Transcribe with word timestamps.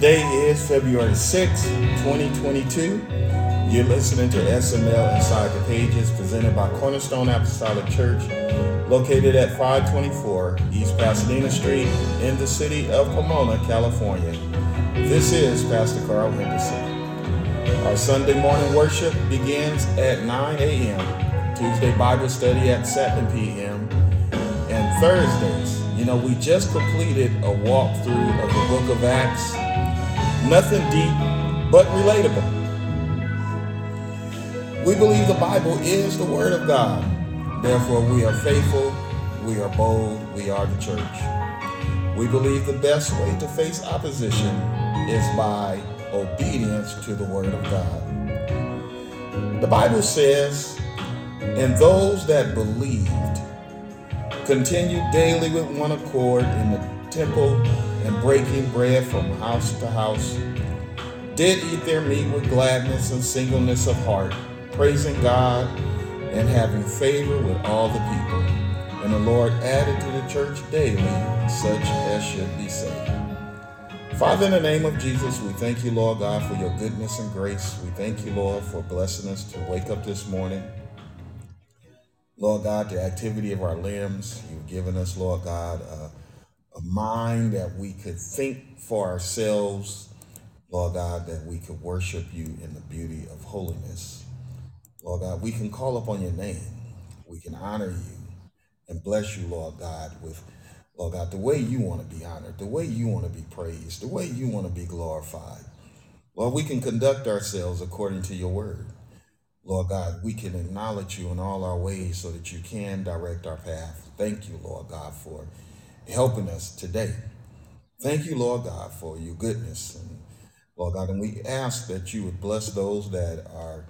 Today 0.00 0.22
is 0.48 0.66
February 0.66 1.14
6, 1.14 1.62
2022. 1.62 3.06
You're 3.68 3.84
listening 3.84 4.30
to 4.30 4.38
SML 4.38 5.16
Inside 5.16 5.48
the 5.48 5.62
Pages 5.66 6.10
presented 6.12 6.56
by 6.56 6.70
Cornerstone 6.78 7.28
Apostolic 7.28 7.86
Church, 7.90 8.22
located 8.88 9.36
at 9.36 9.50
524 9.58 10.56
East 10.72 10.96
Pasadena 10.96 11.50
Street 11.50 11.86
in 12.22 12.38
the 12.38 12.46
city 12.46 12.90
of 12.90 13.08
Pomona, 13.08 13.58
California. 13.66 14.32
This 14.94 15.34
is 15.34 15.64
Pastor 15.64 16.02
Carl 16.06 16.30
Henderson. 16.30 17.86
Our 17.86 17.94
Sunday 17.98 18.40
morning 18.40 18.74
worship 18.74 19.12
begins 19.28 19.84
at 19.98 20.24
9 20.24 20.58
a.m., 20.60 21.54
Tuesday 21.54 21.94
Bible 21.98 22.30
study 22.30 22.70
at 22.70 22.84
7 22.84 23.30
p.m., 23.34 23.86
and 24.70 25.02
Thursdays. 25.02 25.78
You 25.94 26.06
know, 26.06 26.16
we 26.16 26.36
just 26.36 26.72
completed 26.72 27.32
a 27.44 27.54
walkthrough 27.68 28.42
of 28.42 28.48
the 28.48 28.66
book 28.70 28.96
of 28.96 29.04
Acts 29.04 29.69
Nothing 30.50 30.82
deep, 30.90 31.70
but 31.70 31.86
relatable. 31.86 32.42
We 34.84 34.96
believe 34.96 35.28
the 35.28 35.34
Bible 35.34 35.78
is 35.78 36.18
the 36.18 36.24
Word 36.24 36.52
of 36.52 36.66
God. 36.66 37.04
Therefore, 37.62 38.00
we 38.00 38.24
are 38.24 38.32
faithful, 38.32 38.92
we 39.44 39.60
are 39.60 39.68
bold, 39.76 40.20
we 40.34 40.50
are 40.50 40.66
the 40.66 40.82
church. 40.82 42.18
We 42.18 42.26
believe 42.26 42.66
the 42.66 42.76
best 42.82 43.12
way 43.12 43.38
to 43.38 43.46
face 43.46 43.84
opposition 43.84 44.52
is 45.08 45.24
by 45.36 45.80
obedience 46.12 46.94
to 47.04 47.14
the 47.14 47.26
Word 47.26 47.54
of 47.54 47.62
God. 47.70 49.60
The 49.60 49.68
Bible 49.68 50.02
says, 50.02 50.80
and 51.40 51.76
those 51.76 52.26
that 52.26 52.56
believed 52.56 53.08
continued 54.46 55.12
daily 55.12 55.52
with 55.52 55.66
one 55.78 55.92
accord 55.92 56.42
in 56.42 56.72
the 56.72 57.08
temple 57.08 57.62
and 58.04 58.20
breaking 58.20 58.70
bread 58.70 59.06
from 59.06 59.30
house 59.38 59.78
to 59.80 59.86
house, 59.90 60.34
did 61.34 61.62
eat 61.64 61.84
their 61.84 62.00
meat 62.00 62.26
with 62.32 62.48
gladness 62.48 63.12
and 63.12 63.22
singleness 63.24 63.86
of 63.86 63.96
heart, 64.04 64.34
praising 64.72 65.20
God 65.22 65.66
and 66.32 66.48
having 66.48 66.82
favor 66.82 67.38
with 67.38 67.56
all 67.64 67.88
the 67.88 67.98
people. 67.98 68.40
And 69.04 69.12
the 69.12 69.18
Lord 69.18 69.52
added 69.54 70.00
to 70.00 70.06
the 70.12 70.28
church 70.28 70.58
daily 70.70 71.02
such 71.48 71.82
as 71.82 72.24
should 72.24 72.56
be 72.58 72.68
saved. 72.68 73.12
Father, 74.16 74.46
in 74.46 74.52
the 74.52 74.60
name 74.60 74.84
of 74.84 74.98
Jesus, 74.98 75.40
we 75.40 75.50
thank 75.54 75.82
you, 75.82 75.92
Lord 75.92 76.18
God, 76.18 76.42
for 76.42 76.54
your 76.54 76.76
goodness 76.78 77.18
and 77.18 77.32
grace. 77.32 77.80
We 77.82 77.90
thank 77.92 78.24
you, 78.26 78.32
Lord, 78.32 78.62
for 78.62 78.82
blessing 78.82 79.30
us 79.30 79.50
to 79.52 79.58
wake 79.60 79.88
up 79.88 80.04
this 80.04 80.28
morning. 80.28 80.62
Lord 82.36 82.64
God, 82.64 82.90
the 82.90 83.02
activity 83.02 83.52
of 83.52 83.62
our 83.62 83.76
limbs, 83.76 84.42
you've 84.50 84.66
given 84.66 84.96
us, 84.96 85.16
Lord 85.16 85.42
God, 85.44 85.80
uh, 85.90 86.08
a 86.76 86.80
mind 86.80 87.52
that 87.54 87.76
we 87.76 87.92
could 87.92 88.18
think 88.18 88.78
for 88.78 89.08
ourselves, 89.08 90.08
Lord 90.70 90.94
God, 90.94 91.26
that 91.26 91.44
we 91.46 91.58
could 91.58 91.80
worship 91.80 92.26
you 92.32 92.44
in 92.44 92.74
the 92.74 92.80
beauty 92.88 93.26
of 93.30 93.42
holiness. 93.42 94.24
Lord 95.02 95.22
God, 95.22 95.42
we 95.42 95.52
can 95.52 95.70
call 95.70 95.96
upon 95.96 96.22
your 96.22 96.32
name. 96.32 96.60
We 97.26 97.40
can 97.40 97.54
honor 97.54 97.90
you 97.90 98.20
and 98.88 99.02
bless 99.02 99.36
you, 99.36 99.46
Lord 99.46 99.78
God, 99.78 100.12
with, 100.22 100.42
Lord 100.96 101.14
God, 101.14 101.30
the 101.30 101.36
way 101.36 101.58
you 101.58 101.80
want 101.80 102.08
to 102.08 102.16
be 102.16 102.24
honored, 102.24 102.58
the 102.58 102.66
way 102.66 102.84
you 102.84 103.08
want 103.08 103.24
to 103.24 103.32
be 103.32 103.44
praised, 103.50 104.02
the 104.02 104.08
way 104.08 104.26
you 104.26 104.48
want 104.48 104.66
to 104.66 104.72
be 104.72 104.84
glorified. 104.86 105.64
Lord, 106.36 106.54
we 106.54 106.62
can 106.62 106.80
conduct 106.80 107.26
ourselves 107.26 107.80
according 107.80 108.22
to 108.22 108.34
your 108.34 108.50
word. 108.50 108.86
Lord 109.64 109.88
God, 109.88 110.24
we 110.24 110.32
can 110.32 110.54
acknowledge 110.54 111.18
you 111.18 111.30
in 111.30 111.38
all 111.38 111.64
our 111.64 111.76
ways 111.76 112.18
so 112.18 112.30
that 112.30 112.52
you 112.52 112.60
can 112.60 113.04
direct 113.04 113.46
our 113.46 113.58
path. 113.58 114.10
Thank 114.16 114.48
you, 114.48 114.58
Lord 114.62 114.88
God, 114.88 115.14
for 115.14 115.46
helping 116.10 116.48
us 116.48 116.74
today. 116.74 117.14
Thank 118.02 118.26
you, 118.26 118.36
Lord 118.36 118.64
God, 118.64 118.92
for 118.92 119.18
your 119.18 119.34
goodness. 119.34 119.96
And 119.96 120.18
Lord 120.76 120.94
God, 120.94 121.10
and 121.10 121.20
we 121.20 121.40
ask 121.46 121.88
that 121.88 122.14
you 122.14 122.24
would 122.24 122.40
bless 122.40 122.72
those 122.72 123.10
that 123.10 123.46
are 123.54 123.84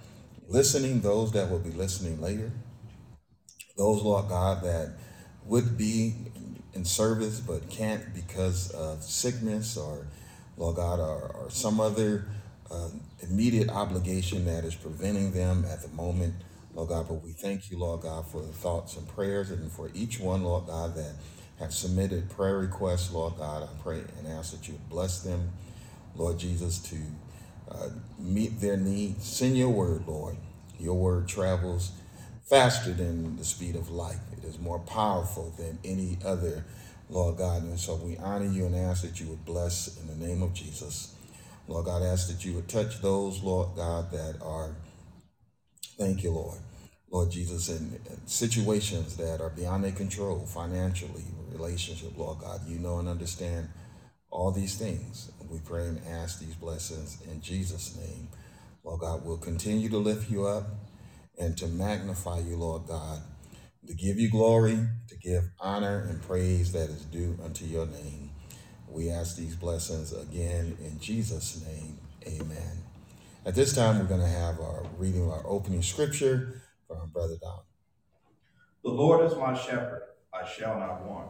listening, 0.47 1.01
those 1.01 1.31
that 1.31 1.49
will 1.49 1.59
be 1.59 1.71
listening 1.71 2.21
later, 2.21 2.51
those, 3.77 4.01
Lord 4.01 4.27
God, 4.27 4.63
that 4.63 4.91
would 5.45 5.77
be 5.77 6.13
in 6.73 6.85
service 6.85 7.39
but 7.39 7.69
can't 7.69 8.13
because 8.13 8.71
of 8.71 9.03
sickness 9.03 9.77
or, 9.77 10.07
Lord 10.57 10.75
God, 10.75 10.99
or, 10.99 11.31
or 11.35 11.49
some 11.49 11.79
other 11.79 12.25
uh, 12.69 12.89
immediate 13.21 13.69
obligation 13.69 14.45
that 14.45 14.63
is 14.63 14.75
preventing 14.75 15.31
them 15.31 15.65
at 15.69 15.81
the 15.81 15.87
moment, 15.89 16.33
Lord 16.73 16.89
God. 16.89 17.07
But 17.07 17.23
we 17.23 17.31
thank 17.31 17.71
you, 17.71 17.79
Lord 17.79 18.01
God, 18.01 18.27
for 18.27 18.41
the 18.41 18.53
thoughts 18.53 18.97
and 18.97 19.07
prayers 19.07 19.51
and 19.51 19.71
for 19.71 19.89
each 19.93 20.19
one, 20.19 20.43
Lord 20.43 20.67
God, 20.67 20.95
that 20.95 21.13
have 21.61 21.73
submitted 21.73 22.29
prayer 22.31 22.57
requests, 22.57 23.13
Lord 23.13 23.37
God, 23.37 23.63
I 23.63 23.81
pray 23.83 24.01
and 24.17 24.27
ask 24.27 24.51
that 24.51 24.67
you 24.67 24.79
bless 24.89 25.21
them, 25.21 25.51
Lord 26.15 26.39
Jesus, 26.39 26.79
to 26.79 26.97
uh, 27.69 27.89
meet 28.17 28.59
their 28.59 28.77
needs. 28.77 29.25
Send 29.25 29.55
your 29.55 29.69
word, 29.69 30.03
Lord. 30.07 30.37
Your 30.79 30.95
word 30.95 31.27
travels 31.27 31.91
faster 32.49 32.91
than 32.91 33.37
the 33.37 33.45
speed 33.45 33.75
of 33.75 33.91
light. 33.91 34.17
It 34.35 34.43
is 34.43 34.57
more 34.59 34.79
powerful 34.79 35.53
than 35.57 35.77
any 35.85 36.17
other, 36.25 36.65
Lord 37.09 37.37
God. 37.37 37.61
And 37.61 37.79
so 37.79 37.95
we 37.95 38.17
honor 38.17 38.47
you 38.47 38.65
and 38.65 38.75
ask 38.75 39.03
that 39.03 39.19
you 39.19 39.27
would 39.27 39.45
bless 39.45 39.99
in 40.01 40.07
the 40.07 40.27
name 40.27 40.41
of 40.41 40.53
Jesus. 40.53 41.15
Lord 41.67 41.85
God, 41.85 42.01
ask 42.01 42.27
that 42.27 42.43
you 42.43 42.53
would 42.53 42.67
touch 42.67 43.01
those, 43.01 43.41
Lord 43.43 43.69
God, 43.75 44.11
that 44.11 44.41
are, 44.41 44.75
thank 45.97 46.23
you, 46.23 46.31
Lord, 46.31 46.57
Lord 47.11 47.29
Jesus, 47.29 47.69
in 47.69 47.99
situations 48.25 49.15
that 49.17 49.39
are 49.39 49.51
beyond 49.51 49.83
their 49.83 49.91
control, 49.91 50.45
financially, 50.45 51.23
relationship, 51.51 52.17
Lord 52.17 52.39
God. 52.39 52.61
You 52.67 52.79
know 52.79 52.99
and 52.99 53.07
understand 53.07 53.69
all 54.29 54.51
these 54.51 54.77
things. 54.77 55.31
We 55.49 55.59
pray 55.59 55.87
and 55.87 56.01
ask 56.07 56.39
these 56.39 56.55
blessings 56.55 57.21
in 57.29 57.41
Jesus' 57.41 57.95
name. 57.97 58.29
Lord 58.83 59.01
God, 59.01 59.25
we'll 59.25 59.37
continue 59.37 59.89
to 59.89 59.97
lift 59.97 60.31
you 60.31 60.47
up 60.47 60.67
and 61.37 61.57
to 61.57 61.67
magnify 61.67 62.39
you, 62.39 62.55
Lord 62.55 62.87
God, 62.87 63.21
to 63.87 63.93
give 63.93 64.17
you 64.17 64.29
glory, 64.29 64.77
to 65.07 65.17
give 65.17 65.43
honor 65.59 66.07
and 66.09 66.21
praise 66.21 66.71
that 66.71 66.89
is 66.89 67.05
due 67.05 67.37
unto 67.43 67.65
your 67.65 67.85
name. 67.85 68.31
We 68.87 69.09
ask 69.09 69.37
these 69.37 69.55
blessings 69.55 70.13
again 70.13 70.77
in 70.81 70.99
Jesus' 70.99 71.63
name. 71.65 71.97
Amen. 72.27 72.83
At 73.45 73.55
this 73.55 73.73
time, 73.73 73.99
we're 73.99 74.05
going 74.05 74.21
to 74.21 74.27
have 74.27 74.59
our 74.59 74.85
reading 74.97 75.29
our 75.29 75.41
opening 75.45 75.81
scripture 75.81 76.61
from 76.87 77.09
Brother 77.09 77.37
Don. 77.41 77.61
The 78.83 78.91
Lord 78.91 79.25
is 79.25 79.37
my 79.37 79.55
shepherd, 79.57 80.03
I 80.33 80.47
shall 80.47 80.79
not 80.79 81.05
want. 81.05 81.29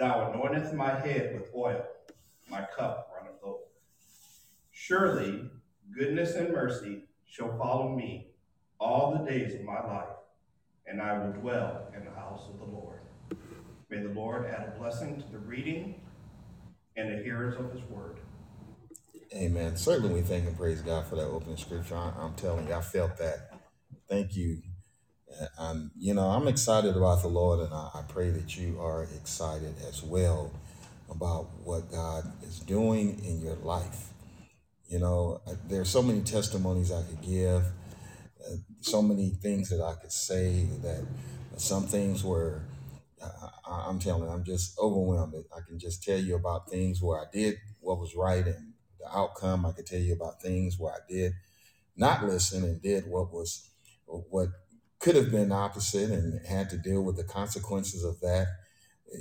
Thou 0.00 0.32
anointest 0.32 0.72
my 0.72 0.98
head 0.98 1.34
with 1.34 1.50
oil, 1.54 1.84
my 2.48 2.66
cup 2.74 3.12
runneth 3.14 3.36
over. 3.42 3.58
Surely 4.72 5.50
goodness 5.94 6.36
and 6.36 6.54
mercy 6.54 7.02
shall 7.26 7.58
follow 7.58 7.94
me 7.94 8.28
all 8.80 9.12
the 9.12 9.30
days 9.30 9.54
of 9.54 9.60
my 9.60 9.78
life, 9.86 10.16
and 10.86 11.02
I 11.02 11.18
will 11.18 11.32
dwell 11.32 11.92
in 11.94 12.06
the 12.06 12.12
house 12.12 12.48
of 12.48 12.58
the 12.58 12.64
Lord. 12.64 13.00
May 13.90 13.98
the 13.98 14.08
Lord 14.08 14.46
add 14.46 14.72
a 14.74 14.78
blessing 14.78 15.20
to 15.20 15.32
the 15.32 15.38
reading 15.38 16.00
and 16.96 17.12
the 17.12 17.22
hearers 17.22 17.56
of 17.60 17.70
his 17.70 17.82
word. 17.90 18.20
Amen. 19.34 19.76
Certainly 19.76 20.14
we 20.14 20.22
thank 20.22 20.46
and 20.46 20.56
praise 20.56 20.80
God 20.80 21.08
for 21.08 21.16
that 21.16 21.26
opening 21.26 21.58
scripture. 21.58 21.96
I'm 21.96 22.34
telling 22.36 22.66
you, 22.68 22.72
I 22.72 22.80
felt 22.80 23.18
that 23.18 23.50
Thank 24.10 24.34
you. 24.34 24.60
I'm, 25.58 25.90
you 25.98 26.14
know, 26.14 26.28
I'm 26.28 26.48
excited 26.48 26.96
about 26.96 27.22
the 27.22 27.28
Lord, 27.28 27.60
and 27.60 27.72
I, 27.72 27.90
I 27.94 28.02
pray 28.08 28.30
that 28.30 28.56
you 28.56 28.80
are 28.80 29.04
excited 29.04 29.74
as 29.88 30.02
well 30.02 30.52
about 31.10 31.48
what 31.64 31.90
God 31.90 32.30
is 32.42 32.60
doing 32.60 33.22
in 33.24 33.40
your 33.40 33.56
life. 33.56 34.10
You 34.88 34.98
know, 34.98 35.40
there's 35.68 35.88
so 35.88 36.02
many 36.02 36.20
testimonies 36.22 36.90
I 36.92 37.02
could 37.02 37.22
give, 37.22 37.64
uh, 38.44 38.56
so 38.80 39.02
many 39.02 39.30
things 39.30 39.68
that 39.70 39.82
I 39.82 39.94
could 39.94 40.12
say. 40.12 40.66
That 40.82 41.06
some 41.56 41.86
things 41.86 42.24
where 42.24 42.62
I, 43.22 43.84
I'm 43.88 43.98
telling 43.98 44.28
I'm 44.28 44.44
just 44.44 44.78
overwhelmed. 44.78 45.34
I 45.56 45.60
can 45.66 45.78
just 45.78 46.02
tell 46.02 46.18
you 46.18 46.34
about 46.36 46.70
things 46.70 47.02
where 47.02 47.20
I 47.20 47.24
did 47.32 47.56
what 47.80 47.98
was 47.98 48.14
right 48.16 48.44
and 48.46 48.72
the 48.98 49.16
outcome. 49.16 49.64
I 49.66 49.72
could 49.72 49.86
tell 49.86 50.00
you 50.00 50.14
about 50.14 50.42
things 50.42 50.78
where 50.78 50.92
I 50.92 50.98
did 51.08 51.32
not 51.96 52.24
listen 52.24 52.64
and 52.64 52.80
did 52.82 53.06
what 53.06 53.32
was 53.32 53.68
what 54.06 54.48
could 55.00 55.16
have 55.16 55.30
been 55.30 55.50
opposite 55.50 56.10
and 56.10 56.46
had 56.46 56.70
to 56.70 56.76
deal 56.76 57.02
with 57.02 57.16
the 57.16 57.24
consequences 57.24 58.04
of 58.04 58.20
that, 58.20 58.46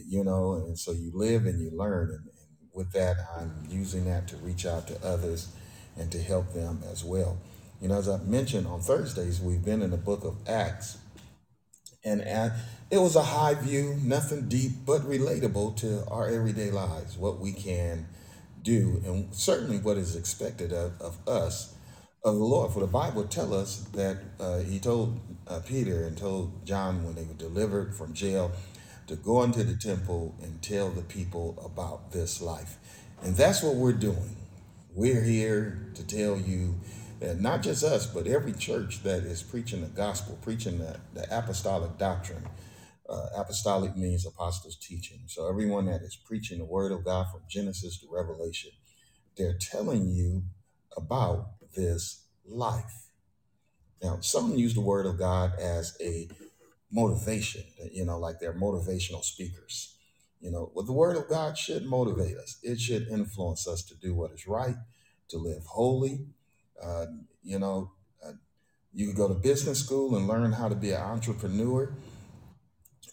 you 0.05 0.23
know, 0.23 0.53
and 0.53 0.77
so 0.77 0.91
you 0.91 1.11
live 1.13 1.45
and 1.45 1.59
you 1.59 1.71
learn. 1.71 2.09
And, 2.09 2.19
and 2.19 2.69
with 2.73 2.91
that, 2.91 3.15
I'm 3.37 3.65
using 3.69 4.05
that 4.05 4.27
to 4.27 4.37
reach 4.37 4.65
out 4.65 4.87
to 4.87 5.05
others 5.05 5.47
and 5.97 6.11
to 6.11 6.21
help 6.21 6.53
them 6.53 6.83
as 6.91 7.03
well. 7.03 7.37
You 7.81 7.87
know, 7.87 7.97
as 7.97 8.09
I 8.09 8.17
mentioned 8.17 8.67
on 8.67 8.81
Thursdays, 8.81 9.39
we've 9.39 9.63
been 9.63 9.81
in 9.81 9.91
the 9.91 9.97
book 9.97 10.25
of 10.25 10.35
Acts, 10.47 10.97
and 12.03 12.21
it 12.91 12.97
was 12.97 13.15
a 13.15 13.23
high 13.23 13.53
view, 13.53 13.97
nothing 14.03 14.49
deep, 14.49 14.71
but 14.85 15.01
relatable 15.01 15.77
to 15.77 16.05
our 16.09 16.27
everyday 16.27 16.71
lives, 16.71 17.17
what 17.17 17.39
we 17.39 17.53
can 17.53 18.07
do, 18.61 19.01
and 19.05 19.33
certainly 19.33 19.77
what 19.77 19.97
is 19.97 20.15
expected 20.15 20.73
of, 20.73 20.99
of 20.99 21.17
us, 21.27 21.73
of 22.23 22.35
the 22.35 22.43
Lord. 22.43 22.73
For 22.73 22.81
the 22.81 22.87
Bible 22.87 23.23
tell 23.25 23.53
us 23.53 23.81
that 23.93 24.17
uh, 24.39 24.59
He 24.59 24.79
told 24.79 25.19
uh, 25.47 25.61
Peter 25.65 26.03
and 26.03 26.17
told 26.17 26.65
John 26.65 27.03
when 27.03 27.15
they 27.15 27.23
were 27.23 27.33
delivered 27.33 27.95
from 27.95 28.13
jail 28.13 28.51
to 29.07 29.15
go 29.15 29.43
into 29.43 29.63
the 29.63 29.75
temple 29.75 30.35
and 30.41 30.61
tell 30.61 30.89
the 30.89 31.01
people 31.01 31.61
about 31.65 32.11
this 32.11 32.41
life. 32.41 32.77
And 33.23 33.35
that's 33.35 33.63
what 33.63 33.75
we're 33.75 33.93
doing. 33.93 34.35
We're 34.93 35.23
here 35.23 35.91
to 35.95 36.05
tell 36.05 36.37
you 36.37 36.75
that 37.19 37.39
not 37.39 37.63
just 37.63 37.83
us, 37.83 38.05
but 38.05 38.27
every 38.27 38.53
church 38.53 39.03
that 39.03 39.23
is 39.23 39.43
preaching 39.43 39.81
the 39.81 39.87
gospel, 39.87 40.37
preaching 40.41 40.79
the, 40.79 40.97
the 41.13 41.25
apostolic 41.35 41.97
doctrine. 41.97 42.43
Uh, 43.09 43.25
apostolic 43.35 43.97
means 43.97 44.25
apostles' 44.25 44.77
teaching. 44.77 45.21
So 45.25 45.49
everyone 45.49 45.87
that 45.87 46.01
is 46.01 46.15
preaching 46.15 46.59
the 46.59 46.65
word 46.65 46.91
of 46.91 47.03
God 47.03 47.25
from 47.31 47.41
Genesis 47.49 47.99
to 48.01 48.07
Revelation, 48.11 48.71
they're 49.35 49.57
telling 49.59 50.11
you 50.11 50.43
about 50.97 51.51
this 51.75 52.25
life. 52.45 53.09
Now, 54.01 54.19
some 54.21 54.55
use 54.55 54.73
the 54.73 54.81
word 54.81 55.05
of 55.05 55.17
God 55.17 55.53
as 55.59 55.97
a 56.01 56.29
motivation, 56.91 57.63
you 57.91 58.05
know, 58.05 58.17
like 58.17 58.39
they're 58.39 58.53
motivational 58.53 59.23
speakers. 59.23 59.95
You 60.39 60.51
know, 60.51 60.71
well, 60.73 60.85
the 60.85 60.93
word 60.93 61.17
of 61.17 61.27
God 61.27 61.57
should 61.57 61.85
motivate 61.85 62.37
us. 62.37 62.57
It 62.63 62.79
should 62.79 63.07
influence 63.09 63.67
us 63.67 63.83
to 63.83 63.95
do 63.95 64.15
what 64.15 64.31
is 64.31 64.47
right, 64.47 64.75
to 65.29 65.37
live 65.37 65.65
holy. 65.65 66.27
Uh, 66.81 67.07
you 67.43 67.59
know, 67.59 67.91
uh, 68.25 68.31
you 68.93 69.07
can 69.07 69.15
go 69.15 69.27
to 69.27 69.33
business 69.33 69.79
school 69.79 70.15
and 70.15 70.27
learn 70.27 70.53
how 70.53 70.69
to 70.69 70.75
be 70.75 70.91
an 70.91 71.01
entrepreneur. 71.01 71.93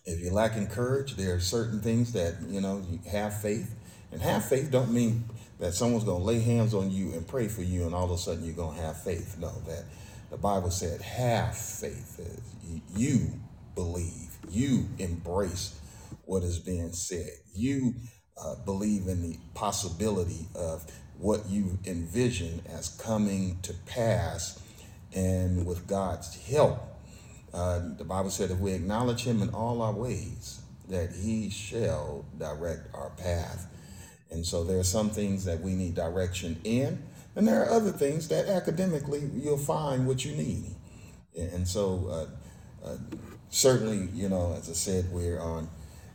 If 0.05 0.21
you're 0.21 0.33
lacking 0.33 0.69
courage, 0.69 1.17
there 1.17 1.35
are 1.35 1.41
certain 1.41 1.81
things 1.81 2.13
that, 2.13 2.37
you 2.49 2.61
know, 2.61 2.85
you 2.89 3.01
have 3.11 3.41
faith. 3.41 3.75
And 4.13 4.23
have 4.23 4.45
faith 4.49 4.71
don't 4.71 4.93
mean 4.93 5.25
that 5.59 5.75
someone's 5.75 6.05
going 6.05 6.21
to 6.21 6.25
lay 6.25 6.41
hands 6.41 6.75
on 6.75 6.91
you 6.91 7.13
and 7.13 7.27
pray 7.27 7.49
for 7.49 7.63
you 7.63 7.85
and 7.85 7.95
all 7.95 8.05
of 8.05 8.11
a 8.11 8.19
sudden 8.19 8.45
you're 8.45 8.55
going 8.55 8.77
to 8.77 8.83
have 8.83 9.03
faith. 9.03 9.37
No, 9.39 9.53
that 9.67 9.85
the 10.31 10.37
Bible 10.37 10.71
said 10.71 11.01
have 11.01 11.57
faith. 11.57 12.21
You 12.95 13.41
believe. 13.75 14.37
You 14.49 14.89
embrace 14.99 15.79
what 16.25 16.43
is 16.43 16.59
being 16.59 16.93
said. 16.93 17.31
You 17.55 17.95
uh, 18.37 18.57
believe 18.65 19.09
in 19.09 19.23
the 19.23 19.39
possibility 19.55 20.47
of 20.55 20.85
what 21.19 21.49
you 21.49 21.79
envision 21.87 22.63
as 22.69 22.89
coming 22.89 23.59
to 23.63 23.73
pass. 23.87 24.61
And 25.15 25.65
with 25.65 25.87
God's 25.87 26.35
help, 26.47 26.81
uh, 27.55 27.81
the 27.97 28.05
Bible 28.05 28.31
said 28.31 28.51
if 28.51 28.59
we 28.59 28.73
acknowledge 28.73 29.25
Him 29.25 29.41
in 29.41 29.51
all 29.51 29.81
our 29.81 29.93
ways, 29.93 30.61
that 30.89 31.13
He 31.13 31.49
shall 31.49 32.25
direct 32.39 32.95
our 32.95 33.11
path. 33.11 33.67
And 34.31 34.45
so 34.45 34.65
there 34.65 34.79
are 34.79 34.85
some 34.85 35.11
things 35.11 35.45
that 35.45 35.61
we 35.61 35.75
need 35.75 35.95
direction 35.95 36.61
in, 36.65 37.03
and 37.35 37.47
there 37.47 37.63
are 37.63 37.71
other 37.71 37.93
things 37.93 38.29
that 38.29 38.49
academically 38.49 39.31
you'll 39.35 39.59
find 39.59 40.07
what 40.07 40.25
you 40.25 40.35
need. 40.35 40.75
And 41.37 41.69
so, 41.69 42.09
uh, 42.09 42.89
uh, 42.89 42.97
certainly, 43.51 44.09
you 44.15 44.29
know, 44.29 44.55
as 44.57 44.71
I 44.71 44.73
said, 44.73 45.13
we're 45.13 45.39
on, 45.39 45.69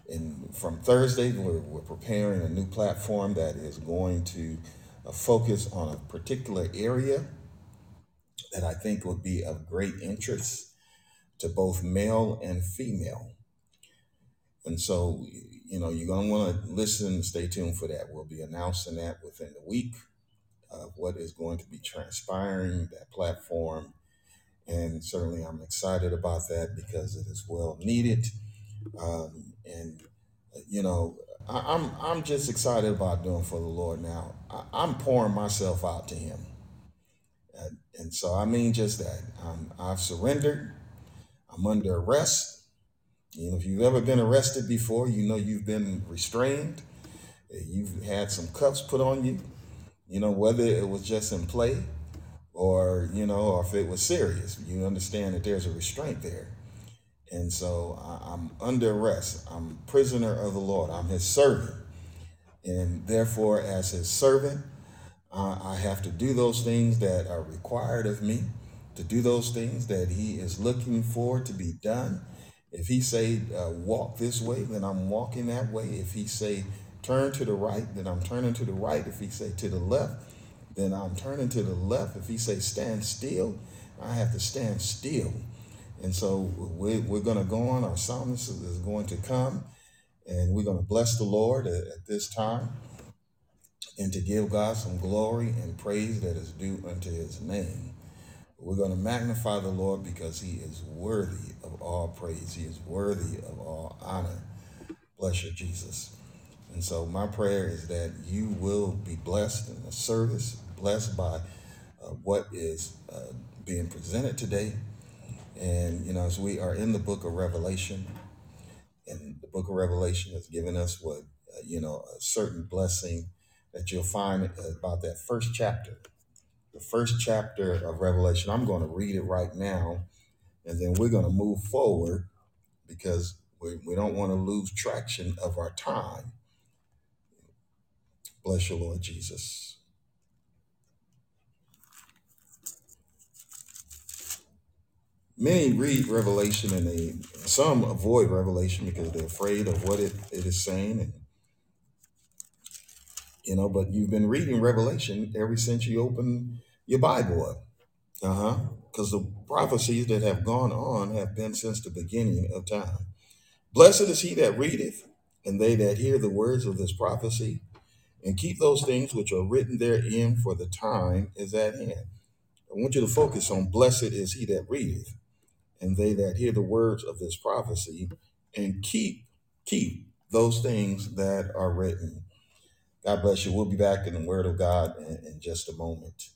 in 0.09 0.49
from 0.51 0.79
Thursday, 0.79 1.31
we're, 1.31 1.59
we're 1.59 1.81
preparing 1.81 2.41
a 2.41 2.49
new 2.49 2.65
platform 2.65 3.35
that 3.35 3.55
is 3.55 3.77
going 3.77 4.23
to 4.25 4.57
uh, 5.05 5.11
focus 5.11 5.69
on 5.71 5.93
a 5.93 5.97
particular 6.11 6.67
area 6.73 7.23
that 8.53 8.63
I 8.63 8.73
think 8.73 9.05
would 9.05 9.23
be 9.23 9.43
of 9.43 9.67
great 9.69 9.93
interest 10.01 10.73
to 11.39 11.49
both 11.49 11.83
male 11.83 12.39
and 12.43 12.63
female. 12.63 13.31
And 14.65 14.79
so, 14.79 15.25
you 15.71 15.79
know, 15.79 15.89
you're 15.89 16.05
going 16.05 16.27
to 16.27 16.33
want 16.33 16.63
to 16.63 16.69
listen 16.69 17.23
stay 17.23 17.47
tuned 17.47 17.77
for 17.77 17.87
that. 17.87 18.07
We'll 18.11 18.25
be 18.25 18.41
announcing 18.41 18.97
that 18.97 19.19
within 19.23 19.53
the 19.53 19.65
week 19.65 19.95
of 20.69 20.91
what 20.97 21.15
is 21.15 21.31
going 21.31 21.59
to 21.59 21.65
be 21.65 21.79
transpiring, 21.79 22.89
that 22.91 23.09
platform. 23.09 23.93
And 24.67 25.01
certainly 25.01 25.43
I'm 25.43 25.61
excited 25.61 26.11
about 26.11 26.41
that 26.49 26.75
because 26.75 27.15
it 27.15 27.25
is 27.31 27.45
well 27.47 27.77
needed. 27.79 28.27
Um, 29.01 29.53
and, 29.65 30.01
you 30.67 30.83
know, 30.83 31.15
I, 31.47 31.59
I'm, 31.59 31.91
I'm 32.01 32.23
just 32.23 32.49
excited 32.49 32.91
about 32.91 33.23
doing 33.23 33.43
for 33.43 33.61
the 33.61 33.65
Lord 33.65 34.01
now. 34.01 34.35
I, 34.49 34.63
I'm 34.73 34.95
pouring 34.95 35.33
myself 35.33 35.85
out 35.85 36.09
to 36.09 36.15
Him. 36.15 36.39
And, 37.57 37.77
and 37.97 38.13
so 38.13 38.33
I 38.35 38.43
mean 38.43 38.73
just 38.73 38.99
that. 38.99 39.21
I've 39.79 40.01
surrendered. 40.01 40.73
I'm 41.49 41.65
under 41.65 41.95
arrest. 41.95 42.60
You 43.33 43.51
know, 43.51 43.57
if 43.57 43.65
you've 43.65 43.81
ever 43.81 44.01
been 44.01 44.19
arrested 44.19 44.67
before, 44.67 45.07
you 45.07 45.27
know 45.27 45.37
you've 45.37 45.65
been 45.65 46.03
restrained. 46.07 46.81
You've 47.49 48.03
had 48.03 48.29
some 48.29 48.47
cuffs 48.49 48.81
put 48.81 48.99
on 48.99 49.23
you. 49.23 49.39
You 50.07 50.19
know, 50.19 50.31
whether 50.31 50.63
it 50.63 50.87
was 50.87 51.03
just 51.03 51.31
in 51.31 51.45
play 51.45 51.77
or, 52.53 53.09
you 53.13 53.25
know, 53.25 53.39
or 53.39 53.65
if 53.65 53.73
it 53.73 53.87
was 53.87 54.01
serious, 54.01 54.59
you 54.67 54.85
understand 54.85 55.33
that 55.33 55.45
there's 55.45 55.65
a 55.65 55.71
restraint 55.71 56.21
there. 56.21 56.49
And 57.31 57.51
so 57.53 57.97
I'm 58.25 58.51
under 58.59 58.91
arrest. 58.91 59.47
I'm 59.49 59.79
prisoner 59.87 60.33
of 60.33 60.53
the 60.53 60.59
Lord. 60.59 60.89
I'm 60.89 61.07
his 61.07 61.23
servant. 61.23 61.75
And 62.65 63.07
therefore, 63.07 63.61
as 63.61 63.91
his 63.91 64.09
servant, 64.09 64.65
I 65.31 65.75
have 65.75 66.01
to 66.01 66.09
do 66.09 66.33
those 66.33 66.63
things 66.63 66.99
that 66.99 67.27
are 67.27 67.43
required 67.43 68.05
of 68.05 68.21
me, 68.21 68.43
to 68.95 69.03
do 69.03 69.21
those 69.21 69.51
things 69.51 69.87
that 69.87 70.09
he 70.09 70.35
is 70.35 70.59
looking 70.59 71.03
for 71.03 71.39
to 71.39 71.53
be 71.53 71.71
done. 71.81 72.25
If 72.71 72.87
he 72.87 73.01
say 73.01 73.41
uh, 73.55 73.71
walk 73.71 74.17
this 74.17 74.41
way, 74.41 74.63
then 74.63 74.83
I'm 74.83 75.09
walking 75.09 75.47
that 75.47 75.71
way. 75.71 75.85
If 75.85 76.13
he 76.13 76.27
say 76.27 76.63
turn 77.01 77.31
to 77.33 77.45
the 77.45 77.53
right, 77.53 77.85
then 77.95 78.07
I'm 78.07 78.21
turning 78.21 78.53
to 78.53 78.65
the 78.65 78.71
right. 78.73 79.05
If 79.05 79.19
he 79.19 79.29
say 79.29 79.51
to 79.57 79.69
the 79.69 79.79
left, 79.79 80.23
then 80.75 80.93
I'm 80.93 81.15
turning 81.15 81.49
to 81.49 81.63
the 81.63 81.73
left. 81.73 82.15
If 82.15 82.27
he 82.27 82.37
say 82.37 82.59
stand 82.59 83.03
still, 83.03 83.59
I 84.01 84.13
have 84.13 84.31
to 84.31 84.39
stand 84.39 84.81
still. 84.81 85.33
And 86.01 86.15
so 86.15 86.51
we're, 86.57 87.01
we're 87.01 87.19
going 87.19 87.37
to 87.37 87.43
go 87.43 87.69
on. 87.69 87.83
Our 87.83 87.97
psalmist 87.97 88.49
is 88.49 88.79
going 88.79 89.05
to 89.07 89.17
come 89.17 89.63
and 90.25 90.53
we're 90.53 90.63
going 90.63 90.77
to 90.77 90.83
bless 90.83 91.17
the 91.17 91.23
Lord 91.23 91.67
at, 91.67 91.73
at 91.73 92.07
this 92.07 92.33
time 92.33 92.69
and 93.97 94.11
to 94.13 94.21
give 94.21 94.49
God 94.49 94.77
some 94.77 94.97
glory 94.97 95.49
and 95.49 95.77
praise 95.77 96.21
that 96.21 96.37
is 96.37 96.51
due 96.51 96.83
unto 96.87 97.11
his 97.11 97.41
name. 97.41 97.93
We're 98.57 98.75
going 98.75 98.91
to 98.91 98.97
magnify 98.97 99.59
the 99.59 99.69
Lord 99.69 100.03
because 100.03 100.39
he 100.39 100.57
is 100.57 100.81
worthy 100.83 101.53
of 101.73 101.81
all 101.81 102.07
praise. 102.09 102.53
He 102.53 102.63
is 102.63 102.79
worthy 102.85 103.37
of 103.39 103.59
all 103.59 103.97
honor. 104.01 104.41
Bless 105.19 105.43
you, 105.43 105.51
Jesus. 105.51 106.15
And 106.73 106.83
so 106.83 107.05
my 107.05 107.27
prayer 107.27 107.67
is 107.67 107.87
that 107.89 108.11
you 108.25 108.49
will 108.59 108.91
be 108.91 109.15
blessed 109.15 109.69
in 109.69 109.83
the 109.83 109.91
service, 109.91 110.55
blessed 110.77 111.17
by 111.17 111.39
uh, 112.03 112.07
what 112.23 112.47
is 112.53 112.95
uh, 113.11 113.33
being 113.65 113.87
presented 113.87 114.37
today. 114.37 114.73
And, 115.59 116.05
you 116.05 116.13
know, 116.13 116.25
as 116.25 116.39
we 116.39 116.59
are 116.59 116.73
in 116.73 116.93
the 116.93 116.99
book 116.99 117.23
of 117.23 117.33
Revelation, 117.33 118.07
and 119.07 119.35
the 119.41 119.47
book 119.47 119.67
of 119.67 119.75
Revelation 119.75 120.33
has 120.33 120.47
given 120.47 120.75
us 120.77 121.01
what, 121.01 121.17
uh, 121.17 121.61
you 121.65 121.81
know, 121.81 122.03
a 122.15 122.21
certain 122.21 122.63
blessing 122.63 123.27
that 123.73 123.91
you'll 123.91 124.03
find 124.03 124.49
about 124.79 125.01
that 125.01 125.17
first 125.27 125.53
chapter. 125.53 125.97
The 126.73 126.79
first 126.79 127.19
chapter 127.19 127.73
of 127.73 127.99
Revelation, 127.99 128.49
I'm 128.49 128.65
going 128.65 128.81
to 128.81 128.87
read 128.87 129.15
it 129.15 129.23
right 129.23 129.53
now, 129.53 130.05
and 130.65 130.79
then 130.79 130.93
we're 130.93 131.09
going 131.09 131.23
to 131.23 131.29
move 131.29 131.63
forward 131.63 132.27
because 132.87 133.35
we, 133.61 133.79
we 133.85 133.95
don't 133.95 134.15
want 134.15 134.31
to 134.31 134.35
lose 134.35 134.71
traction 134.73 135.35
of 135.43 135.57
our 135.57 135.71
time. 135.71 136.31
Bless 138.43 138.69
you, 138.69 138.77
Lord 138.77 139.01
Jesus. 139.01 139.77
Many 145.37 145.73
read 145.73 146.07
Revelation 146.07 146.73
and 146.73 146.87
they 146.87 147.15
some 147.47 147.83
avoid 147.83 148.29
Revelation 148.29 148.85
because 148.85 149.11
they're 149.11 149.25
afraid 149.25 149.67
of 149.67 149.83
what 149.87 149.99
it, 149.99 150.13
it 150.31 150.45
is 150.45 150.63
saying 150.63 150.99
and 150.99 151.13
you 153.43 153.55
know, 153.55 153.67
but 153.67 153.91
you've 153.91 154.11
been 154.11 154.27
reading 154.27 154.61
Revelation 154.61 155.33
ever 155.35 155.57
since 155.57 155.87
you 155.87 156.01
opened 156.01 156.59
your 156.85 156.99
Bible 156.99 157.49
up. 157.49 157.63
Uh-huh. 158.21 158.57
Because 158.91 159.11
the 159.11 159.25
prophecies 159.47 160.07
that 160.07 160.21
have 160.21 160.43
gone 160.43 160.71
on 160.71 161.15
have 161.15 161.35
been 161.35 161.53
since 161.53 161.81
the 161.81 161.89
beginning 161.89 162.49
of 162.53 162.65
time. 162.65 163.07
Blessed 163.73 164.01
is 164.01 164.21
he 164.21 164.33
that 164.35 164.57
readeth, 164.57 165.07
and 165.45 165.59
they 165.61 165.75
that 165.75 165.97
hear 165.97 166.17
the 166.17 166.29
words 166.29 166.65
of 166.65 166.77
this 166.77 166.91
prophecy, 166.91 167.61
and 168.23 168.37
keep 168.37 168.59
those 168.59 168.83
things 168.83 169.13
which 169.13 169.31
are 169.31 169.43
written 169.43 169.77
therein, 169.77 170.35
for 170.37 170.55
the 170.55 170.65
time 170.65 171.31
is 171.35 171.53
at 171.53 171.75
hand. 171.75 172.05
I 172.69 172.73
want 172.73 172.95
you 172.95 173.01
to 173.01 173.07
focus 173.07 173.49
on 173.49 173.71
blessed 173.71 174.03
is 174.03 174.33
he 174.33 174.45
that 174.45 174.65
readeth, 174.69 175.15
and 175.79 175.97
they 175.97 176.13
that 176.13 176.37
hear 176.37 176.51
the 176.51 176.61
words 176.61 177.03
of 177.03 177.19
this 177.19 177.37
prophecy, 177.37 178.09
and 178.55 178.83
keep 178.83 179.25
keep 179.65 180.07
those 180.31 180.61
things 180.61 181.15
that 181.15 181.51
are 181.55 181.71
written. 181.71 182.23
God 183.05 183.21
bless 183.21 183.45
you. 183.45 183.53
We'll 183.53 183.65
be 183.65 183.77
back 183.77 184.05
in 184.05 184.13
the 184.13 184.27
Word 184.27 184.45
of 184.45 184.57
God 184.57 184.97
in, 184.97 185.19
in 185.25 185.39
just 185.39 185.69
a 185.69 185.73
moment. 185.73 186.29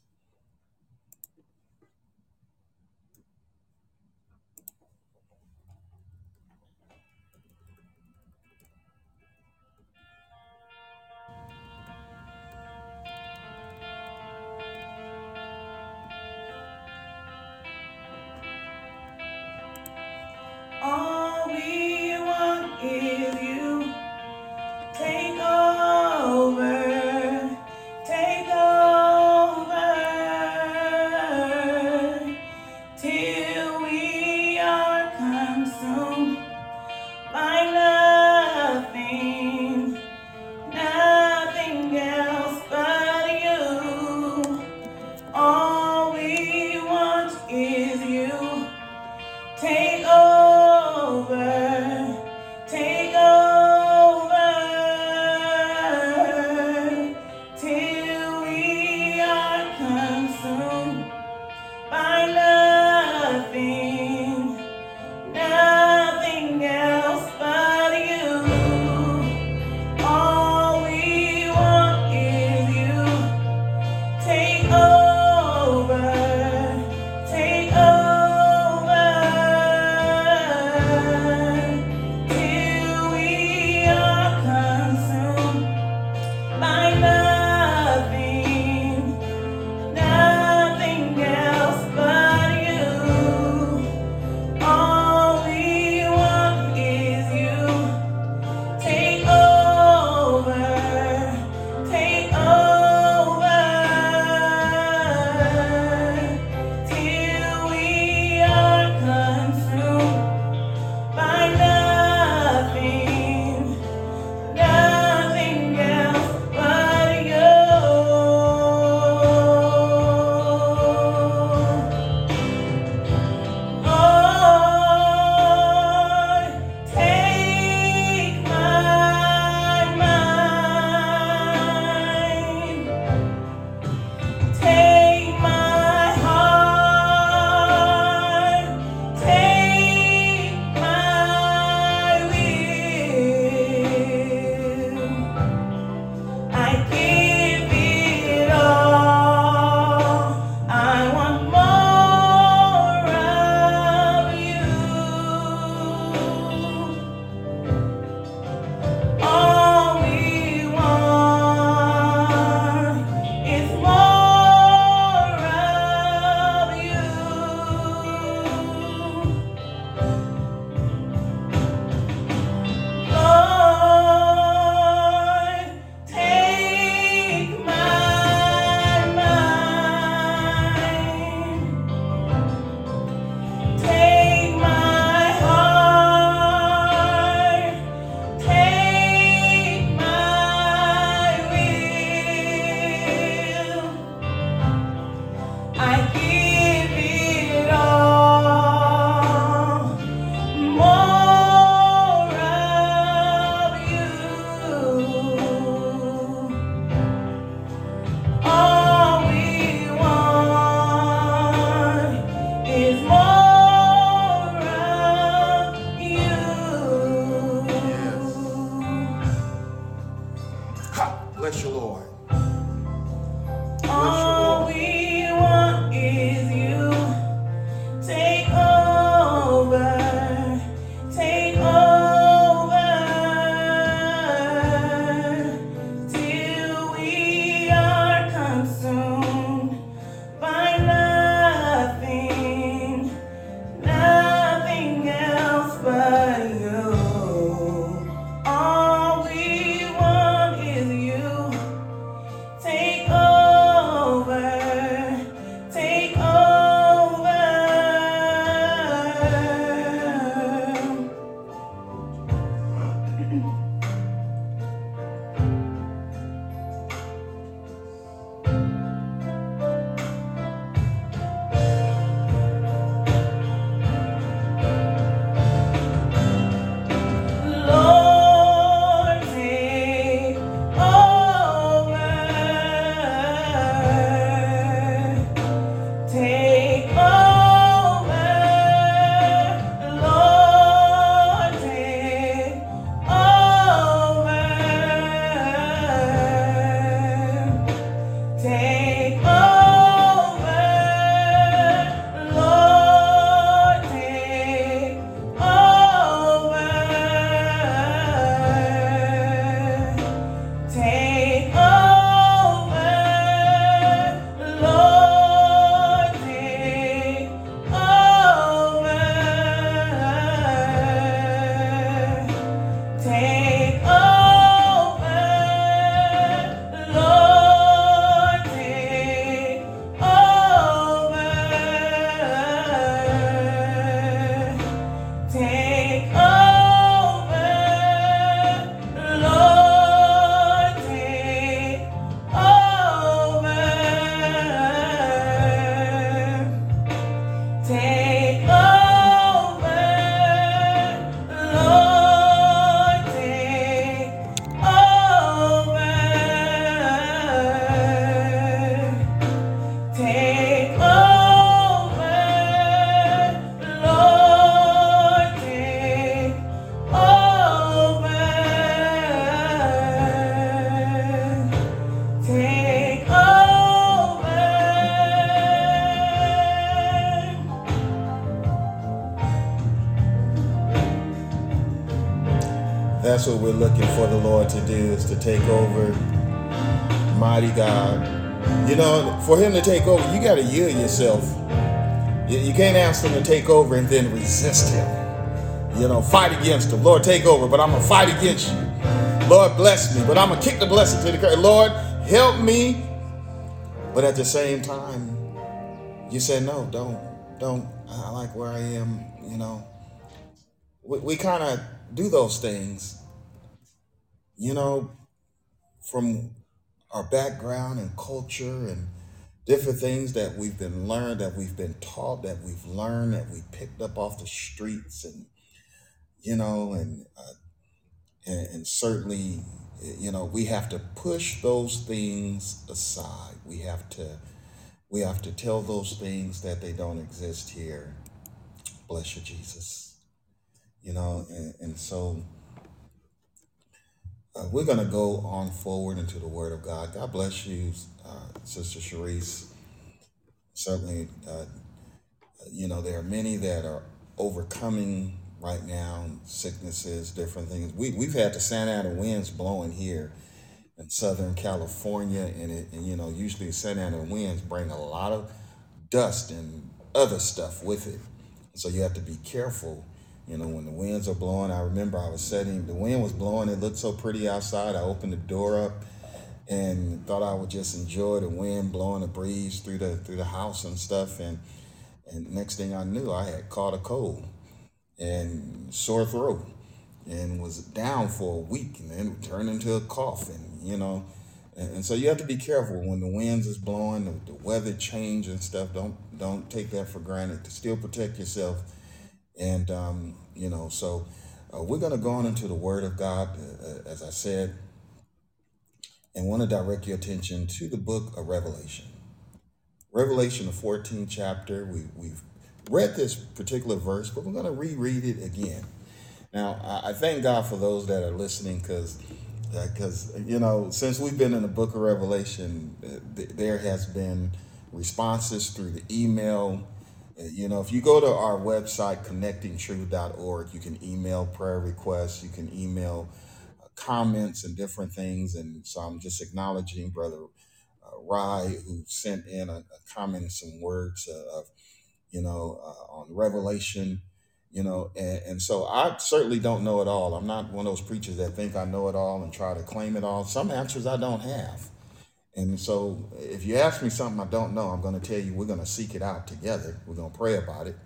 What 383.28 383.42
we're 383.42 383.54
looking 383.54 383.88
for 383.96 384.06
the 384.06 384.18
Lord 384.18 384.50
to 384.50 384.62
do 384.68 384.76
is 384.76 385.04
to 385.06 385.16
take 385.16 385.42
over, 385.44 385.92
mighty 387.18 387.50
God. 387.54 388.06
You 388.70 388.76
know, 388.76 389.20
for 389.26 389.36
him 389.40 389.52
to 389.54 389.62
take 389.62 389.88
over, 389.88 390.04
you 390.14 390.22
got 390.22 390.36
to 390.36 390.44
yield 390.44 390.74
yourself. 390.74 391.24
You, 392.30 392.38
you 392.38 392.54
can't 392.54 392.78
ask 392.78 393.04
him 393.04 393.14
to 393.14 393.24
take 393.24 393.50
over 393.50 393.78
and 393.78 393.88
then 393.90 394.12
resist 394.14 394.76
him. 394.76 394.88
You 395.82 395.88
know, 395.88 396.04
fight 396.04 396.40
against 396.40 396.72
him. 396.72 396.84
Lord, 396.84 397.04
take 397.04 397.26
over, 397.26 397.48
but 397.48 397.60
I'm 397.60 397.72
going 397.72 397.82
to 397.82 397.88
fight 397.88 398.16
against 398.16 398.52
you. 398.54 398.60
Lord, 399.28 399.58
bless 399.58 399.98
me, 399.98 400.06
but 400.06 400.20
I'm 400.20 400.30
going 400.30 400.40
to 400.40 400.48
kick 400.48 400.60
the 400.60 400.68
blessing 400.68 401.04
to 401.04 401.12
the 401.12 401.18
curb. 401.18 401.40
Lord, 401.40 401.72
help 402.08 402.40
me. 402.40 402.86
But 403.96 404.04
at 404.04 404.16
the 404.16 404.26
same 404.26 404.62
time, 404.62 405.18
you 406.12 406.20
say, 406.20 406.42
no, 406.42 406.68
don't, 406.72 407.00
don't. 407.40 407.68
I 407.90 408.12
like 408.12 408.36
where 408.36 408.50
I 408.50 408.60
am, 408.60 409.04
you 409.28 409.38
know. 409.38 409.66
We, 410.84 411.00
we 411.00 411.16
kind 411.16 411.42
of 411.42 411.60
do 411.96 412.08
those 412.10 412.38
things, 412.38 413.02
you 414.38 414.54
know, 414.54 414.92
from 415.82 416.32
our 416.92 417.04
background 417.04 417.80
and 417.80 417.96
culture 417.98 418.68
and 418.68 418.88
different 419.46 419.80
things 419.80 420.14
that 420.14 420.36
we've 420.36 420.58
been 420.58 420.88
learned, 420.88 421.20
that 421.20 421.36
we've 421.36 421.56
been 421.56 421.76
taught, 421.76 422.24
that 422.24 422.42
we've 422.42 422.66
learned, 422.66 423.14
that 423.14 423.30
we 423.30 423.42
picked 423.52 423.82
up 423.82 423.98
off 423.98 424.20
the 424.20 424.28
streets, 424.28 425.06
and 425.06 425.26
you 426.22 426.36
know, 426.36 426.74
and 426.74 427.06
uh, 427.18 427.34
and, 428.26 428.48
and 428.48 428.68
certainly, 428.68 429.40
you 430.00 430.12
know, 430.12 430.26
we 430.26 430.46
have 430.46 430.70
to 430.70 430.80
push 430.96 431.42
those 431.42 431.84
things 431.88 432.64
aside. 432.70 433.36
We 433.46 433.60
have 433.60 433.90
to 433.92 434.18
we 434.90 435.02
have 435.02 435.22
to 435.24 435.32
tell 435.32 435.62
those 435.62 435.94
things 435.94 436.42
that 436.42 436.62
they 436.62 436.72
don't 436.72 437.00
exist 437.00 437.50
here. 437.50 437.94
Bless 438.88 439.16
you, 439.16 439.22
Jesus. 439.22 439.98
You 440.82 440.94
know, 440.94 441.26
and, 441.30 441.56
and 441.60 441.78
so 441.78 442.24
uh, 444.36 444.46
we're 444.52 444.66
going 444.66 444.80
to 444.80 444.86
go 444.86 445.18
on 445.22 445.50
forward 445.52 445.98
into 445.98 446.20
the 446.20 446.28
Word 446.28 446.54
of 446.54 446.64
God. 446.64 446.94
God 446.94 447.12
bless 447.12 447.46
you, 447.46 447.72
uh, 448.06 448.28
Sister 448.44 448.80
Sharice. 448.80 449.48
Certainly, 450.54 451.08
uh, 451.30 451.46
you 452.52 452.68
know, 452.68 452.82
there 452.82 453.00
are 453.00 453.04
many 453.04 453.38
that 453.38 453.66
are 453.66 453.84
overcoming 454.18 455.18
right 455.40 455.64
now 455.66 456.06
sicknesses, 456.26 457.12
different 457.12 457.50
things. 457.50 457.74
We, 457.74 457.92
we've 457.92 458.14
had 458.14 458.34
the 458.34 458.40
Santa 458.40 458.72
Ana 458.72 458.90
winds 458.90 459.30
blowing 459.30 459.72
here 459.72 460.12
in 460.78 460.90
Southern 460.90 461.36
California, 461.36 462.32
and, 462.40 462.52
it, 462.52 462.68
and 462.74 462.86
you 462.86 462.98
know, 462.98 463.10
usually 463.10 463.52
Santa 463.52 463.82
Ana 463.82 464.00
winds 464.00 464.42
bring 464.42 464.70
a 464.70 464.78
lot 464.78 465.12
of 465.12 465.32
dust 465.90 466.32
and 466.32 466.70
other 466.94 467.20
stuff 467.20 467.64
with 467.64 467.88
it. 467.88 468.00
So 468.56 468.70
you 468.70 468.82
have 468.82 468.94
to 468.96 469.02
be 469.02 469.18
careful. 469.24 469.86
You 470.28 470.38
know, 470.38 470.48
when 470.48 470.66
the 470.66 470.72
winds 470.72 471.08
are 471.08 471.14
blowing, 471.14 471.52
I 471.52 471.62
remember 471.62 472.00
I 472.00 472.10
was 472.10 472.22
sitting, 472.22 472.66
the 472.66 472.74
wind 472.74 473.04
was 473.04 473.14
blowing, 473.14 473.50
it 473.50 473.60
looked 473.60 473.78
so 473.78 473.94
pretty 473.94 474.28
outside. 474.28 474.76
I 474.76 474.82
opened 474.82 475.14
the 475.14 475.18
door 475.18 475.62
up 475.62 475.74
and 476.48 477.06
thought 477.06 477.24
I 477.24 477.34
would 477.36 477.50
just 477.50 477.78
enjoy 477.78 478.20
the 478.20 478.30
wind 478.30 478.72
blowing 478.72 479.02
the 479.02 479.08
breeze 479.08 479.60
through 479.60 479.78
the 479.80 479.98
through 479.98 480.18
the 480.18 480.26
house 480.26 480.64
and 480.64 480.78
stuff. 480.78 481.20
And 481.20 481.40
and 482.12 482.32
next 482.34 482.56
thing 482.56 482.74
I 482.74 482.84
knew, 482.84 483.12
I 483.12 483.26
had 483.26 483.50
caught 483.50 483.74
a 483.74 483.78
cold 483.78 484.26
and 484.98 485.74
sore 485.74 486.06
throat 486.06 486.46
and 487.10 487.42
was 487.42 487.60
down 487.60 488.08
for 488.08 488.36
a 488.36 488.40
week 488.40 488.80
and 488.80 488.90
then 488.90 489.16
turned 489.22 489.50
into 489.50 489.74
a 489.74 489.82
cough 489.82 490.30
and 490.30 490.62
you 490.64 490.78
know 490.78 491.06
and, 491.58 491.76
and 491.76 491.86
so 491.86 491.94
you 491.94 492.08
have 492.08 492.18
to 492.18 492.26
be 492.26 492.38
careful 492.38 492.82
when 492.82 493.00
the 493.00 493.08
winds 493.08 493.46
is 493.46 493.58
blowing 493.58 494.06
the, 494.06 494.32
the 494.32 494.38
weather 494.44 494.74
change 494.74 495.28
and 495.28 495.42
stuff 495.42 495.74
don't 495.74 495.96
don't 496.18 496.50
take 496.50 496.72
that 496.72 496.88
for 496.88 497.00
granted 497.00 497.44
to 497.44 497.52
still 497.52 497.76
protect 497.76 498.18
yourself 498.18 498.64
and 499.40 499.72
um, 499.72 500.16
you 500.36 500.50
know 500.50 500.70
so 500.70 501.08
uh, 501.54 501.62
we're 501.64 501.80
going 501.80 501.92
to 501.92 501.98
go 501.98 502.12
on 502.12 502.26
into 502.26 502.48
the 502.48 502.56
word 502.56 502.84
of 502.84 502.98
god 502.98 503.30
uh, 503.38 503.68
uh, 503.68 503.92
as 503.92 504.04
i 504.04 504.10
said 504.10 504.56
and 506.16 506.26
want 506.26 506.42
to 506.42 506.48
direct 506.48 506.88
your 506.88 506.98
attention 506.98 507.46
to 507.48 507.68
the 507.68 507.78
book 507.78 508.18
of 508.18 508.28
revelation. 508.28 508.86
Revelation 509.92 510.46
the 510.46 510.52
14th 510.52 511.08
chapter 511.10 511.66
we, 511.66 511.84
we've 511.96 512.22
read 512.70 512.96
this 512.96 513.16
particular 513.16 513.76
verse 513.78 514.10
but 514.10 514.24
we're 514.24 514.34
going 514.34 514.46
to 514.46 514.52
reread 514.52 515.06
it 515.06 515.24
again. 515.24 515.64
Now, 516.34 516.60
I, 516.64 516.90
I 516.90 516.94
thank 516.94 517.24
God 517.24 517.46
for 517.46 517.58
those 517.58 517.88
that 517.88 518.04
are 518.04 518.12
listening 518.12 518.60
because 518.60 519.02
because 519.74 520.14
you 520.26 520.40
know 520.40 520.70
since 520.72 521.00
we've 521.00 521.18
been 521.18 521.34
in 521.34 521.42
the 521.42 521.48
book 521.48 521.76
of 521.76 521.82
revelation 521.82 522.76
uh, 522.86 523.00
th- 523.16 523.30
there 523.30 523.58
has 523.58 523.86
been 523.86 524.32
responses 524.74 525.50
through 525.52 525.72
the 525.72 525.84
email 525.90 526.68
Uh, 526.68 526.75
you 527.18 527.48
know 527.48 527.62
if 527.62 527.72
you 527.72 527.82
go 527.82 528.00
to 528.00 528.08
our 528.08 528.38
website 528.38 529.06
connectingtruth.org 529.06 530.54
you 530.54 530.60
can 530.60 530.82
email 530.84 531.26
prayer 531.26 531.60
requests 531.60 532.24
you 532.24 532.30
can 532.30 532.52
email 532.54 533.08
uh, 533.64 533.68
comments 533.76 534.44
and 534.44 534.58
different 534.58 534.92
things 534.92 535.36
and 535.36 535.66
so 535.66 535.82
i'm 535.82 536.00
just 536.00 536.22
acknowledging 536.22 536.90
brother 536.90 537.24
uh, 537.86 538.02
Rye, 538.02 538.58
who 538.68 538.84
sent 538.88 539.28
in 539.28 539.50
a, 539.50 539.58
a 539.58 539.94
comment 539.94 540.24
and 540.24 540.32
some 540.32 540.62
words 540.62 541.08
of 541.08 541.46
you 542.16 542.22
know, 542.22 542.62
uh, 542.64 542.94
on 542.94 543.08
Revelation, 543.10 544.02
you 544.52 544.64
know, 544.64 544.92
and, 544.96 545.22
and 545.28 545.42
so 545.42 545.66
I 545.66 545.98
certainly 545.98 546.40
don't 546.40 546.64
know 546.64 546.82
it 546.82 546.88
all. 546.88 547.14
I'm 547.14 547.28
not 547.28 547.52
one 547.52 547.68
of 547.68 547.72
those 547.74 547.82
preachers 547.82 548.16
that 548.18 548.32
think 548.32 548.56
I 548.56 548.64
know 548.64 548.88
it 548.88 548.96
all 548.96 549.22
and 549.24 549.34
try 549.34 549.54
to 549.54 549.64
claim 549.64 549.98
it 549.98 550.04
all. 550.06 550.24
Some 550.24 550.50
answers 550.50 550.88
I 550.88 550.98
don't 550.98 551.20
have. 551.22 551.70
And 552.36 552.60
so 552.60 553.10
if 553.20 553.46
you 553.46 553.58
ask 553.58 553.84
me 553.84 553.90
something 553.90 554.20
I 554.22 554.30
don't 554.30 554.54
know, 554.54 554.70
I'm 554.70 554.82
going 554.82 555.00
to 555.00 555.06
tell 555.06 555.20
you 555.20 555.34
we're 555.34 555.46
going 555.46 555.60
to 555.60 555.66
seek 555.66 555.96
it 555.96 556.02
out 556.02 556.28
together. 556.28 556.80
We're 556.86 556.96
going 556.96 557.12
to 557.12 557.18
pray 557.18 557.38
about 557.38 557.68
it. 557.68 557.78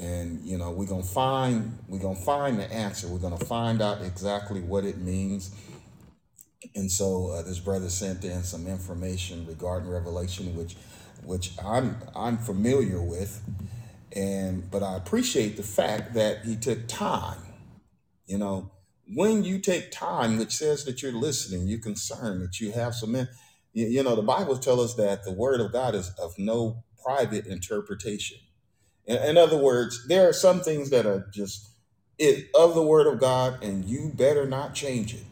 And 0.00 0.40
you 0.44 0.58
know, 0.58 0.70
we're 0.72 0.86
going 0.86 1.02
to 1.02 1.08
find 1.08 1.78
we're 1.88 2.00
going 2.00 2.16
to 2.16 2.22
find 2.22 2.58
the 2.58 2.72
answer. 2.72 3.08
We're 3.08 3.18
going 3.20 3.38
to 3.38 3.44
find 3.44 3.82
out 3.82 4.02
exactly 4.02 4.60
what 4.60 4.84
it 4.84 4.98
means. 4.98 5.54
And 6.76 6.90
so 6.90 7.30
uh, 7.30 7.42
this 7.42 7.58
brother 7.60 7.90
sent 7.90 8.24
in 8.24 8.42
some 8.44 8.66
information 8.66 9.46
regarding 9.46 9.90
Revelation 9.90 10.56
which 10.56 10.76
which 11.24 11.52
I'm 11.64 11.96
I'm 12.16 12.38
familiar 12.38 13.02
with 13.02 13.42
and 14.16 14.70
but 14.70 14.82
I 14.82 14.96
appreciate 14.96 15.56
the 15.56 15.62
fact 15.62 16.14
that 16.14 16.44
he 16.44 16.56
took 16.56 16.88
time. 16.88 17.38
You 18.26 18.38
know, 18.38 18.72
when 19.14 19.44
you 19.44 19.58
take 19.58 19.90
time, 19.92 20.38
which 20.38 20.52
says 20.52 20.84
that 20.84 21.02
you're 21.02 21.12
listening, 21.12 21.68
you're 21.68 21.80
concerned, 21.80 22.42
that 22.42 22.60
you 22.60 22.72
have 22.72 22.94
some, 22.94 23.14
in- 23.16 23.28
you, 23.72 23.86
you 23.86 24.02
know, 24.02 24.16
the 24.16 24.22
Bible 24.22 24.58
tells 24.58 24.80
us 24.80 24.94
that 24.94 25.24
the 25.24 25.32
word 25.32 25.60
of 25.60 25.72
God 25.72 25.94
is 25.94 26.10
of 26.20 26.38
no 26.38 26.82
private 27.04 27.46
interpretation. 27.46 28.38
In, 29.06 29.16
in 29.16 29.38
other 29.38 29.56
words, 29.58 30.06
there 30.08 30.28
are 30.28 30.32
some 30.32 30.60
things 30.60 30.90
that 30.90 31.06
are 31.06 31.28
just 31.32 31.70
it 32.18 32.50
of 32.54 32.74
the 32.74 32.82
word 32.82 33.06
of 33.06 33.18
God, 33.18 33.62
and 33.62 33.84
you 33.84 34.12
better 34.14 34.46
not 34.46 34.74
change 34.74 35.14
it. 35.14 35.24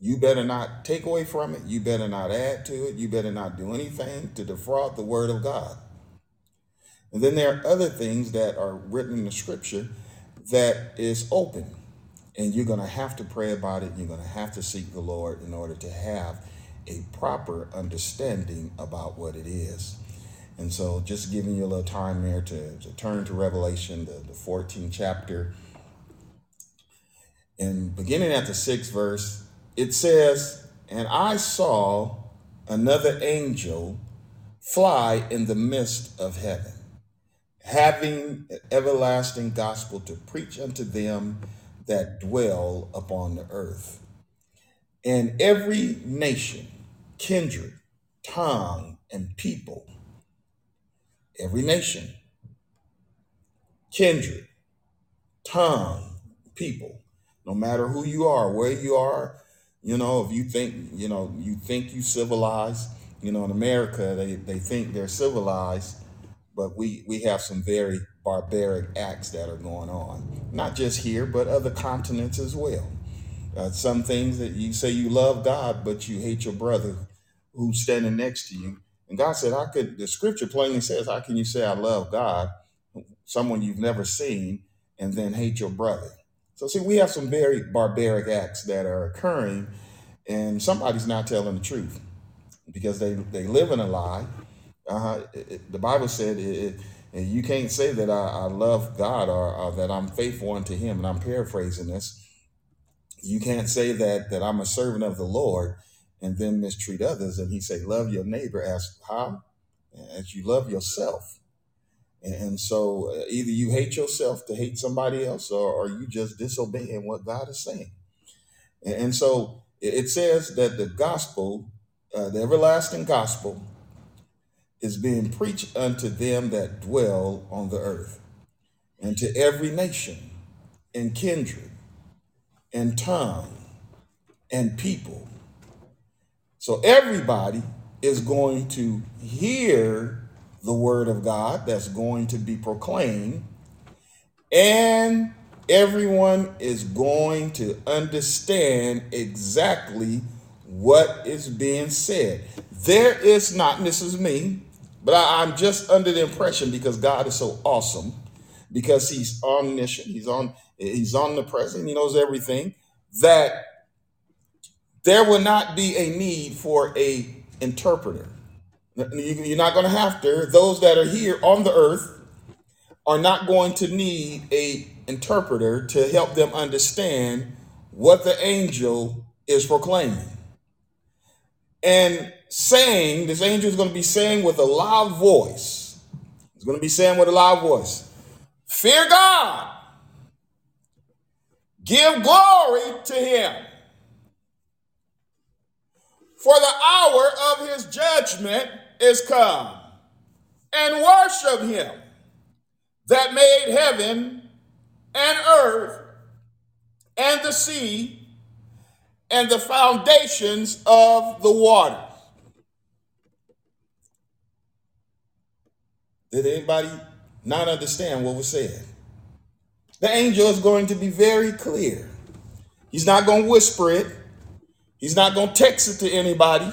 You 0.00 0.16
better 0.16 0.44
not 0.44 0.84
take 0.84 1.04
away 1.04 1.24
from 1.24 1.54
it. 1.54 1.62
You 1.66 1.80
better 1.80 2.08
not 2.08 2.30
add 2.30 2.64
to 2.66 2.88
it. 2.88 2.94
You 2.94 3.08
better 3.08 3.32
not 3.32 3.56
do 3.56 3.74
anything 3.74 4.32
to 4.34 4.44
defraud 4.44 4.96
the 4.96 5.02
word 5.02 5.28
of 5.28 5.42
God. 5.42 5.76
And 7.12 7.22
then 7.22 7.34
there 7.34 7.54
are 7.56 7.66
other 7.66 7.88
things 7.88 8.32
that 8.32 8.56
are 8.56 8.74
written 8.76 9.18
in 9.18 9.24
the 9.24 9.32
scripture 9.32 9.88
that 10.50 10.92
is 10.98 11.28
open. 11.32 11.66
And 12.36 12.54
you're 12.54 12.64
going 12.64 12.80
to 12.80 12.86
have 12.86 13.16
to 13.16 13.24
pray 13.24 13.52
about 13.52 13.82
it. 13.82 13.92
You're 13.96 14.06
going 14.06 14.22
to 14.22 14.28
have 14.28 14.52
to 14.52 14.62
seek 14.62 14.92
the 14.92 15.00
Lord 15.00 15.42
in 15.42 15.52
order 15.52 15.74
to 15.74 15.90
have 15.90 16.38
a 16.88 17.16
proper 17.16 17.68
understanding 17.74 18.72
about 18.78 19.18
what 19.18 19.36
it 19.36 19.46
is. 19.46 19.96
And 20.56 20.72
so, 20.72 21.00
just 21.00 21.30
giving 21.30 21.54
you 21.54 21.64
a 21.64 21.66
little 21.66 21.84
time 21.84 22.22
there 22.22 22.40
to, 22.42 22.78
to 22.78 22.92
turn 22.96 23.24
to 23.26 23.32
Revelation, 23.32 24.06
the, 24.06 24.12
the 24.12 24.32
14th 24.32 24.90
chapter. 24.90 25.54
And 27.58 27.94
beginning 27.94 28.32
at 28.32 28.46
the 28.46 28.54
sixth 28.54 28.92
verse, 28.92 29.44
it 29.76 29.94
says, 29.94 30.66
And 30.88 31.06
I 31.08 31.36
saw 31.36 32.16
another 32.68 33.18
angel 33.22 33.98
fly 34.60 35.24
in 35.30 35.46
the 35.46 35.54
midst 35.54 36.18
of 36.20 36.38
heaven 36.38 36.72
having 37.68 38.46
an 38.48 38.58
everlasting 38.72 39.50
gospel 39.50 40.00
to 40.00 40.14
preach 40.14 40.58
unto 40.58 40.84
them 40.84 41.38
that 41.86 42.18
dwell 42.18 42.88
upon 42.94 43.36
the 43.36 43.46
earth. 43.50 44.00
And 45.04 45.40
every 45.40 45.98
nation, 46.04 46.66
kindred, 47.18 47.72
tongue, 48.26 48.98
and 49.10 49.36
people, 49.36 49.86
every 51.38 51.62
nation, 51.62 52.14
kindred, 53.90 54.46
tongue, 55.44 56.16
people. 56.54 57.02
No 57.46 57.54
matter 57.54 57.88
who 57.88 58.04
you 58.04 58.26
are, 58.26 58.52
where 58.52 58.72
you 58.72 58.94
are, 58.94 59.36
you 59.82 59.96
know, 59.96 60.24
if 60.24 60.32
you 60.32 60.44
think, 60.44 60.90
you 60.92 61.08
know, 61.08 61.34
you 61.38 61.56
think 61.56 61.94
you 61.94 62.02
civilized, 62.02 62.90
you 63.22 63.32
know, 63.32 63.44
in 63.44 63.50
America, 63.50 64.14
they, 64.14 64.34
they 64.34 64.58
think 64.58 64.92
they're 64.92 65.08
civilized, 65.08 65.96
but 66.54 66.76
we, 66.76 67.04
we 67.06 67.22
have 67.22 67.40
some 67.40 67.62
very 67.62 67.98
barbaric 68.24 68.96
acts 68.98 69.30
that 69.30 69.48
are 69.48 69.56
going 69.56 69.88
on. 69.88 70.48
Not 70.52 70.74
just 70.74 71.00
here, 71.00 71.24
but 71.24 71.46
other 71.48 71.70
continents 71.70 72.38
as 72.38 72.54
well. 72.54 72.92
Uh, 73.56 73.70
some 73.70 74.02
things 74.02 74.38
that 74.38 74.52
you 74.52 74.72
say 74.72 74.90
you 74.90 75.08
love 75.10 75.44
God, 75.44 75.84
but 75.84 76.08
you 76.08 76.20
hate 76.20 76.44
your 76.44 76.54
brother 76.54 76.96
who's 77.54 77.82
standing 77.82 78.16
next 78.16 78.48
to 78.48 78.56
you. 78.56 78.78
And 79.08 79.18
God 79.18 79.32
said, 79.32 79.52
I 79.52 79.66
could, 79.66 79.98
the 79.98 80.06
scripture 80.06 80.46
plainly 80.46 80.80
says, 80.80 81.06
how 81.06 81.20
can 81.20 81.36
you 81.36 81.44
say 81.44 81.64
I 81.64 81.72
love 81.74 82.10
God, 82.10 82.50
someone 83.24 83.62
you've 83.62 83.78
never 83.78 84.04
seen, 84.04 84.64
and 84.98 85.14
then 85.14 85.34
hate 85.34 85.60
your 85.60 85.70
brother? 85.70 86.10
So, 86.56 86.68
see, 86.68 86.80
we 86.80 86.96
have 86.96 87.10
some 87.10 87.30
very 87.30 87.62
barbaric 87.62 88.28
acts 88.28 88.64
that 88.64 88.86
are 88.86 89.06
occurring, 89.06 89.68
and 90.28 90.62
somebody's 90.62 91.06
not 91.06 91.26
telling 91.26 91.56
the 91.56 91.62
truth 91.64 92.00
because 92.72 92.98
they, 92.98 93.14
they 93.14 93.44
live 93.46 93.72
in 93.72 93.80
a 93.80 93.86
lie. 93.86 94.26
Uh, 94.88 95.22
it, 95.34 95.52
it- 95.52 95.72
the 95.72 95.78
Bible 95.78 96.08
said 96.08 96.38
it, 96.38 96.80
you 97.14 97.42
can't 97.42 97.70
say 97.70 97.92
that 97.92 98.10
I, 98.10 98.28
I 98.28 98.44
love 98.44 98.98
God 98.98 99.28
or, 99.28 99.54
or 99.54 99.72
that 99.76 99.90
I'm 99.90 100.08
faithful 100.08 100.52
unto 100.52 100.76
Him. 100.76 100.98
And 100.98 101.06
I'm 101.06 101.20
paraphrasing 101.20 101.88
this. 101.88 102.27
You 103.22 103.40
can't 103.40 103.68
say 103.68 103.92
that 103.92 104.30
that 104.30 104.42
I'm 104.42 104.60
a 104.60 104.66
servant 104.66 105.04
of 105.04 105.16
the 105.16 105.24
Lord 105.24 105.76
and 106.20 106.38
then 106.38 106.60
mistreat 106.60 107.02
others. 107.02 107.38
And 107.38 107.52
He 107.52 107.60
say, 107.60 107.80
love 107.80 108.12
your 108.12 108.24
neighbor 108.24 108.62
as 108.62 108.98
how 109.08 109.42
as 110.16 110.34
you 110.34 110.44
love 110.44 110.70
yourself. 110.70 111.38
And, 112.22 112.58
so 112.58 113.10
uh, 113.12 113.24
either 113.30 113.50
you 113.50 113.70
hate 113.70 113.96
yourself 113.96 114.44
to 114.46 114.54
hate 114.54 114.76
somebody 114.76 115.24
else, 115.24 115.50
or, 115.50 115.72
or 115.72 115.88
you 115.88 116.06
just 116.08 116.38
disobeying 116.38 117.06
what 117.06 117.24
God 117.24 117.48
is 117.48 117.62
saying. 117.62 117.92
And, 118.82 118.94
and 118.94 119.14
so 119.14 119.62
it, 119.80 119.94
it 119.94 120.08
says 120.08 120.54
that 120.56 120.76
the 120.76 120.86
gospel, 120.86 121.70
uh, 122.14 122.30
the 122.30 122.42
everlasting 122.42 123.04
gospel, 123.04 123.62
is 124.80 124.96
being 124.96 125.30
preached 125.30 125.76
unto 125.76 126.08
them 126.08 126.50
that 126.50 126.80
dwell 126.80 127.46
on 127.50 127.68
the 127.70 127.78
earth, 127.78 128.20
and 129.00 129.16
to 129.18 129.36
every 129.36 129.70
nation, 129.70 130.30
and 130.94 131.14
kindred, 131.14 131.67
and 132.72 132.98
tongue, 132.98 133.56
and 134.50 134.78
people. 134.78 135.28
So 136.58 136.80
everybody 136.84 137.62
is 138.02 138.20
going 138.20 138.68
to 138.68 139.02
hear 139.20 140.28
the 140.62 140.72
word 140.72 141.08
of 141.08 141.24
God 141.24 141.66
that's 141.66 141.88
going 141.88 142.26
to 142.28 142.38
be 142.38 142.56
proclaimed, 142.56 143.44
and 144.52 145.32
everyone 145.68 146.54
is 146.58 146.84
going 146.84 147.50
to 147.52 147.80
understand 147.86 149.02
exactly 149.12 150.22
what 150.66 151.26
is 151.26 151.48
being 151.48 151.90
said. 151.90 152.44
There 152.72 153.18
is 153.18 153.54
not, 153.54 153.82
this 153.84 154.02
is 154.02 154.18
me, 154.18 154.62
but 155.04 155.14
I, 155.14 155.42
I'm 155.42 155.56
just 155.56 155.90
under 155.90 156.12
the 156.12 156.22
impression 156.22 156.70
because 156.70 156.96
God 156.96 157.26
is 157.26 157.34
so 157.34 157.58
awesome, 157.64 158.12
because 158.72 159.08
He's 159.08 159.42
omniscient, 159.42 160.08
He's 160.08 160.28
on, 160.28 160.52
He's 160.78 161.14
omnipresent, 161.14 161.86
He 161.88 161.94
knows 161.94 162.16
everything, 162.16 162.74
that 163.20 163.52
there 165.04 165.24
will 165.24 165.40
not 165.40 165.76
be 165.76 165.96
a 165.96 166.16
need 166.16 166.54
for 166.54 166.96
a 166.98 167.26
interpreter. 167.60 168.28
You- 168.96 169.06
You're 169.14 169.56
not 169.56 169.74
going 169.74 169.84
to 169.86 169.90
have 169.90 170.20
to. 170.22 170.46
Those 170.46 170.80
that 170.80 170.98
are 170.98 171.04
here 171.04 171.38
on 171.42 171.64
the 171.64 171.72
earth 171.74 172.20
are 173.06 173.18
not 173.18 173.46
going 173.46 173.74
to 173.74 173.88
need 173.88 174.42
a 174.52 174.88
interpreter 175.06 175.86
to 175.86 176.08
help 176.08 176.34
them 176.34 176.52
understand 176.54 177.56
what 177.92 178.24
the 178.24 178.38
angel 178.44 179.24
is 179.46 179.66
proclaiming 179.66 180.28
and 181.82 182.32
saying. 182.48 183.26
This 183.26 183.42
angel 183.42 183.70
is 183.70 183.76
going 183.76 183.88
to 183.88 183.94
be 183.94 184.02
saying 184.02 184.44
with 184.44 184.58
a 184.58 184.64
loud 184.64 185.16
voice. 185.16 185.98
He's 186.54 186.64
going 186.64 186.76
to 186.78 186.82
be 186.82 186.88
saying 186.88 187.18
with 187.18 187.28
a 187.28 187.32
loud 187.32 187.60
voice, 187.62 188.08
"Fear 188.66 189.08
God, 189.08 189.77
give 191.88 192.22
glory 192.22 193.00
to 193.04 193.14
Him, 193.14 193.52
for 196.36 196.54
the 196.54 196.72
hour 196.90 197.30
of 197.50 197.68
His 197.68 197.86
judgment 197.86 198.70
is 199.00 199.22
come, 199.22 199.74
and 200.72 201.02
worship 201.02 201.62
Him." 201.62 202.02
that 203.08 203.32
made 203.32 203.66
heaven 203.70 204.42
and 205.14 205.38
earth 205.48 206.00
and 207.16 207.40
the 207.42 207.52
sea 207.52 208.26
and 209.30 209.50
the 209.50 209.58
foundations 209.58 210.82
of 210.86 211.42
the 211.42 211.50
water. 211.50 212.04
Did 216.30 216.46
anybody 216.46 216.90
not 217.44 217.68
understand 217.68 218.24
what 218.24 218.36
was 218.36 218.48
said? 218.48 218.84
The 220.00 220.08
angel 220.10 220.46
is 220.48 220.60
going 220.60 220.86
to 220.88 220.94
be 220.94 221.08
very 221.10 221.52
clear. 221.52 222.08
He's 222.90 223.06
not 223.06 223.26
going 223.26 223.44
to 223.44 223.48
whisper 223.48 223.90
it. 223.90 224.06
He's 224.98 225.16
not 225.16 225.34
going 225.34 225.48
to 225.48 225.54
text 225.54 225.88
it 226.02 226.06
to 226.06 226.12
anybody. 226.12 226.72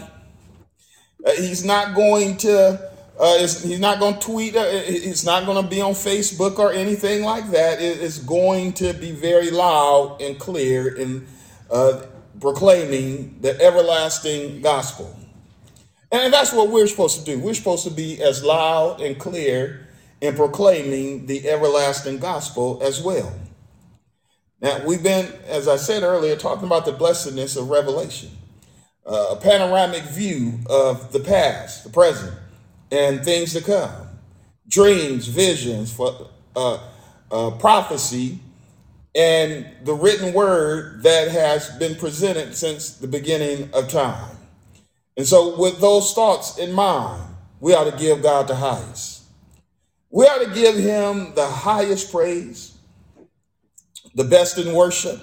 Uh, 1.26 1.32
he's 1.38 1.66
not 1.66 1.96
going 1.96 2.38
to. 2.38 2.92
Uh, 3.20 3.38
he's 3.40 3.80
not 3.80 4.00
going 4.00 4.16
to 4.16 4.20
tweet. 4.20 4.56
Uh, 4.56 4.60
it- 4.60 5.04
it's 5.06 5.24
not 5.24 5.46
going 5.46 5.62
to 5.64 5.70
be 5.70 5.82
on 5.82 5.94
Facebook 5.94 6.60
or 6.60 6.72
anything 6.74 7.24
like 7.24 7.50
that. 7.52 7.82
It- 7.82 8.02
it's 8.02 8.20
going 8.20 8.74
to 8.74 8.94
be 8.94 9.12
very 9.12 9.52
loud 9.52 10.22
and 10.22 10.38
clear 10.40 10.88
in 10.96 11.26
uh, 11.72 12.02
proclaiming 12.42 13.38
the 13.42 13.60
everlasting 13.62 14.62
gospel. 14.62 15.16
And 16.12 16.32
that's 16.34 16.54
what 16.54 16.70
we're 16.70 16.88
supposed 16.88 17.20
to 17.20 17.26
do. 17.26 17.40
We're 17.40 17.54
supposed 17.56 17.86
to 17.86 17.92
be 17.92 18.22
as 18.22 18.44
loud 18.44 19.02
and 19.02 19.18
clear 19.18 19.85
in 20.26 20.36
proclaiming 20.36 21.26
the 21.26 21.48
everlasting 21.50 22.20
gospel 22.20 22.80
as 22.84 23.02
well. 23.02 23.32
Now, 24.62 24.84
we've 24.86 25.04
been, 25.04 25.32
as 25.48 25.68
I 25.68 25.76
said 25.76 26.04
earlier, 26.04 26.36
talking 26.36 26.66
about 26.66 26.86
the 26.86 26.92
blessedness 26.92 27.56
of 27.56 27.70
revelation, 27.70 28.32
uh, 29.06 29.28
a 29.32 29.36
panoramic 29.36 30.04
view 30.04 30.60
of 30.68 31.12
the 31.12 31.20
past, 31.20 31.84
the 31.84 31.90
present, 31.90 32.36
and 32.92 33.24
things 33.24 33.54
to 33.54 33.62
come, 33.62 34.08
dreams, 34.68 35.28
visions, 35.28 35.94
for 35.94 36.30
uh, 36.56 36.80
uh, 37.32 37.52
prophecy, 37.52 38.40
and 39.14 39.68
the 39.84 39.94
written 39.94 40.34
word 40.34 41.04
that 41.04 41.30
has 41.30 41.70
been 41.78 41.96
presented 41.96 42.56
since 42.56 42.98
the 42.98 43.08
beginning 43.08 43.70
of 43.74 43.90
time. 43.90 44.36
And 45.18 45.26
so, 45.28 45.58
with 45.58 45.80
those 45.80 46.14
thoughts 46.14 46.58
in 46.58 46.74
mind, 46.74 47.24
we 47.60 47.74
ought 47.74 47.90
to 47.90 47.98
give 47.98 48.22
God 48.22 48.48
the 48.48 48.56
highest. 48.56 49.15
We 50.16 50.24
ought 50.28 50.46
to 50.46 50.54
give 50.54 50.78
Him 50.78 51.34
the 51.36 51.46
highest 51.46 52.10
praise, 52.10 52.78
the 54.16 54.24
best 54.24 54.58
in 54.58 54.74
worship. 54.74 55.20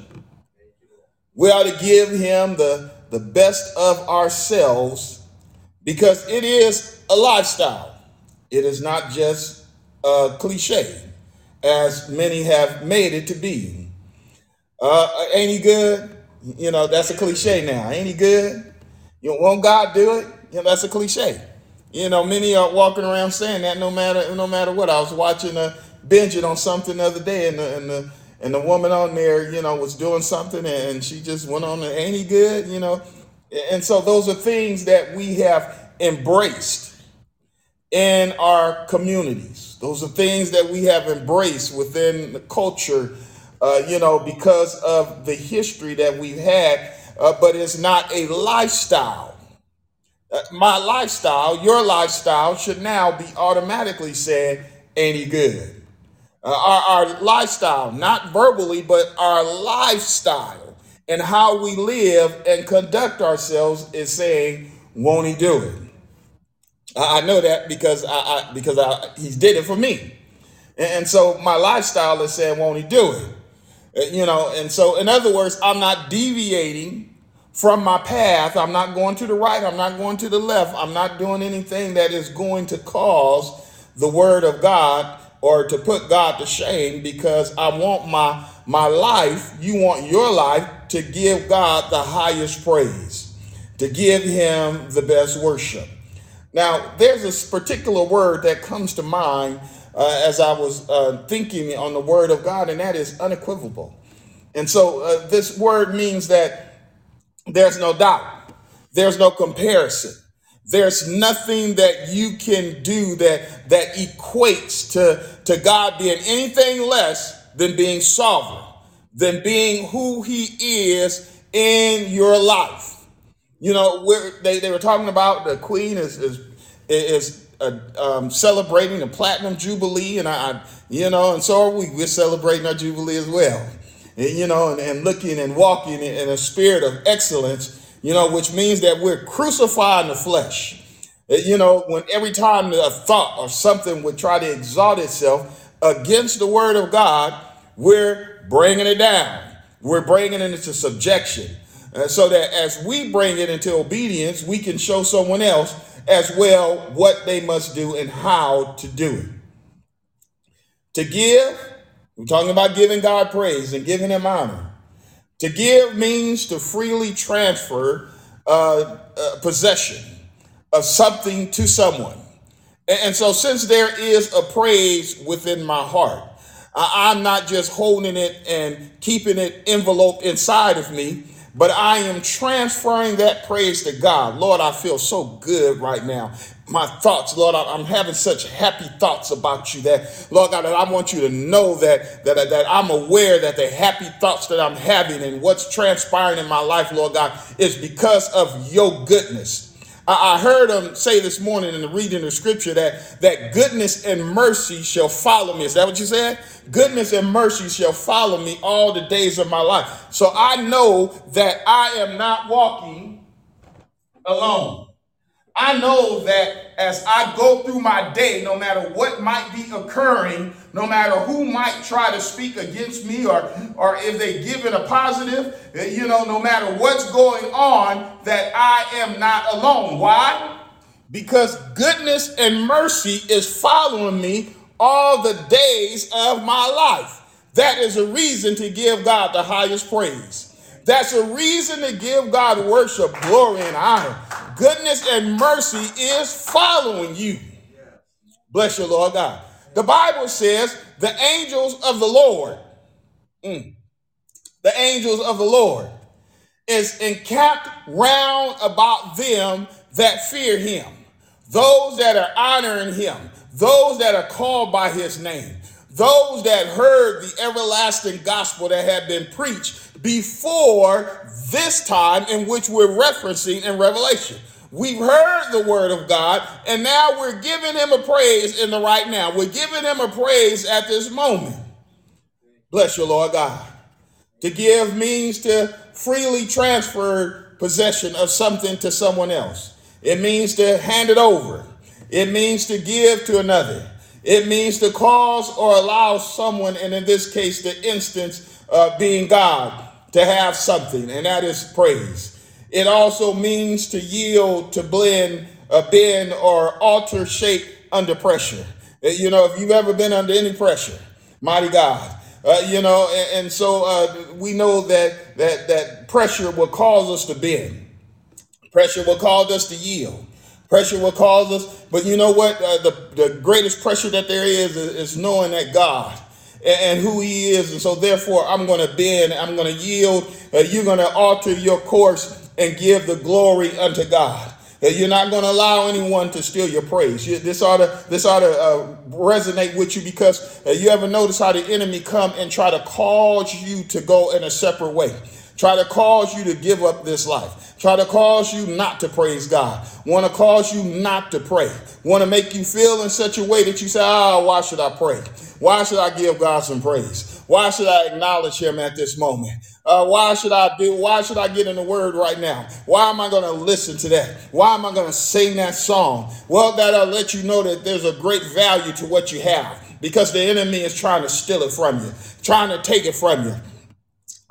We 1.35 1.50
ought 1.50 1.62
to 1.62 1.83
give 1.83 2.11
Him 2.11 2.57
the, 2.57 2.90
the 3.09 3.18
best 3.18 3.74
of 3.74 4.07
ourselves 4.07 5.22
because 5.83 6.28
it 6.28 6.44
is 6.44 7.02
a 7.09 7.16
lifestyle. 7.16 7.96
It 8.50 8.66
is 8.66 8.83
not 8.83 9.11
just 9.11 9.64
a 10.05 10.37
cliche, 10.38 11.02
as 11.62 12.11
many 12.11 12.42
have 12.42 12.85
made 12.85 13.14
it 13.14 13.28
to 13.28 13.35
be. 13.35 13.88
Uh, 14.78 15.09
ain't 15.33 15.52
he 15.52 15.59
good? 15.59 16.18
You 16.59 16.70
know, 16.70 16.87
that's 16.87 17.09
a 17.09 17.16
cliche 17.16 17.64
now. 17.64 17.88
Ain't 17.88 18.09
he 18.09 18.12
good? 18.12 18.74
You 19.22 19.31
know, 19.31 19.37
won't 19.40 19.62
God 19.62 19.94
do 19.94 20.18
it? 20.18 20.26
You 20.50 20.59
know, 20.59 20.64
that's 20.64 20.85
a 20.85 20.88
cliche. 20.90 21.40
You 21.92 22.09
know, 22.09 22.24
many 22.24 22.55
are 22.55 22.72
walking 22.72 23.05
around 23.05 23.33
saying 23.33 23.62
that 23.62 23.78
no 23.78 23.90
matter 23.90 24.35
no 24.35 24.46
matter 24.46 24.72
what. 24.72 24.88
I 24.88 24.98
was 25.00 25.12
watching 25.12 25.57
a 25.57 25.76
binge 26.09 26.37
it 26.37 26.44
on 26.44 26.57
something 26.57 26.96
the 26.96 27.05
other 27.05 27.22
day, 27.22 27.48
and 27.48 27.59
the 27.59 27.76
and 27.76 27.90
the 27.90 28.11
and 28.40 28.55
the 28.55 28.61
woman 28.61 28.92
on 28.92 29.14
there, 29.14 29.52
you 29.52 29.61
know, 29.62 29.76
was 29.76 29.94
doing 29.94 30.22
something, 30.22 30.64
and 30.64 31.05
she 31.05 31.20
just 31.20 31.48
went 31.48 31.64
on. 31.64 31.83
and, 31.83 31.92
Ain't 31.92 32.16
he 32.16 32.24
good? 32.24 32.66
You 32.66 32.81
know, 32.81 33.02
and 33.70 33.85
so 33.85 34.00
those 34.00 34.28
are 34.28 34.35
things 34.35 34.87
that 34.87 35.14
we 35.14 35.35
have 35.37 35.90
embraced 36.00 36.94
in 37.90 38.33
our 38.38 38.87
communities. 38.87 39.76
Those 39.81 40.02
are 40.02 40.09
things 40.09 40.50
that 40.52 40.68
we 40.70 40.85
have 40.85 41.07
embraced 41.09 41.76
within 41.76 42.33
the 42.33 42.40
culture, 42.40 43.14
uh, 43.61 43.83
you 43.87 43.98
know, 43.98 44.18
because 44.18 44.74
of 44.83 45.26
the 45.26 45.35
history 45.35 45.94
that 45.94 46.16
we've 46.16 46.38
had, 46.38 46.94
uh, 47.20 47.35
but 47.38 47.55
it's 47.55 47.78
not 47.78 48.11
a 48.14 48.26
lifestyle. 48.28 49.37
Uh, 50.33 50.40
my 50.51 50.79
lifestyle, 50.79 51.62
your 51.62 51.85
lifestyle, 51.85 52.57
should 52.57 52.81
now 52.81 53.16
be 53.16 53.27
automatically 53.37 54.14
said, 54.14 54.64
any 54.97 55.27
good? 55.27 55.83
Uh, 56.42 56.49
our, 56.49 57.07
our 57.07 57.21
lifestyle, 57.21 57.92
not 57.92 58.31
verbally, 58.31 58.83
but 58.83 59.14
our 59.18 59.45
lifestyle 59.45 60.77
and 61.09 61.21
how 61.21 61.62
we 61.62 61.77
live 61.77 62.42
and 62.47 62.66
conduct 62.66 63.21
ourselves 63.21 63.92
is 63.92 64.11
saying, 64.11 64.73
won't 64.95 65.27
he 65.27 65.35
do 65.35 65.62
it? 65.62 65.75
I 66.97 67.18
I 67.18 67.27
know 67.27 67.40
that 67.40 67.68
because 67.68 68.05
I, 68.05 68.11
I 68.11 68.51
because 68.55 68.79
I, 68.79 69.09
he's 69.16 69.37
did 69.37 69.57
it 69.57 69.64
for 69.64 69.77
me. 69.77 70.16
And, 70.77 70.88
and 70.88 71.09
so 71.09 71.38
my 71.38 71.57
lifestyle 71.57 72.21
is 72.23 72.33
saying, 72.33 72.59
won't 72.59 72.79
he 72.79 72.83
do 72.83 73.12
it? 73.12 73.29
Uh, 73.97 74.11
You 74.11 74.27
know, 74.27 74.53
and 74.57 74.71
so 74.71 74.99
in 74.99 75.09
other 75.09 75.33
words, 75.35 75.59
I'm 75.62 75.81
not 75.81 76.11
deviating 76.11 77.12
from 77.53 77.85
my 77.85 77.99
path. 77.99 78.57
I'm 78.57 78.73
not 78.73 78.95
going 78.95 79.15
to 79.17 79.27
the 79.27 79.35
right. 79.35 79.62
I'm 79.62 79.77
not 79.77 79.99
going 79.99 80.17
to 80.19 80.29
the 80.29 80.38
left. 80.38 80.75
I'm 80.77 80.93
not 80.93 81.19
doing 81.19 81.43
anything 81.43 81.95
that 81.95 82.12
is 82.12 82.29
going 82.29 82.67
to 82.67 82.79
cause 82.79 83.69
the 83.97 84.09
word 84.09 84.45
of 84.45 84.61
God 84.62 85.21
or 85.41 85.67
to 85.67 85.79
put 85.79 86.09
God 86.09 86.38
to 86.38 86.47
shame 86.47 87.03
because 87.03 87.57
I 87.57 87.77
want 87.77 88.09
my 88.09 88.49
my 88.65 88.87
life, 88.87 89.57
you 89.61 89.77
want 89.77 90.09
your 90.09 90.33
life 90.33 90.69
to 90.88 91.03
give 91.03 91.49
God 91.49 91.91
the 91.91 92.01
highest 92.01 92.62
praise, 92.65 93.37
to 93.79 93.88
give 93.88 94.23
him 94.23 94.88
the 94.91 95.03
best 95.03 95.43
worship. 95.43 95.88
Now, 96.53 96.95
there's 96.97 97.23
this 97.23 97.49
particular 97.49 98.05
word 98.05 98.45
that 98.45 98.62
comes 98.62 98.95
to 98.95 99.03
mind 99.03 99.61
uh, 99.95 100.25
as 100.27 100.38
I 100.38 100.53
was 100.53 100.88
uh, 100.88 101.25
thinking 101.29 101.77
on 101.77 101.93
the 101.93 102.01
word 102.01 102.31
of 102.31 102.45
God, 102.45 102.69
and 102.69 102.79
that 102.81 102.95
is 102.95 103.19
unequivocal. 103.19 103.99
And 104.55 104.69
so 104.69 105.01
uh, 105.01 105.27
this 105.29 105.59
word 105.59 105.95
means 105.95 106.29
that 106.29 106.72
there's 107.46 107.78
no 107.78 107.92
doubt. 107.92 108.52
There's 108.92 109.18
no 109.18 109.31
comparison. 109.31 110.12
There's 110.66 111.09
nothing 111.09 111.74
that 111.74 112.09
you 112.11 112.37
can 112.37 112.83
do 112.83 113.16
that 113.16 113.68
that 113.68 113.94
equates 113.94 114.92
to, 114.92 115.22
to 115.44 115.61
God 115.61 115.98
being 115.98 116.18
anything 116.24 116.88
less 116.88 117.42
than 117.55 117.76
being 117.76 118.00
sovereign, 118.00 118.64
than 119.14 119.42
being 119.42 119.88
who 119.88 120.22
he 120.22 120.44
is 120.92 121.42
in 121.52 122.12
your 122.12 122.38
life. 122.38 123.07
You 123.61 123.72
know, 123.72 124.05
they, 124.42 124.61
they 124.61 124.70
were 124.70 124.78
talking 124.78 125.09
about 125.09 125.44
the 125.44 125.57
queen 125.57 125.96
is 125.96 126.18
is 126.18 126.40
is 126.88 127.48
uh, 127.61 127.78
um, 127.98 128.31
celebrating 128.31 128.98
the 128.98 129.07
platinum 129.07 129.57
jubilee, 129.57 130.18
and 130.18 130.28
I, 130.28 130.33
I, 130.50 130.62
you 130.90 131.09
know, 131.11 131.35
and 131.35 131.42
so 131.42 131.62
are 131.62 131.70
we. 131.70 131.88
We're 131.90 132.07
celebrating 132.07 132.66
our 132.66 132.74
jubilee 132.74 133.16
as 133.16 133.28
well, 133.28 133.64
you 134.16 134.46
know, 134.46 134.72
and, 134.72 134.81
and 134.81 135.05
looking 135.05 135.38
and 135.38 135.57
walking 135.57 136.01
in, 136.03 136.29
a 136.29 136.37
spirit 136.37 136.83
of 136.83 137.01
excellence. 137.07 137.79
You 138.03 138.12
know, 138.14 138.33
which 138.33 138.53
means 138.53 138.81
that 138.81 138.98
we're 138.98 139.25
crucifying 139.25 140.09
the 140.09 140.16
flesh. 140.16 140.83
You 141.29 141.57
know, 141.57 141.85
when 141.87 142.03
every 142.12 142.33
time 142.33 142.72
a 142.72 142.90
thought 142.90 143.38
or 143.38 143.48
something 143.48 144.03
would 144.03 144.18
try 144.18 144.40
to 144.40 144.53
exalt 144.53 144.98
itself 144.98 145.70
against 145.81 146.40
the 146.40 146.46
word 146.46 146.75
of 146.75 146.90
God, 146.90 147.33
we're 147.77 148.44
bringing 148.48 148.87
it 148.87 148.96
down. 148.96 149.40
We're 149.81 150.05
bringing 150.05 150.40
it 150.40 150.51
into 150.53 150.75
subjection. 150.75 151.57
Uh, 151.94 152.09
so 152.09 152.29
that 152.29 152.53
as 152.55 152.83
we 152.85 153.11
bring 153.11 153.38
it 153.38 153.51
into 153.51 153.75
obedience, 153.75 154.42
we 154.42 154.59
can 154.59 154.79
show 154.79 155.03
someone 155.03 155.42
else 155.42 155.75
as 156.09 156.35
well 156.37 156.79
what 156.92 157.25
they 157.27 157.40
must 157.40 157.75
do 157.75 157.96
and 157.96 158.09
how 158.09 158.72
to 158.79 158.88
do 158.88 159.11
it. 159.11 159.29
To 160.94 161.05
give, 161.05 161.72
we're 162.16 162.27
talking 162.27 162.51
about 162.51 162.77
giving 162.77 163.01
God 163.01 163.31
praise 163.31 163.72
and 163.72 163.85
giving 163.85 164.11
Him 164.11 164.27
honor. 164.27 164.70
To 165.40 165.48
give 165.48 165.96
means 165.96 166.46
to 166.46 166.59
freely 166.59 167.12
transfer 167.12 168.11
uh, 168.46 168.98
uh, 169.16 169.40
possession 169.40 170.05
of 170.72 170.85
something 170.85 171.51
to 171.53 171.66
someone. 171.66 172.16
And, 172.87 172.98
and 173.03 173.16
so, 173.16 173.33
since 173.33 173.66
there 173.66 173.98
is 173.98 174.33
a 174.35 174.42
praise 174.42 175.18
within 175.27 175.64
my 175.64 175.83
heart, 175.83 176.22
I, 176.75 177.11
I'm 177.11 177.22
not 177.22 177.46
just 177.46 177.72
holding 177.72 178.16
it 178.16 178.46
and 178.48 178.90
keeping 179.01 179.38
it 179.38 179.64
enveloped 179.66 180.22
inside 180.22 180.77
of 180.77 180.92
me, 180.92 181.25
but 181.55 181.70
I 181.70 181.98
am 181.98 182.22
transferring 182.22 183.16
that 183.16 183.46
praise 183.46 183.83
to 183.85 183.92
God. 184.01 184.38
Lord, 184.38 184.61
I 184.61 184.72
feel 184.72 184.98
so 184.98 185.25
good 185.25 185.79
right 185.79 186.05
now. 186.05 186.33
My 186.68 186.87
thoughts, 186.87 187.37
Lord, 187.37 187.55
I'm 187.55 187.85
having 187.85 188.14
such 188.14 188.48
happy 188.51 188.87
thoughts 188.98 189.31
about 189.31 189.75
you 189.75 189.83
that, 189.83 190.29
Lord 190.31 190.53
God, 190.53 190.64
that 190.64 190.75
I 190.75 190.90
want 190.90 191.12
you 191.12 191.20
to 191.22 191.29
know 191.29 191.75
that, 191.77 192.25
that, 192.25 192.37
that 192.37 192.66
I'm 192.68 192.90
aware 192.90 193.38
that 193.40 193.57
the 193.57 193.68
happy 193.68 194.07
thoughts 194.20 194.46
that 194.48 194.61
I'm 194.61 194.77
having 194.77 195.22
and 195.22 195.42
what's 195.42 195.72
transpiring 195.75 196.38
in 196.38 196.48
my 196.48 196.61
life, 196.61 196.92
Lord 196.92 197.14
God, 197.14 197.38
is 197.59 197.77
because 197.77 198.33
of 198.33 198.72
your 198.72 199.05
goodness. 199.05 199.68
I 200.09 200.35
I 200.35 200.38
heard 200.40 200.70
him 200.70 200.94
say 200.94 201.20
this 201.20 201.40
morning 201.40 201.75
in 201.75 201.81
the 201.83 201.88
reading 201.88 202.25
of 202.25 202.33
scripture 202.33 202.75
that 202.75 203.20
that 203.20 203.53
goodness 203.53 204.05
and 204.07 204.25
mercy 204.25 204.83
shall 204.83 205.09
follow 205.09 205.57
me. 205.57 205.64
Is 205.64 205.75
that 205.75 205.87
what 205.87 206.01
you 206.01 206.07
said? 206.07 206.38
Goodness 206.70 207.12
and 207.12 207.31
mercy 207.33 207.68
shall 207.68 207.92
follow 207.92 208.38
me 208.38 208.59
all 208.62 208.92
the 208.92 209.03
days 209.03 209.38
of 209.38 209.48
my 209.51 209.61
life. 209.61 210.07
So 210.11 210.33
I 210.35 210.57
know 210.62 211.09
that 211.35 211.62
I 211.66 211.88
am 211.98 212.18
not 212.18 212.48
walking 212.48 213.27
alone. 214.27 214.91
I 215.55 215.79
know 215.79 216.21
that 216.21 216.73
as 216.79 217.05
I 217.07 217.35
go 217.37 217.62
through 217.62 217.81
my 217.81 218.12
day, 218.12 218.43
no 218.43 218.59
matter 218.59 218.81
what 218.91 219.21
might 219.21 219.51
be 219.55 219.71
occurring, 219.75 220.55
no 220.73 220.87
matter 220.87 221.19
who 221.21 221.45
might 221.45 221.83
try 221.85 222.11
to 222.11 222.21
speak 222.21 222.57
against 222.57 223.05
me 223.05 223.27
or, 223.27 223.51
or 223.77 223.97
if 223.97 224.19
they 224.19 224.43
give 224.43 224.65
it 224.65 224.73
a 224.73 224.85
positive, 224.87 225.71
eh, 225.75 225.87
you 225.88 226.09
know, 226.09 226.25
no 226.25 226.41
matter 226.41 226.67
what's 226.79 227.11
going 227.12 227.45
on, 227.53 228.19
that 228.25 228.53
I 228.55 228.85
am 229.01 229.21
not 229.21 229.53
alone. 229.53 229.99
Why? 229.99 230.61
Because 231.11 231.57
goodness 231.75 232.35
and 232.37 232.67
mercy 232.67 233.21
is 233.33 233.61
following 233.61 234.21
me 234.21 234.55
all 234.81 235.23
the 235.23 235.35
days 235.51 236.11
of 236.15 236.43
my 236.43 236.67
life. 236.67 237.19
That 237.55 237.77
is 237.79 237.99
a 237.99 238.07
reason 238.07 238.55
to 238.57 238.71
give 238.71 239.05
God 239.05 239.35
the 239.35 239.43
highest 239.43 239.91
praise. 239.91 240.49
That's 240.87 241.12
a 241.12 241.35
reason 241.35 241.81
to 241.83 241.97
give 241.97 242.33
God 242.33 242.67
worship, 242.67 243.12
glory, 243.21 243.61
and 243.61 243.77
honor. 243.77 244.17
Goodness 244.57 245.07
and 245.09 245.37
mercy 245.38 246.03
is 246.03 246.33
following 246.51 247.17
you. 247.17 247.38
Bless 248.51 248.79
your 248.79 248.88
Lord 248.88 249.15
God. 249.15 249.43
The 249.75 249.83
Bible 249.83 250.29
says 250.29 250.79
the 250.99 251.15
angels 251.21 251.75
of 251.83 251.99
the 251.99 252.07
Lord, 252.07 252.59
mm, 253.45 253.75
the 254.62 254.79
angels 254.79 255.21
of 255.21 255.38
the 255.38 255.45
Lord 255.45 255.88
is 256.69 256.99
encamped 257.01 257.69
round 257.88 258.57
about 258.62 259.17
them 259.17 259.67
that 259.95 260.29
fear 260.29 260.59
him, 260.59 260.87
those 261.51 261.99
that 261.99 262.17
are 262.17 262.31
honoring 262.37 262.95
him, 262.95 263.17
those 263.55 263.99
that 263.99 264.15
are 264.15 264.29
called 264.29 264.71
by 264.73 264.91
his 264.91 265.19
name, 265.19 265.57
those 265.94 266.42
that 266.44 266.66
heard 266.68 267.22
the 267.22 267.42
everlasting 267.42 268.20
gospel 268.24 268.68
that 268.68 268.85
had 268.85 269.09
been 269.09 269.26
preached 269.33 270.02
before 270.02 271.31
this 271.50 271.87
time 271.87 272.24
in 272.31 272.48
which 272.48 272.68
we're 272.68 272.88
referencing 272.88 273.62
in 273.62 273.78
Revelation. 273.78 274.38
We've 274.70 274.98
heard 274.98 275.52
the 275.52 275.68
word 275.68 275.90
of 275.90 276.09
God, 276.09 276.48
and 276.66 276.83
now 276.83 277.20
we're 277.20 277.40
giving 277.42 277.74
him 277.74 277.92
a 277.92 277.98
praise 277.98 278.59
in 278.59 278.70
the 278.70 278.81
right 278.81 279.07
now. 279.09 279.37
We're 279.37 279.52
giving 279.52 279.85
him 279.85 280.00
a 280.00 280.09
praise 280.09 280.64
at 280.64 280.88
this 280.88 281.11
moment. 281.11 281.57
Bless 282.70 282.96
you, 282.96 283.05
Lord 283.05 283.33
God. 283.33 283.62
To 284.40 284.50
give 284.50 284.96
means 284.96 285.40
to 285.40 285.68
freely 285.92 286.46
transfer 286.46 287.55
possession 287.59 288.16
of 288.16 288.31
something 288.31 288.78
to 288.78 288.90
someone 288.90 289.31
else. 289.31 289.74
It 290.00 290.20
means 290.20 290.55
to 290.55 290.78
hand 290.78 291.11
it 291.11 291.18
over. 291.18 291.66
It 292.09 292.33
means 292.33 292.66
to 292.66 292.78
give 292.78 293.26
to 293.26 293.40
another. 293.40 293.91
It 294.25 294.49
means 294.49 294.79
to 294.81 294.91
cause 294.93 295.57
or 295.57 295.77
allow 295.77 296.19
someone, 296.19 296.77
and 296.77 296.95
in 296.95 297.05
this 297.05 297.33
case, 297.33 297.63
the 297.63 297.89
instance 297.89 298.65
uh, 298.71 298.97
being 298.99 299.29
God, 299.29 299.89
to 300.13 300.25
have 300.25 300.57
something, 300.57 301.11
and 301.11 301.27
that 301.27 301.45
is 301.45 301.65
praise. 301.75 302.39
It 302.71 302.87
also 302.87 303.35
means 303.35 303.89
to 303.89 304.01
yield, 304.01 304.73
to 304.75 304.83
blend, 304.83 305.47
uh, 305.71 305.91
bend, 305.91 306.33
or 306.35 306.79
alter 306.83 307.27
shape 307.27 307.65
under 307.93 308.15
pressure. 308.15 308.65
Uh, 309.05 309.09
You 309.09 309.31
know, 309.31 309.47
if 309.47 309.61
you've 309.61 309.71
ever 309.73 309.93
been 309.95 310.13
under 310.13 310.33
any 310.35 310.53
pressure, 310.53 310.99
mighty 311.41 311.69
God. 311.69 312.19
Uh, 312.45 312.63
you 312.69 312.83
know, 312.83 313.09
and, 313.15 313.41
and 313.45 313.53
so 313.53 313.85
uh, 313.87 314.35
we 314.35 314.53
know 314.55 314.83
that 314.83 315.37
that 315.39 315.69
that 315.69 316.09
pressure 316.09 316.51
will 316.53 316.69
cause 316.69 317.11
us 317.11 317.27
to 317.27 317.39
bend. 317.41 317.87
Pressure 318.73 319.05
will 319.07 319.19
cause 319.19 319.51
us 319.53 319.69
to 319.69 319.77
yield. 319.77 320.27
Pressure 320.73 320.99
will 321.01 321.13
cause 321.13 321.53
us, 321.53 321.87
but 321.93 322.07
you 322.07 322.17
know 322.19 322.33
what? 322.33 322.57
Uh, 322.63 322.79
the 322.85 322.93
the 323.17 323.41
greatest 323.43 323.83
pressure 323.85 324.11
that 324.11 324.29
there 324.29 324.47
is 324.47 324.77
is, 324.77 324.97
is 324.97 325.19
knowing 325.19 325.53
that 325.53 325.75
God 325.75 326.19
and, 326.67 326.79
who 327.01 327.21
He 327.23 327.51
is, 327.53 327.73
and 327.73 327.83
so 327.83 327.97
therefore 327.97 328.47
I'm 328.49 328.67
going 328.67 328.87
to 328.87 328.97
bend. 328.97 329.35
I'm 329.35 329.57
going 329.57 329.75
to 329.75 329.81
yield. 329.83 330.25
Uh, 330.55 330.61
you're 330.61 330.85
going 330.85 330.99
to 331.01 331.11
alter 331.15 331.53
your 331.53 331.81
course 331.83 332.51
and 332.59 332.79
give 332.79 333.07
the 333.07 333.17
glory 333.17 333.79
unto 333.79 334.05
God. 334.07 334.55
Uh, 334.83 334.89
You're 334.89 335.11
not 335.11 335.31
going 335.31 335.45
to 335.45 335.51
allow 335.51 335.89
anyone 335.89 336.31
to 336.33 336.43
steal 336.43 336.69
your 336.69 336.83
praise. 336.83 337.29
You- 337.29 337.41
This 337.41 337.63
ought 337.63 337.79
to 337.79 338.05
this 338.11 338.27
ought 338.27 338.41
to 338.41 338.51
uh, 338.53 338.97
resonate 339.11 339.77
with 339.77 339.97
you 339.97 340.03
because 340.03 340.67
uh, 340.67 340.73
you 340.73 340.91
ever 340.91 341.09
notice 341.09 341.41
how 341.41 341.53
the 341.53 341.65
enemy 341.73 342.01
come 342.01 342.33
and 342.39 342.51
try 342.51 342.71
to 342.71 342.81
cause 342.81 343.55
you 343.63 343.85
to 343.87 344.03
go 344.03 344.37
in 344.37 344.45
a 344.45 344.51
separate 344.51 344.93
way, 344.95 345.15
try 345.62 345.77
to 345.77 345.85
cause 345.85 346.37
you 346.37 346.42
to 346.42 346.61
give 346.61 346.83
up 346.83 347.05
this 347.05 347.25
life, 347.25 347.79
try 347.79 347.94
to 347.94 348.05
cause 348.05 348.53
you 348.53 348.66
not 348.75 348.98
to 348.98 349.09
praise 349.09 349.46
God, 349.46 349.87
want 350.05 350.27
to 350.27 350.33
cause 350.33 350.75
you 350.75 350.83
not 351.01 351.31
to 351.31 351.38
pray, 351.38 351.70
want 352.03 352.20
to 352.20 352.27
make 352.29 352.53
you 352.53 352.64
feel 352.64 353.01
in 353.05 353.09
such 353.09 353.38
a 353.38 353.44
way 353.44 353.62
that 353.62 353.81
you 353.81 353.87
say, 353.87 354.01
"Ah, 354.03 354.42
why 354.44 354.61
should 354.61 354.81
I 354.81 354.90
pray? 354.96 355.22
Why 355.61 355.85
should 355.85 356.01
I 356.01 356.11
give 356.18 356.40
God 356.40 356.64
some 356.64 356.83
praise? 356.83 357.44
Why 357.46 357.70
should 357.70 357.87
I 357.87 358.07
acknowledge 358.07 358.59
Him 358.59 358.81
at 358.81 358.96
this 358.96 359.16
moment? 359.16 359.53
Uh, 359.87 360.05
why 360.07 360.35
should 360.35 360.51
I 360.51 360.77
do? 360.77 360.96
Why 360.96 361.22
should 361.22 361.38
I 361.38 361.46
get 361.46 361.68
in 361.68 361.77
the 361.77 361.83
Word 361.85 362.16
right 362.16 362.40
now? 362.40 362.66
Why 362.87 363.09
am 363.09 363.20
I 363.20 363.31
going 363.31 363.44
to 363.44 363.53
listen 363.53 363.96
to 363.98 364.09
that? 364.09 364.37
Why 364.51 364.75
am 364.75 364.85
I 364.85 364.92
going 364.92 365.07
to 365.07 365.12
sing 365.12 365.55
that 365.59 365.77
song? 365.77 366.33
Well, 366.48 366.72
that'll 366.72 367.07
let 367.07 367.35
you 367.35 367.44
know 367.44 367.62
that 367.62 367.85
there's 367.85 368.05
a 368.05 368.14
great 368.20 368.42
value 368.46 368.92
to 368.94 369.07
what 369.07 369.31
you 369.31 369.40
have. 369.42 369.79
because 370.01 370.33
the 370.33 370.40
enemy 370.42 370.79
is 370.81 370.92
trying 370.96 371.22
to 371.22 371.29
steal 371.29 371.62
it 371.62 371.70
from 371.70 372.01
you, 372.01 372.12
trying 372.42 372.68
to 372.70 372.83
take 372.83 373.05
it 373.05 373.14
from 373.14 373.44
you 373.46 373.55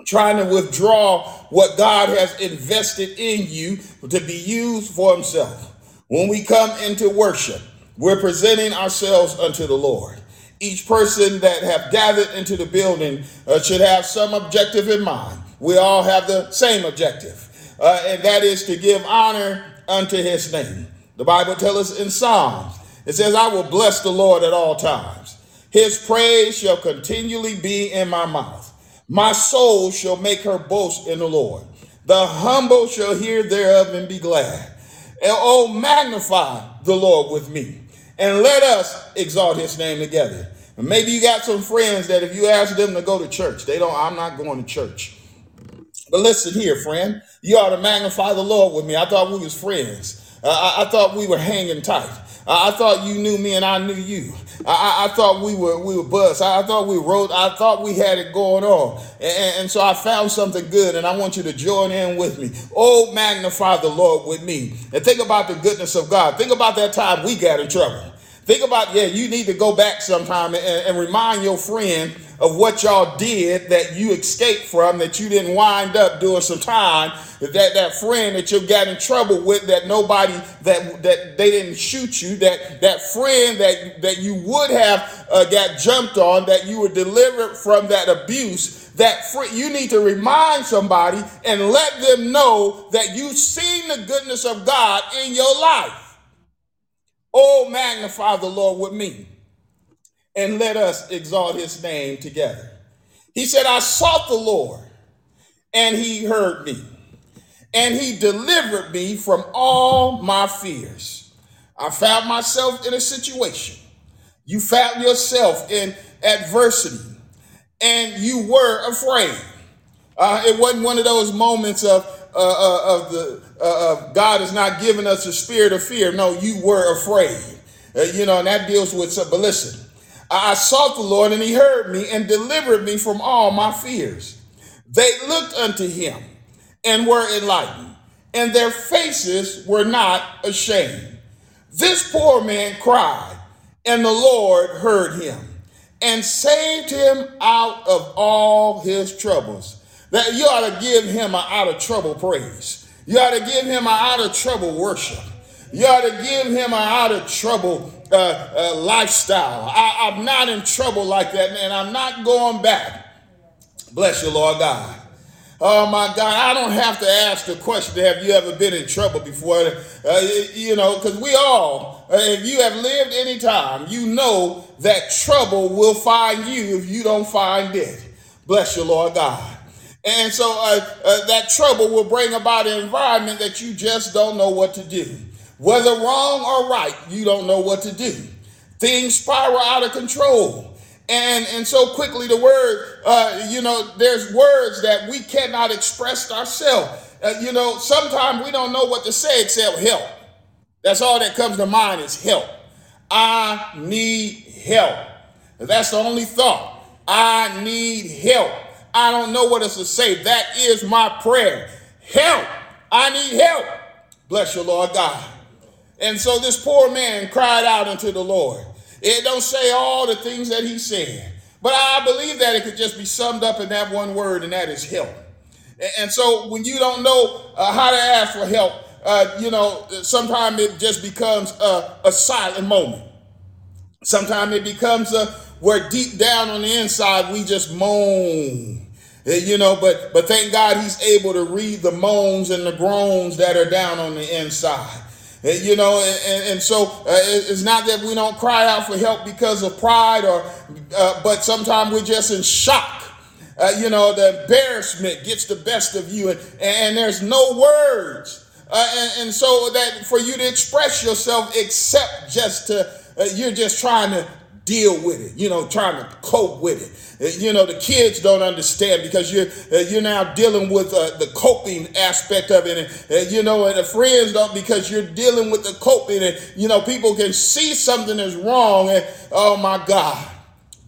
trying 0.06 0.38
to 0.38 0.46
withdraw 0.46 1.28
what 1.50 1.78
God 1.78 2.10
has 2.10 2.40
invested 2.40 3.18
in 3.18 3.46
you 3.48 3.78
to 4.10 4.20
be 4.20 4.38
used 4.38 4.92
for 4.92 5.14
himself. 5.14 5.68
When 6.08 6.28
we 6.28 6.44
come 6.44 6.72
into 6.82 7.10
worship, 7.10 7.62
we're 7.98 8.20
presenting 8.20 8.74
ourselves 8.74 9.40
unto 9.40 9.68
the 9.68 9.78
Lord. 9.78 10.20
Each 10.60 10.88
person 10.88 11.40
that 11.40 11.64
have 11.64 11.92
gathered 11.92 12.30
into 12.36 12.56
the 12.56 12.66
building 12.66 13.24
uh, 13.48 13.60
should 13.60 13.82
have 13.82 14.06
some 14.06 14.34
objective 14.34 14.90
in 14.90 15.04
mind. 15.04 15.40
We 15.60 15.78
all 15.78 16.04
have 16.04 16.28
the 16.28 16.52
same 16.52 16.86
objective, 16.86 17.76
uh, 17.80 18.04
and 18.08 18.24
that 18.24 18.44
is 18.44 18.64
to 18.66 18.78
give 18.78 19.04
honor 19.06 19.64
unto 19.88 20.18
his 20.18 20.52
name. 20.52 20.88
The 21.18 21.24
Bible 21.24 21.56
tells 21.56 21.92
us 21.92 22.00
in 22.00 22.10
Psalms, 22.10 22.76
it 23.06 23.14
says, 23.14 23.36
I 23.36 23.48
will 23.48 23.64
bless 23.64 24.02
the 24.02 24.12
Lord 24.12 24.44
at 24.44 24.54
all 24.54 24.76
times. 24.76 25.38
His 25.70 26.04
praise 26.06 26.58
shall 26.58 26.78
continually 26.78 27.56
be 27.56 27.92
in 27.92 28.10
my 28.10 28.26
mouth. 28.26 28.71
My 29.12 29.34
soul 29.34 29.92
shall 29.92 30.16
make 30.16 30.40
her 30.44 30.58
boast 30.58 31.06
in 31.06 31.20
the 31.20 31.28
Lord. 31.28 31.64
The 32.06 32.26
humble 32.26 32.88
shall 32.88 33.14
hear 33.14 33.44
thereof 33.44 33.94
and 33.94 34.08
be 34.08 34.20
glad. 34.20 34.70
And 35.22 35.34
oh, 35.36 35.68
magnify 35.68 36.66
the 36.86 36.96
Lord 36.96 37.34
with 37.34 37.50
me. 37.50 37.82
And 38.18 38.38
let 38.38 38.64
us 38.64 39.12
exalt 39.18 39.58
his 39.58 39.78
name 39.78 40.00
together. 40.00 40.48
Maybe 40.78 41.12
you 41.12 41.22
got 41.22 41.44
some 41.44 41.62
friends 41.62 42.08
that 42.08 42.24
if 42.24 42.34
you 42.34 42.48
ask 42.48 42.78
them 42.78 42.94
to 42.94 43.02
go 43.02 43.20
to 43.20 43.28
church, 43.28 43.66
they 43.66 43.78
don't, 43.78 43.94
I'm 43.94 44.16
not 44.16 44.38
going 44.38 44.64
to 44.64 44.70
church. 44.70 45.18
But 46.10 46.22
listen 46.22 46.54
here, 46.54 46.78
friend. 46.78 47.22
You 47.42 47.58
ought 47.58 47.76
to 47.76 47.82
magnify 47.82 48.32
the 48.32 48.44
Lord 48.44 48.74
with 48.74 48.86
me. 48.86 48.96
I 48.96 49.10
thought 49.10 49.30
we 49.30 49.40
was 49.40 49.60
friends. 49.60 50.31
I, 50.44 50.86
I 50.86 50.86
thought 50.90 51.16
we 51.16 51.28
were 51.28 51.38
hanging 51.38 51.82
tight. 51.82 52.10
I, 52.48 52.70
I 52.70 52.72
thought 52.72 53.06
you 53.06 53.16
knew 53.16 53.38
me 53.38 53.56
and 53.56 53.66
I 53.66 53.78
knew 53.78 53.94
you. 53.94 54.34
I, 54.66 55.08
I, 55.10 55.16
thought 55.16 55.44
we 55.44 55.56
were 55.56 55.84
we 55.84 55.98
were 55.98 56.04
buds. 56.04 56.42
I, 56.42 56.62
thought 56.64 56.88
we 56.88 56.98
wrote. 56.98 57.32
I 57.32 57.56
thought 57.56 57.84
we 57.84 57.96
had 57.96 58.18
it 58.18 58.34
going 58.34 58.64
on. 58.64 59.02
And, 59.20 59.62
and 59.62 59.72
so 59.72 59.82
I 59.82 59.94
found 59.94 60.32
something 60.32 60.70
good, 60.70 60.96
and 60.96 61.06
I 61.06 61.16
want 61.18 61.36
you 61.36 61.44
to 61.44 61.54
join 61.54 61.92
in 61.92 62.18
with 62.18 62.40
me. 62.40 62.52
Oh, 62.76 63.12
magnify 63.14 63.78
the 63.78 63.90
Lord 63.90 64.28
with 64.28 64.44
me, 64.44 64.74
and 64.94 65.04
think 65.04 65.20
about 65.20 65.48
the 65.48 65.56
goodness 65.56 65.96
of 65.96 66.10
God. 66.10 66.38
Think 66.38 66.52
about 66.52 66.76
that 66.76 66.94
time 66.94 67.26
we 67.26 67.36
got 67.36 67.60
in 67.60 67.70
trouble. 67.70 68.12
Think 68.44 68.64
about 68.64 68.94
yeah. 68.94 69.06
You 69.06 69.30
need 69.30 69.46
to 69.48 69.54
go 69.54 69.76
back 69.76 70.02
sometime 70.02 70.54
and, 70.54 70.66
and 70.88 70.98
remind 70.98 71.44
your 71.44 71.58
friend 71.58 72.14
of 72.42 72.56
what 72.56 72.82
y'all 72.82 73.16
did 73.18 73.70
that 73.70 73.96
you 73.96 74.12
escaped 74.12 74.64
from, 74.64 74.98
that 74.98 75.20
you 75.20 75.30
didn't 75.30 75.54
wind 75.54 75.96
up 75.96 76.20
doing 76.20 76.42
some 76.42 76.60
time, 76.60 77.12
that 77.40 77.74
that 77.76 77.94
friend 77.94 78.36
that 78.36 78.52
you 78.52 78.68
got 78.68 78.88
in 78.88 78.98
trouble 78.98 79.40
with, 79.42 79.68
that 79.68 79.86
nobody 79.86 80.34
that 80.64 81.04
that 81.04 81.38
they 81.38 81.52
didn't 81.52 81.78
shoot 81.78 82.20
you, 82.20 82.36
that 82.38 82.82
that 82.82 83.00
friend 83.14 83.60
that 83.60 84.02
that 84.02 84.18
you 84.18 84.42
would 84.44 84.72
have 84.72 85.28
uh, 85.32 85.46
got 85.52 85.78
jumped 85.78 86.18
on, 86.18 86.48
that 86.48 86.66
you 86.66 86.82
were 86.82 86.90
delivered 86.90 87.56
from 87.56 87.88
that 87.88 88.10
abuse. 88.10 88.80
That 88.96 89.32
free, 89.32 89.48
you 89.54 89.72
need 89.72 89.92
to 89.92 90.00
remind 90.00 90.66
somebody 90.66 91.22
and 91.46 91.62
let 91.62 92.02
them 92.02 92.32
know 92.32 92.90
that 92.92 93.16
you've 93.16 93.38
seen 93.38 93.88
the 93.88 94.06
goodness 94.06 94.44
of 94.46 94.66
God 94.66 95.04
in 95.24 95.34
your 95.34 95.62
life. 95.62 96.18
Oh, 97.34 97.70
magnify 97.70 98.36
the 98.38 98.48
Lord 98.48 98.82
with 98.82 98.94
me 98.94 99.28
and 100.36 100.60
let 100.60 100.78
us 100.78 101.10
exalt 101.10 101.56
his 101.56 101.82
name 101.84 102.18
together. 102.18 102.72
He 103.34 103.46
said, 103.46 103.66
I 103.66 103.80
sought 103.80 104.28
the 104.28 104.36
Lord, 104.36 104.82
and 105.74 105.96
he 105.96 106.26
heard 106.26 106.66
me, 106.66 106.84
and 107.74 107.96
he 107.96 108.18
delivered 108.18 108.92
me 108.92 109.16
from 109.16 109.44
all 109.54 110.22
my 110.22 110.48
fears. 110.48 111.34
I 111.78 111.90
found 111.90 112.28
myself 112.28 112.86
in 112.86 112.94
a 112.94 113.00
situation. 113.00 113.78
You 114.46 114.60
found 114.60 115.02
yourself 115.02 115.72
in 115.72 115.96
adversity, 116.24 117.18
and 117.80 118.22
you 118.22 118.52
were 118.52 118.90
afraid. 118.90 119.36
Uh, 120.18 120.44
it 120.46 120.60
wasn't 120.60 120.84
one 120.84 120.98
of 120.98 121.06
those 121.06 121.32
moments 121.32 121.84
of 121.84 122.06
uh, 122.34 122.38
uh, 122.38 122.98
of 122.98 123.12
the 123.12 123.44
uh, 123.62 123.94
of 123.94 124.14
God 124.14 124.42
has 124.42 124.54
not 124.54 124.82
given 124.82 125.08
us 125.08 125.26
a 125.26 125.34
spirit 125.34 125.74
of 125.74 125.84
fear. 125.84 126.12
No, 126.12 126.38
you 126.40 126.62
were 126.64 126.94
afraid. 126.94 127.38
Uh, 127.96 128.04
you 128.14 128.26
know, 128.26 128.38
and 128.38 128.48
that 128.48 128.68
deals 128.68 128.94
with. 128.94 129.16
But 129.30 129.40
listen, 129.40 129.80
I 130.32 130.54
sought 130.54 130.96
the 130.96 131.02
Lord, 131.02 131.34
and 131.34 131.42
he 131.42 131.54
heard 131.54 131.92
me 131.92 132.08
and 132.10 132.28
delivered 132.28 132.86
me 132.86 132.98
from 132.98 133.20
all 133.20 133.52
my 133.52 133.72
fears. 133.72 134.42
They 134.88 135.10
looked 135.28 135.54
unto 135.56 135.88
him 135.88 136.18
and 136.86 137.06
were 137.06 137.28
enlightened, 137.38 137.96
and 138.34 138.54
their 138.54 138.72
faces 138.72 139.68
were 139.68 139.84
not 139.84 140.24
ashamed. 140.46 141.18
This 141.74 142.12
poor 142.12 142.44
man 142.44 142.78
cried, 142.82 143.38
and 143.86 144.04
the 144.06 144.12
Lord 144.12 144.70
heard 144.70 145.22
him 145.22 145.40
and 146.02 146.24
saved 146.24 146.90
him 146.90 147.28
out 147.42 147.88
of 147.88 148.14
all 148.16 148.82
his 148.82 149.18
troubles. 149.18 149.78
That 150.12 150.34
you 150.34 150.46
ought 150.46 150.74
to 150.74 150.82
give 150.82 151.06
him 151.06 151.36
an 151.36 151.44
out 151.48 151.68
of 151.68 151.80
trouble 151.80 152.16
praise. 152.16 152.90
You 153.06 153.20
ought 153.20 153.38
to 153.38 153.46
give 153.46 153.66
him 153.66 153.88
an 153.88 153.94
out 153.94 154.20
of 154.20 154.34
trouble 154.34 154.76
worship. 154.80 155.24
You 155.74 155.86
ought 155.86 156.02
to 156.02 156.24
give 156.24 156.48
him 156.48 156.74
an 156.74 156.74
out 156.74 157.12
of 157.12 157.28
trouble 157.30 157.94
uh, 158.12 158.16
uh, 158.56 158.76
lifestyle. 158.76 159.70
I, 159.74 160.12
I'm 160.12 160.26
not 160.26 160.50
in 160.50 160.64
trouble 160.64 161.06
like 161.06 161.32
that, 161.32 161.52
man. 161.52 161.72
I'm 161.72 161.94
not 161.94 162.26
going 162.26 162.62
back. 162.62 163.08
Bless 163.94 164.24
you, 164.24 164.32
Lord 164.32 164.60
God. 164.60 164.98
Oh 165.64 165.86
my 165.86 166.08
God, 166.16 166.34
I 166.34 166.56
don't 166.56 166.72
have 166.72 167.00
to 167.00 167.08
ask 167.08 167.46
the 167.46 167.56
question, 167.56 168.04
have 168.04 168.24
you 168.24 168.32
ever 168.32 168.56
been 168.56 168.74
in 168.74 168.88
trouble 168.88 169.20
before? 169.20 169.60
Uh, 170.04 170.28
you 170.56 170.76
know, 170.76 170.96
because 170.96 171.18
we 171.22 171.36
all, 171.36 172.08
uh, 172.12 172.18
if 172.18 172.44
you 172.44 172.60
have 172.62 172.76
lived 172.78 173.14
any 173.14 173.38
time, 173.38 173.86
you 173.88 174.08
know 174.08 174.68
that 174.80 175.12
trouble 175.12 175.70
will 175.70 175.94
find 175.94 176.48
you 176.48 176.78
if 176.78 176.90
you 176.90 177.04
don't 177.04 177.28
find 177.28 177.76
it. 177.76 178.04
Bless 178.48 178.76
you, 178.76 178.84
Lord 178.84 179.14
God. 179.14 179.58
And 180.04 180.34
so 180.34 180.52
uh, 180.52 180.80
uh, 181.06 181.26
that 181.28 181.50
trouble 181.50 181.90
will 181.90 182.06
bring 182.06 182.34
about 182.34 182.66
an 182.66 182.82
environment 182.82 183.38
that 183.38 183.62
you 183.62 183.76
just 183.76 184.16
don't 184.16 184.38
know 184.38 184.50
what 184.50 184.74
to 184.74 184.84
do. 184.84 185.16
Whether 185.62 185.92
wrong 185.92 186.42
or 186.42 186.72
right, 186.72 186.96
you 187.08 187.24
don't 187.24 187.46
know 187.46 187.60
what 187.60 187.84
to 187.84 187.94
do. 187.94 188.14
Things 188.80 189.14
spiral 189.14 189.60
out 189.60 189.84
of 189.84 189.92
control. 189.92 190.76
And, 191.08 191.46
and 191.52 191.68
so 191.68 191.94
quickly, 191.94 192.28
the 192.28 192.38
word, 192.38 193.02
uh, 193.06 193.48
you 193.52 193.62
know, 193.62 193.96
there's 193.98 194.34
words 194.34 194.82
that 194.82 195.08
we 195.08 195.20
cannot 195.20 195.72
express 195.72 196.32
ourselves. 196.32 197.16
Uh, 197.22 197.36
you 197.42 197.54
know, 197.54 197.78
sometimes 197.78 198.44
we 198.44 198.50
don't 198.50 198.74
know 198.74 198.86
what 198.86 199.06
to 199.06 199.12
say 199.12 199.44
except 199.44 199.78
help. 199.78 200.02
That's 200.84 201.04
all 201.04 201.20
that 201.20 201.36
comes 201.36 201.58
to 201.58 201.68
mind 201.68 202.02
is 202.02 202.24
help. 202.24 202.46
I 203.12 203.74
need 203.78 204.40
help. 204.66 205.10
That's 205.60 205.92
the 205.92 205.98
only 205.98 206.26
thought. 206.26 206.84
I 207.08 207.62
need 207.64 208.10
help. 208.10 208.52
I 208.96 209.12
don't 209.12 209.32
know 209.32 209.46
what 209.46 209.62
else 209.62 209.78
to 209.78 209.86
say. 209.86 210.24
That 210.24 210.58
is 210.58 210.84
my 210.84 211.20
prayer. 211.22 211.70
Help. 212.12 212.48
I 212.92 213.12
need 213.12 213.40
help. 213.40 213.66
Bless 214.28 214.56
you, 214.56 214.64
Lord 214.64 214.92
God. 214.94 215.31
And 216.02 216.20
so 216.20 216.40
this 216.40 216.62
poor 216.62 216.92
man 216.92 217.30
cried 217.30 217.64
out 217.64 217.88
unto 217.88 218.12
the 218.12 218.24
Lord. 218.24 218.66
It 219.02 219.24
don't 219.24 219.42
say 219.42 219.72
all 219.72 220.08
the 220.08 220.16
things 220.16 220.50
that 220.50 220.64
he 220.64 220.78
said, 220.78 221.32
but 221.62 221.74
I 221.74 222.04
believe 222.06 222.40
that 222.40 222.56
it 222.56 222.64
could 222.64 222.78
just 222.78 222.98
be 222.98 223.06
summed 223.06 223.44
up 223.44 223.60
in 223.60 223.70
that 223.70 223.92
one 223.92 224.16
word, 224.16 224.44
and 224.44 224.52
that 224.52 224.70
is 224.70 224.84
help. 224.84 225.10
And 226.00 226.12
so 226.12 226.48
when 226.50 226.64
you 226.66 226.78
don't 226.78 227.02
know 227.02 227.42
uh, 227.56 227.72
how 227.74 227.92
to 227.92 227.98
ask 227.98 228.34
for 228.34 228.46
help, 228.46 228.74
uh, 229.04 229.38
you 229.40 229.50
know, 229.50 229.88
sometimes 230.04 230.60
it 230.60 230.78
just 230.80 231.02
becomes 231.02 231.52
a, 231.60 231.98
a 232.06 232.12
silent 232.12 232.68
moment. 232.68 233.04
Sometimes 234.04 234.54
it 234.54 234.64
becomes 234.64 235.14
a 235.14 235.28
where 235.60 235.90
deep 235.90 236.18
down 236.18 236.50
on 236.50 236.62
the 236.62 236.82
inside 236.82 237.32
we 237.32 237.44
just 237.44 237.74
moan. 237.74 238.88
Uh, 239.26 239.32
You 239.32 239.58
know, 239.58 239.78
but 239.80 240.12
but 240.14 240.28
thank 240.28 240.52
God 240.52 240.78
he's 240.78 241.02
able 241.02 241.34
to 241.34 241.46
read 241.46 241.82
the 241.82 241.92
moans 241.92 242.50
and 242.50 242.66
the 242.66 242.72
groans 242.74 243.38
that 243.38 243.56
are 243.56 243.70
down 243.70 244.00
on 244.00 244.16
the 244.16 244.42
inside. 244.42 245.01
Uh, 245.44 245.50
You 245.50 245.76
know, 245.76 246.04
and, 246.28 246.44
and 246.52 246.62
so 246.62 246.86
uh, 246.86 247.18
it's 247.50 247.64
not 247.64 247.86
that 247.88 248.02
we 248.02 248.14
don't 248.14 248.38
cry 248.38 248.68
out 248.68 248.86
for 248.86 248.98
help 248.98 249.26
because 249.26 249.64
of 249.64 249.80
pride, 249.80 250.24
or, 250.26 250.44
uh, 250.96 251.22
but 251.24 251.44
sometimes 251.44 251.92
we're 251.92 252.04
just 252.04 252.32
in 252.32 252.44
shock. 252.44 253.04
Uh, 253.58 253.72
you 253.80 253.90
know, 253.90 254.14
the 254.14 254.42
embarrassment 254.42 255.24
gets 255.24 255.46
the 255.46 255.56
best 255.56 255.96
of 255.96 256.12
you, 256.12 256.30
and, 256.30 256.40
and 256.62 256.98
there's 256.98 257.22
no 257.22 257.58
words. 257.60 258.46
Uh, 258.70 258.88
and, 258.98 259.12
and 259.24 259.34
so 259.34 259.70
that 259.74 260.06
for 260.06 260.20
you 260.20 260.34
to 260.34 260.48
express 260.48 261.04
yourself, 261.04 261.52
except 261.56 262.32
just 262.32 262.68
to, 262.68 262.90
you're 263.36 263.52
just 263.52 263.82
trying 263.82 264.10
to 264.12 264.26
deal 264.72 264.96
with 265.06 265.20
it, 265.20 265.38
you 265.38 265.50
know, 265.50 265.68
trying 265.68 265.98
to 266.02 266.08
cope 266.22 266.62
with 266.62 266.80
it. 266.82 266.92
Uh, 267.20 267.38
You 267.46 267.52
know, 267.52 267.66
the 267.66 267.80
kids 267.92 268.22
don't 268.22 268.42
understand 268.42 269.04
because 269.04 269.34
you're 269.34 269.48
uh, 269.74 269.84
you're 269.90 270.02
now 270.02 270.34
dealing 270.34 270.70
with 270.70 270.94
uh, 270.94 271.18
the 271.18 271.28
coping 271.36 271.84
aspect 271.98 272.52
of 272.52 272.66
it, 272.66 272.78
and 272.78 272.88
uh, 273.12 273.30
you 273.30 273.44
know, 273.44 273.68
and 273.68 273.78
the 273.78 273.84
friends 273.84 274.32
don't 274.32 274.54
because 274.54 274.90
you're 274.90 275.10
dealing 275.24 275.52
with 275.52 275.64
the 275.64 275.74
coping, 275.82 276.24
and 276.24 276.36
you 276.56 276.70
know, 276.70 276.82
people 276.82 277.16
can 277.16 277.34
see 277.34 277.74
something 277.74 278.18
is 278.18 278.36
wrong, 278.36 278.90
and 278.90 279.06
oh 279.32 279.58
my 279.58 279.84
God, 279.86 280.26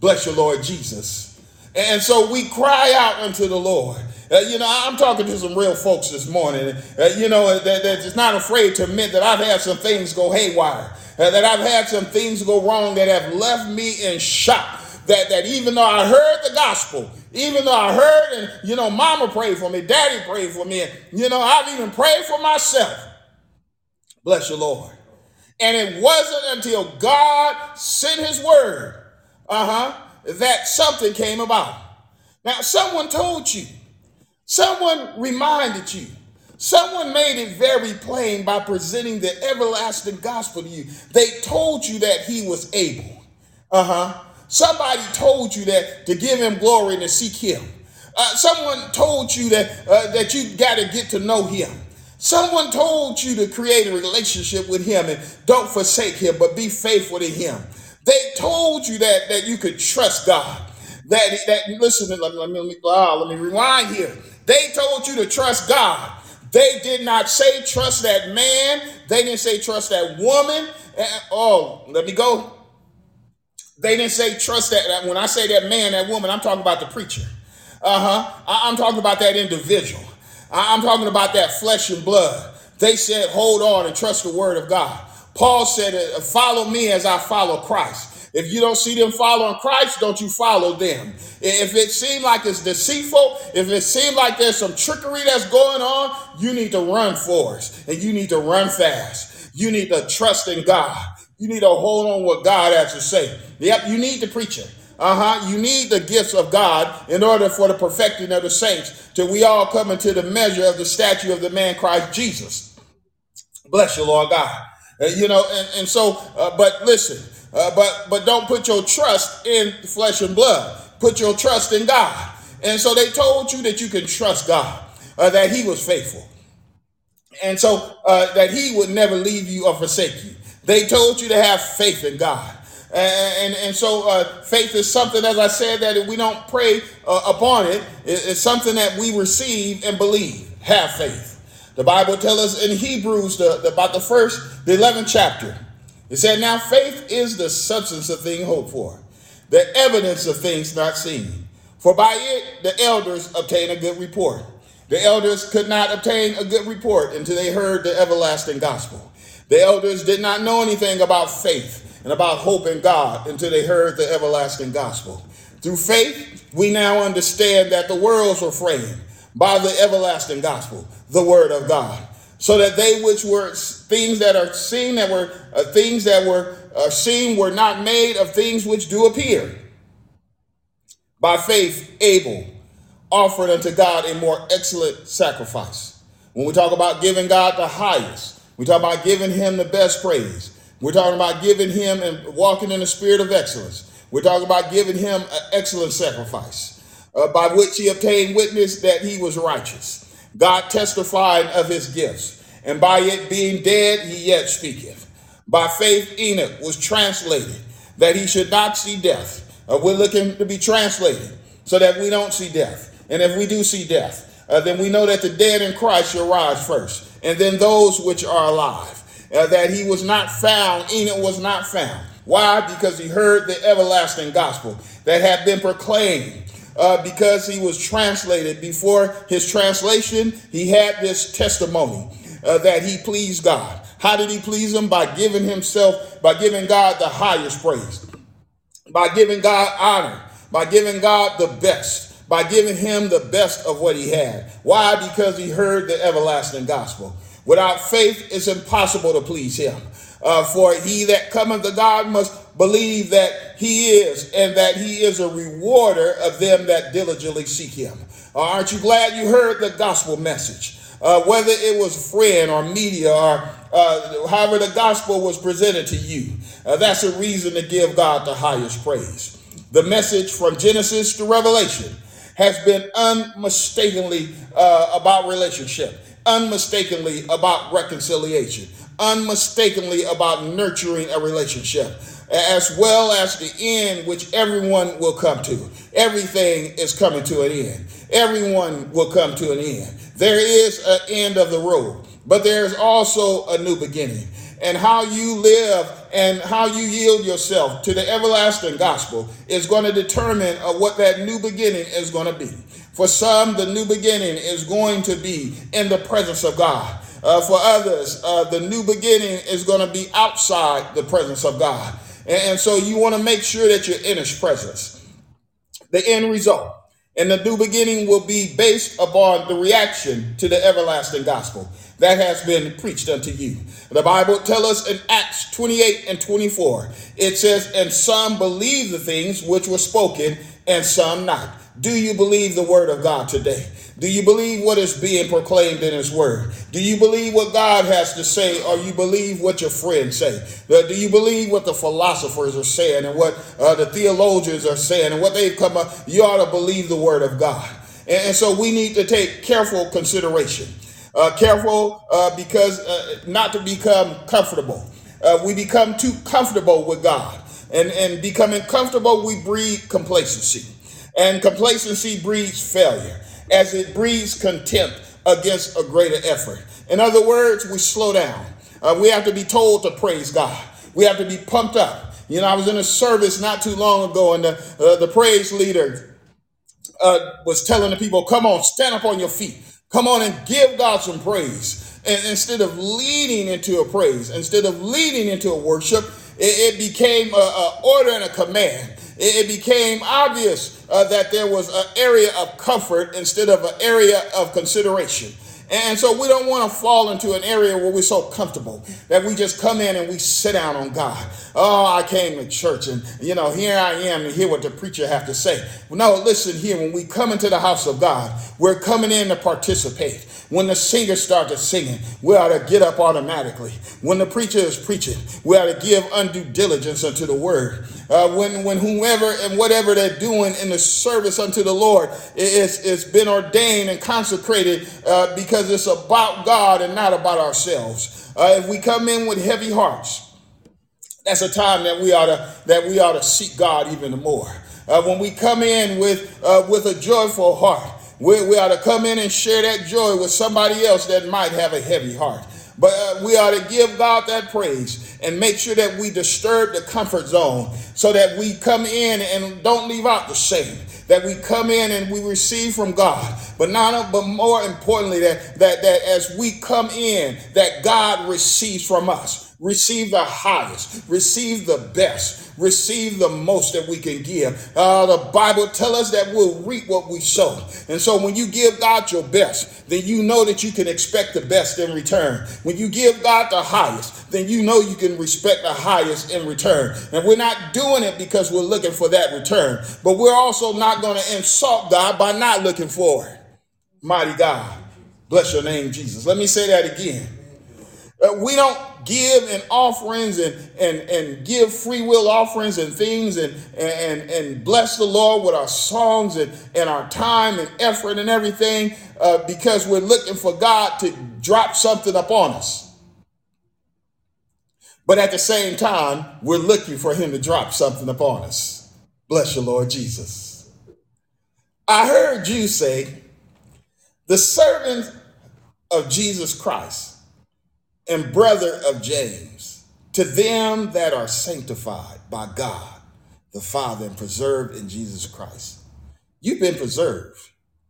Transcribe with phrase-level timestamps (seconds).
[0.00, 1.38] bless your Lord Jesus.
[1.76, 4.00] And so we cry out unto the Lord.
[4.30, 7.82] Uh, you know, I'm talking to some real folks this morning, uh, you know, that,
[7.82, 10.90] that's not afraid to admit that I've had some things go haywire.
[11.18, 14.80] Uh, that I've had some things go wrong that have left me in shock.
[15.06, 18.88] That, that even though I heard the gospel, even though I heard and, you know,
[18.88, 22.40] mama prayed for me, daddy prayed for me, and, you know, I've even prayed for
[22.40, 22.98] myself.
[24.24, 24.90] Bless you, Lord.
[25.60, 29.04] And it wasn't until God sent his word,
[29.48, 29.94] uh-huh,
[30.24, 31.74] that something came about.
[32.44, 33.66] Now, someone told you,
[34.46, 36.06] someone reminded you,
[36.64, 40.84] someone made it very plain by presenting the everlasting gospel to you.
[41.12, 43.22] They told you that he was able.
[43.70, 44.24] Uh-huh.
[44.48, 47.62] Somebody told you that to give him glory and to seek him.
[48.16, 51.70] Uh, someone told you that uh, that you got to get to know him.
[52.16, 56.70] Someone told you to create a relationship with him and don't forsake him, but be
[56.70, 57.58] faithful to him.
[58.06, 60.62] They told you that that you could trust God.
[61.08, 64.16] That that listen, let me let me, let me, ah, let me rewind here.
[64.46, 66.20] They told you to trust God.
[66.54, 68.88] They did not say trust that man.
[69.08, 70.68] They didn't say trust that woman.
[70.96, 72.52] Eh, Oh, let me go.
[73.78, 75.04] They didn't say trust that.
[75.04, 77.22] When I say that man, that woman, I'm talking about the preacher.
[77.82, 78.42] Uh huh.
[78.46, 80.04] I'm talking about that individual.
[80.52, 82.54] I'm talking about that flesh and blood.
[82.78, 85.04] They said, hold on and trust the word of God.
[85.34, 88.13] Paul said, follow me as I follow Christ.
[88.34, 91.14] If you don't see them following Christ, don't you follow them.
[91.40, 95.80] If it seems like it's deceitful, if it seems like there's some trickery that's going
[95.80, 99.50] on, you need to run for it and you need to run fast.
[99.54, 100.98] You need to trust in God.
[101.38, 103.38] You need to hold on what God has to say.
[103.60, 104.64] Yep, you need the preacher.
[104.98, 105.48] Uh-huh.
[105.48, 109.30] You need the gifts of God in order for the perfecting of the saints till
[109.30, 112.78] we all come into the measure of the statue of the man Christ Jesus.
[113.70, 114.66] Bless you, Lord God.
[115.00, 117.18] Uh, you know, and, and so, uh, but listen,
[117.54, 120.80] uh, but but don't put your trust in flesh and blood.
[121.00, 122.32] Put your trust in God.
[122.64, 124.84] And so they told you that you can trust God,
[125.18, 126.26] uh, that He was faithful
[127.42, 130.32] and so uh, that he would never leave you or forsake you.
[130.64, 132.56] They told you to have faith in God.
[132.94, 136.82] And, and, so uh, faith is something, as I said, that if we don't pray
[137.06, 140.48] uh, upon it, it- it's something that we receive and believe.
[140.62, 141.72] Have faith.
[141.76, 145.58] The Bible tells us in Hebrews the, the- about the first, the 11th chapter.
[146.14, 149.00] It said, Now faith is the substance of things hoped for,
[149.50, 151.48] the evidence of things not seen.
[151.80, 154.44] For by it the elders obtain a good report.
[154.90, 159.10] The elders could not obtain a good report until they heard the everlasting gospel.
[159.48, 163.66] The elders did not know anything about faith and about hope in God until they
[163.66, 165.20] heard the everlasting gospel.
[165.62, 169.00] Through faith, we now understand that the worlds were framed
[169.34, 172.00] by the everlasting gospel, the word of God,
[172.44, 176.54] so that they which were things that are seen that were uh, things that were
[176.76, 179.58] uh, seen were not made of things which do appear.
[181.18, 182.46] By faith, Abel
[183.10, 186.02] offered unto God a more excellent sacrifice.
[186.34, 190.02] When we talk about giving God the highest, we talk about giving him the best
[190.02, 190.50] praise.
[190.82, 193.90] We're talking about giving him and walking in the spirit of excellence.
[194.10, 199.00] We're talking about giving him an excellent sacrifice, uh, by which he obtained witness that
[199.00, 200.04] he was righteous.
[200.36, 202.33] God testified of his gifts,
[202.64, 205.10] and by it being dead, he yet speaketh.
[205.46, 207.56] By faith, Enoch was translated
[207.98, 209.62] that he should not see death.
[209.68, 213.04] Uh, we're looking to be translated so that we don't see death.
[213.10, 216.12] And if we do see death, uh, then we know that the dead in Christ
[216.12, 219.00] shall rise first, and then those which are alive.
[219.34, 222.06] Uh, that he was not found, Enoch was not found.
[222.24, 222.60] Why?
[222.60, 226.42] Because he heard the everlasting gospel that had been proclaimed.
[226.76, 232.08] Uh, because he was translated before his translation, he had this testimony
[232.44, 233.80] uh, that he pleased God.
[233.98, 234.88] How did he please him?
[234.88, 238.06] By giving himself, by giving God the highest praise
[238.90, 240.22] by giving God honor,
[240.52, 244.50] by giving God the best, by giving him the best of what he had.
[244.62, 244.96] Why?
[245.08, 247.16] Because he heard the everlasting gospel.
[247.46, 249.76] Without faith, it's impossible to please him.
[250.22, 255.02] Uh, for he that cometh to God must believe that he is, and that he
[255.02, 257.98] is a rewarder of them that diligently seek him.
[258.34, 260.78] Uh, aren't you glad you heard the gospel message?
[261.04, 265.96] Uh, whether it was friend or media or uh, however the gospel was presented to
[265.96, 266.32] you.
[266.64, 269.40] Uh, that's a reason to give God the highest praise.
[269.72, 271.94] The message from Genesis to Revelation
[272.36, 282.00] has been unmistakably uh, about relationship, unmistakably about reconciliation, unmistakably about nurturing a relationship
[282.32, 285.70] as well as the end which everyone will come to.
[285.94, 287.84] Everything is coming to an end.
[288.10, 289.94] Everyone will come to an end.
[290.16, 294.28] There is an end of the road, but there's also a new beginning.
[294.62, 299.84] And how you live and how you yield yourself to the everlasting gospel is going
[299.84, 302.46] to determine uh, what that new beginning is going to be.
[302.94, 307.00] For some, the new beginning is going to be in the presence of God.
[307.24, 311.58] Uh, for others, uh, the new beginning is going to be outside the presence of
[311.58, 311.98] God.
[312.26, 315.04] And, and so you want to make sure that you're in his presence.
[315.90, 316.72] The end result.
[317.16, 322.18] And the new beginning will be based upon the reaction to the everlasting gospel that
[322.18, 323.56] has been preached unto you.
[323.90, 328.98] The Bible tells us in Acts 28 and 24, it says, And some believe the
[328.98, 330.36] things which were spoken,
[330.66, 331.50] and some not.
[331.80, 333.66] Do you believe the word of God today?
[333.96, 336.52] Do you believe what is being proclaimed in his word?
[336.72, 340.42] Do you believe what God has to say, or you believe what your friends say?
[340.68, 344.76] Uh, Do you believe what the philosophers are saying and what uh, the theologians are
[344.76, 345.92] saying and what they've come up?
[346.08, 347.68] You ought to believe the word of God.
[348.08, 350.66] And, and so we need to take careful consideration.
[351.14, 354.84] Uh, careful uh, because uh, not to become comfortable.
[355.22, 357.40] Uh, we become too comfortable with God.
[357.72, 360.68] And, and becoming comfortable, we breed complacency.
[361.16, 363.20] And complacency breeds failure
[363.50, 366.64] as it breeds contempt against a greater effort.
[366.90, 368.46] In other words, we slow down.
[368.82, 370.62] Uh, we have to be told to praise God.
[370.94, 372.14] We have to be pumped up.
[372.28, 375.08] You know, I was in a service not too long ago, and the, uh, the
[375.08, 376.16] praise leader
[377.02, 379.58] uh, was telling the people, come on, stand up on your feet.
[379.90, 382.00] Come on and give God some praise.
[382.06, 386.04] And instead of leading into a praise, instead of leading into a worship,
[386.38, 388.92] it, it became a, a order and a command.
[389.16, 394.22] It, became obvious uh, that there was an area of comfort instead of an area
[394.36, 395.32] of consideration.
[395.70, 399.24] And so we don't want to fall into an area where we're so comfortable that
[399.24, 401.26] we just come in and we sit down on God.
[401.54, 404.70] Oh, I came to church and, you know, here I am to hear what the
[404.70, 405.66] preacher have to say.
[405.90, 406.76] No, listen here.
[406.76, 410.26] When we come into the house of God, we're coming in to participate.
[410.50, 413.72] When the singer to singing, we ought to get up automatically.
[414.02, 417.86] When the preacher is preaching, we ought to give undue diligence unto the word.
[418.10, 422.78] Uh, when, when whomever and whatever they're doing in the service unto the Lord is,
[422.84, 428.32] is been ordained and consecrated uh, because it's about God and not about ourselves.
[428.36, 430.34] Uh, if we come in with heavy hearts,
[431.24, 434.48] that's a time that we ought to that we ought to seek God even more.
[434.86, 437.88] Uh, when we come in with uh, with a joyful heart,
[438.20, 441.52] we, we ought to come in and share that joy with somebody else that might
[441.52, 442.44] have a heavy heart.
[442.78, 446.74] But uh, we are to give God that praise and make sure that we disturb
[446.74, 450.76] the comfort zone so that we come in and don't leave out the shame
[451.08, 455.58] That we come in and we receive from God, but not but more importantly that
[455.58, 461.64] that that as we come in, that God receives from us receive the highest, receive
[461.64, 464.70] the best, receive the most that we can give.
[464.76, 467.66] Uh, the Bible tells us that we'll reap what we sow.
[467.88, 471.32] And so when you give God your best, then you know that you can expect
[471.32, 472.46] the best in return.
[472.62, 476.46] When you give God the highest, then you know you can respect the highest in
[476.46, 476.94] return.
[477.12, 481.00] And we're not doing it because we're looking for that return, but we're also not
[481.00, 483.40] going to insult God by not looking for it.
[484.02, 484.78] Mighty God.
[485.30, 486.26] Bless your name, Jesus.
[486.26, 487.26] Let me say that again.
[488.22, 493.36] Uh, we don't give in offerings and, and, and give free will offerings and things
[493.36, 498.18] and, and, and bless the Lord with our songs and, and our time and effort
[498.18, 502.96] and everything uh, because we're looking for God to drop something upon us.
[505.06, 508.92] But at the same time, we're looking for Him to drop something upon us.
[509.28, 510.70] Bless you, Lord Jesus.
[511.86, 513.22] I heard you say,
[514.26, 515.14] the servant
[515.90, 517.13] of Jesus Christ
[518.08, 523.00] and brother of James, to them that are sanctified by God
[523.52, 525.78] the Father and preserved in Jesus Christ.
[526.40, 527.38] You've been preserved.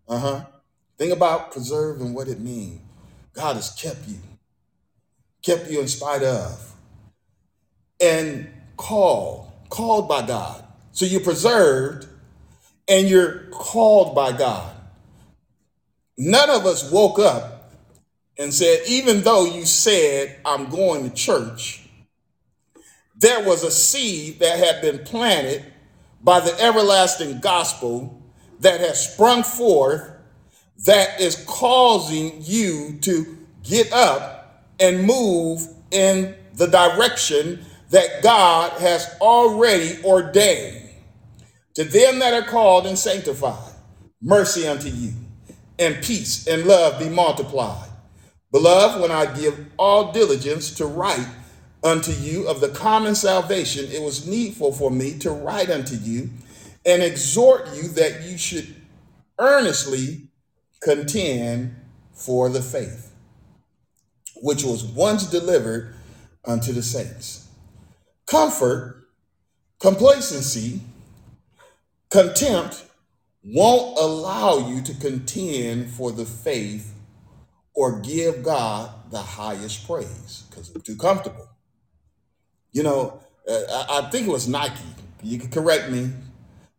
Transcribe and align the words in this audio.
Uh 0.06 0.18
huh. 0.18 0.44
Think 0.98 1.12
about 1.12 1.50
preserve 1.50 2.00
and 2.00 2.14
what 2.14 2.28
it 2.28 2.38
means. 2.38 2.80
God 3.32 3.56
has 3.56 3.70
kept 3.72 4.06
you, 4.06 4.18
kept 5.42 5.68
you 5.68 5.80
in 5.80 5.88
spite 5.88 6.22
of, 6.22 6.72
and 8.00 8.48
called, 8.76 9.50
called 9.70 10.08
by 10.08 10.24
God. 10.24 10.64
So 10.92 11.04
you're 11.04 11.20
preserved 11.20 12.06
and 12.88 13.08
you're 13.08 13.46
called 13.50 14.14
by 14.14 14.32
God. 14.32 14.72
None 16.16 16.50
of 16.50 16.64
us 16.66 16.90
woke 16.92 17.18
up 17.18 17.53
and 18.38 18.52
said, 18.52 18.80
even 18.86 19.22
though 19.22 19.44
you 19.44 19.64
said, 19.64 20.40
I'm 20.44 20.68
going 20.68 21.08
to 21.08 21.14
church, 21.14 21.88
there 23.16 23.44
was 23.44 23.62
a 23.62 23.70
seed 23.70 24.40
that 24.40 24.58
had 24.58 24.82
been 24.82 25.04
planted 25.04 25.64
by 26.22 26.40
the 26.40 26.60
everlasting 26.60 27.40
gospel 27.40 28.22
that 28.60 28.80
has 28.80 29.12
sprung 29.12 29.42
forth 29.42 30.10
that 30.86 31.20
is 31.20 31.44
causing 31.46 32.38
you 32.40 32.98
to 33.02 33.36
get 33.62 33.92
up 33.92 34.64
and 34.80 35.04
move 35.04 35.66
in 35.90 36.34
the 36.54 36.66
direction 36.66 37.64
that 37.90 38.22
God 38.22 38.72
has 38.80 39.14
already 39.20 40.02
ordained. 40.04 40.90
To 41.74 41.84
them 41.84 42.18
that 42.20 42.34
are 42.34 42.48
called 42.48 42.86
and 42.86 42.98
sanctified, 42.98 43.72
mercy 44.20 44.66
unto 44.66 44.88
you, 44.88 45.12
and 45.78 46.02
peace 46.02 46.46
and 46.46 46.66
love 46.66 46.98
be 46.98 47.08
multiplied. 47.08 47.88
Beloved, 48.54 49.02
when 49.02 49.10
I 49.10 49.26
give 49.34 49.66
all 49.76 50.12
diligence 50.12 50.74
to 50.74 50.86
write 50.86 51.26
unto 51.82 52.12
you 52.12 52.46
of 52.46 52.60
the 52.60 52.68
common 52.68 53.16
salvation, 53.16 53.90
it 53.90 54.00
was 54.00 54.28
needful 54.28 54.70
for 54.70 54.92
me 54.92 55.18
to 55.18 55.32
write 55.32 55.70
unto 55.70 55.96
you 55.96 56.30
and 56.86 57.02
exhort 57.02 57.66
you 57.74 57.88
that 57.88 58.22
you 58.22 58.38
should 58.38 58.72
earnestly 59.40 60.28
contend 60.80 61.74
for 62.12 62.48
the 62.48 62.62
faith, 62.62 63.10
which 64.36 64.62
was 64.62 64.84
once 64.84 65.28
delivered 65.28 65.92
unto 66.44 66.72
the 66.72 66.84
saints. 66.84 67.48
Comfort, 68.26 69.08
complacency, 69.80 70.80
contempt 72.08 72.84
won't 73.42 73.98
allow 73.98 74.68
you 74.68 74.80
to 74.80 74.94
contend 74.94 75.90
for 75.90 76.12
the 76.12 76.24
faith 76.24 76.93
or 77.74 78.00
give 78.00 78.42
God 78.42 78.90
the 79.10 79.18
highest 79.20 79.86
praise 79.86 80.44
because 80.50 80.70
it's 80.70 80.84
too 80.84 80.96
comfortable. 80.96 81.48
You 82.72 82.84
know, 82.84 83.20
uh, 83.48 83.54
I, 83.54 84.00
I 84.06 84.10
think 84.10 84.28
it 84.28 84.30
was 84.30 84.48
Nike. 84.48 84.84
You 85.22 85.38
can 85.38 85.50
correct 85.50 85.90
me. 85.90 86.10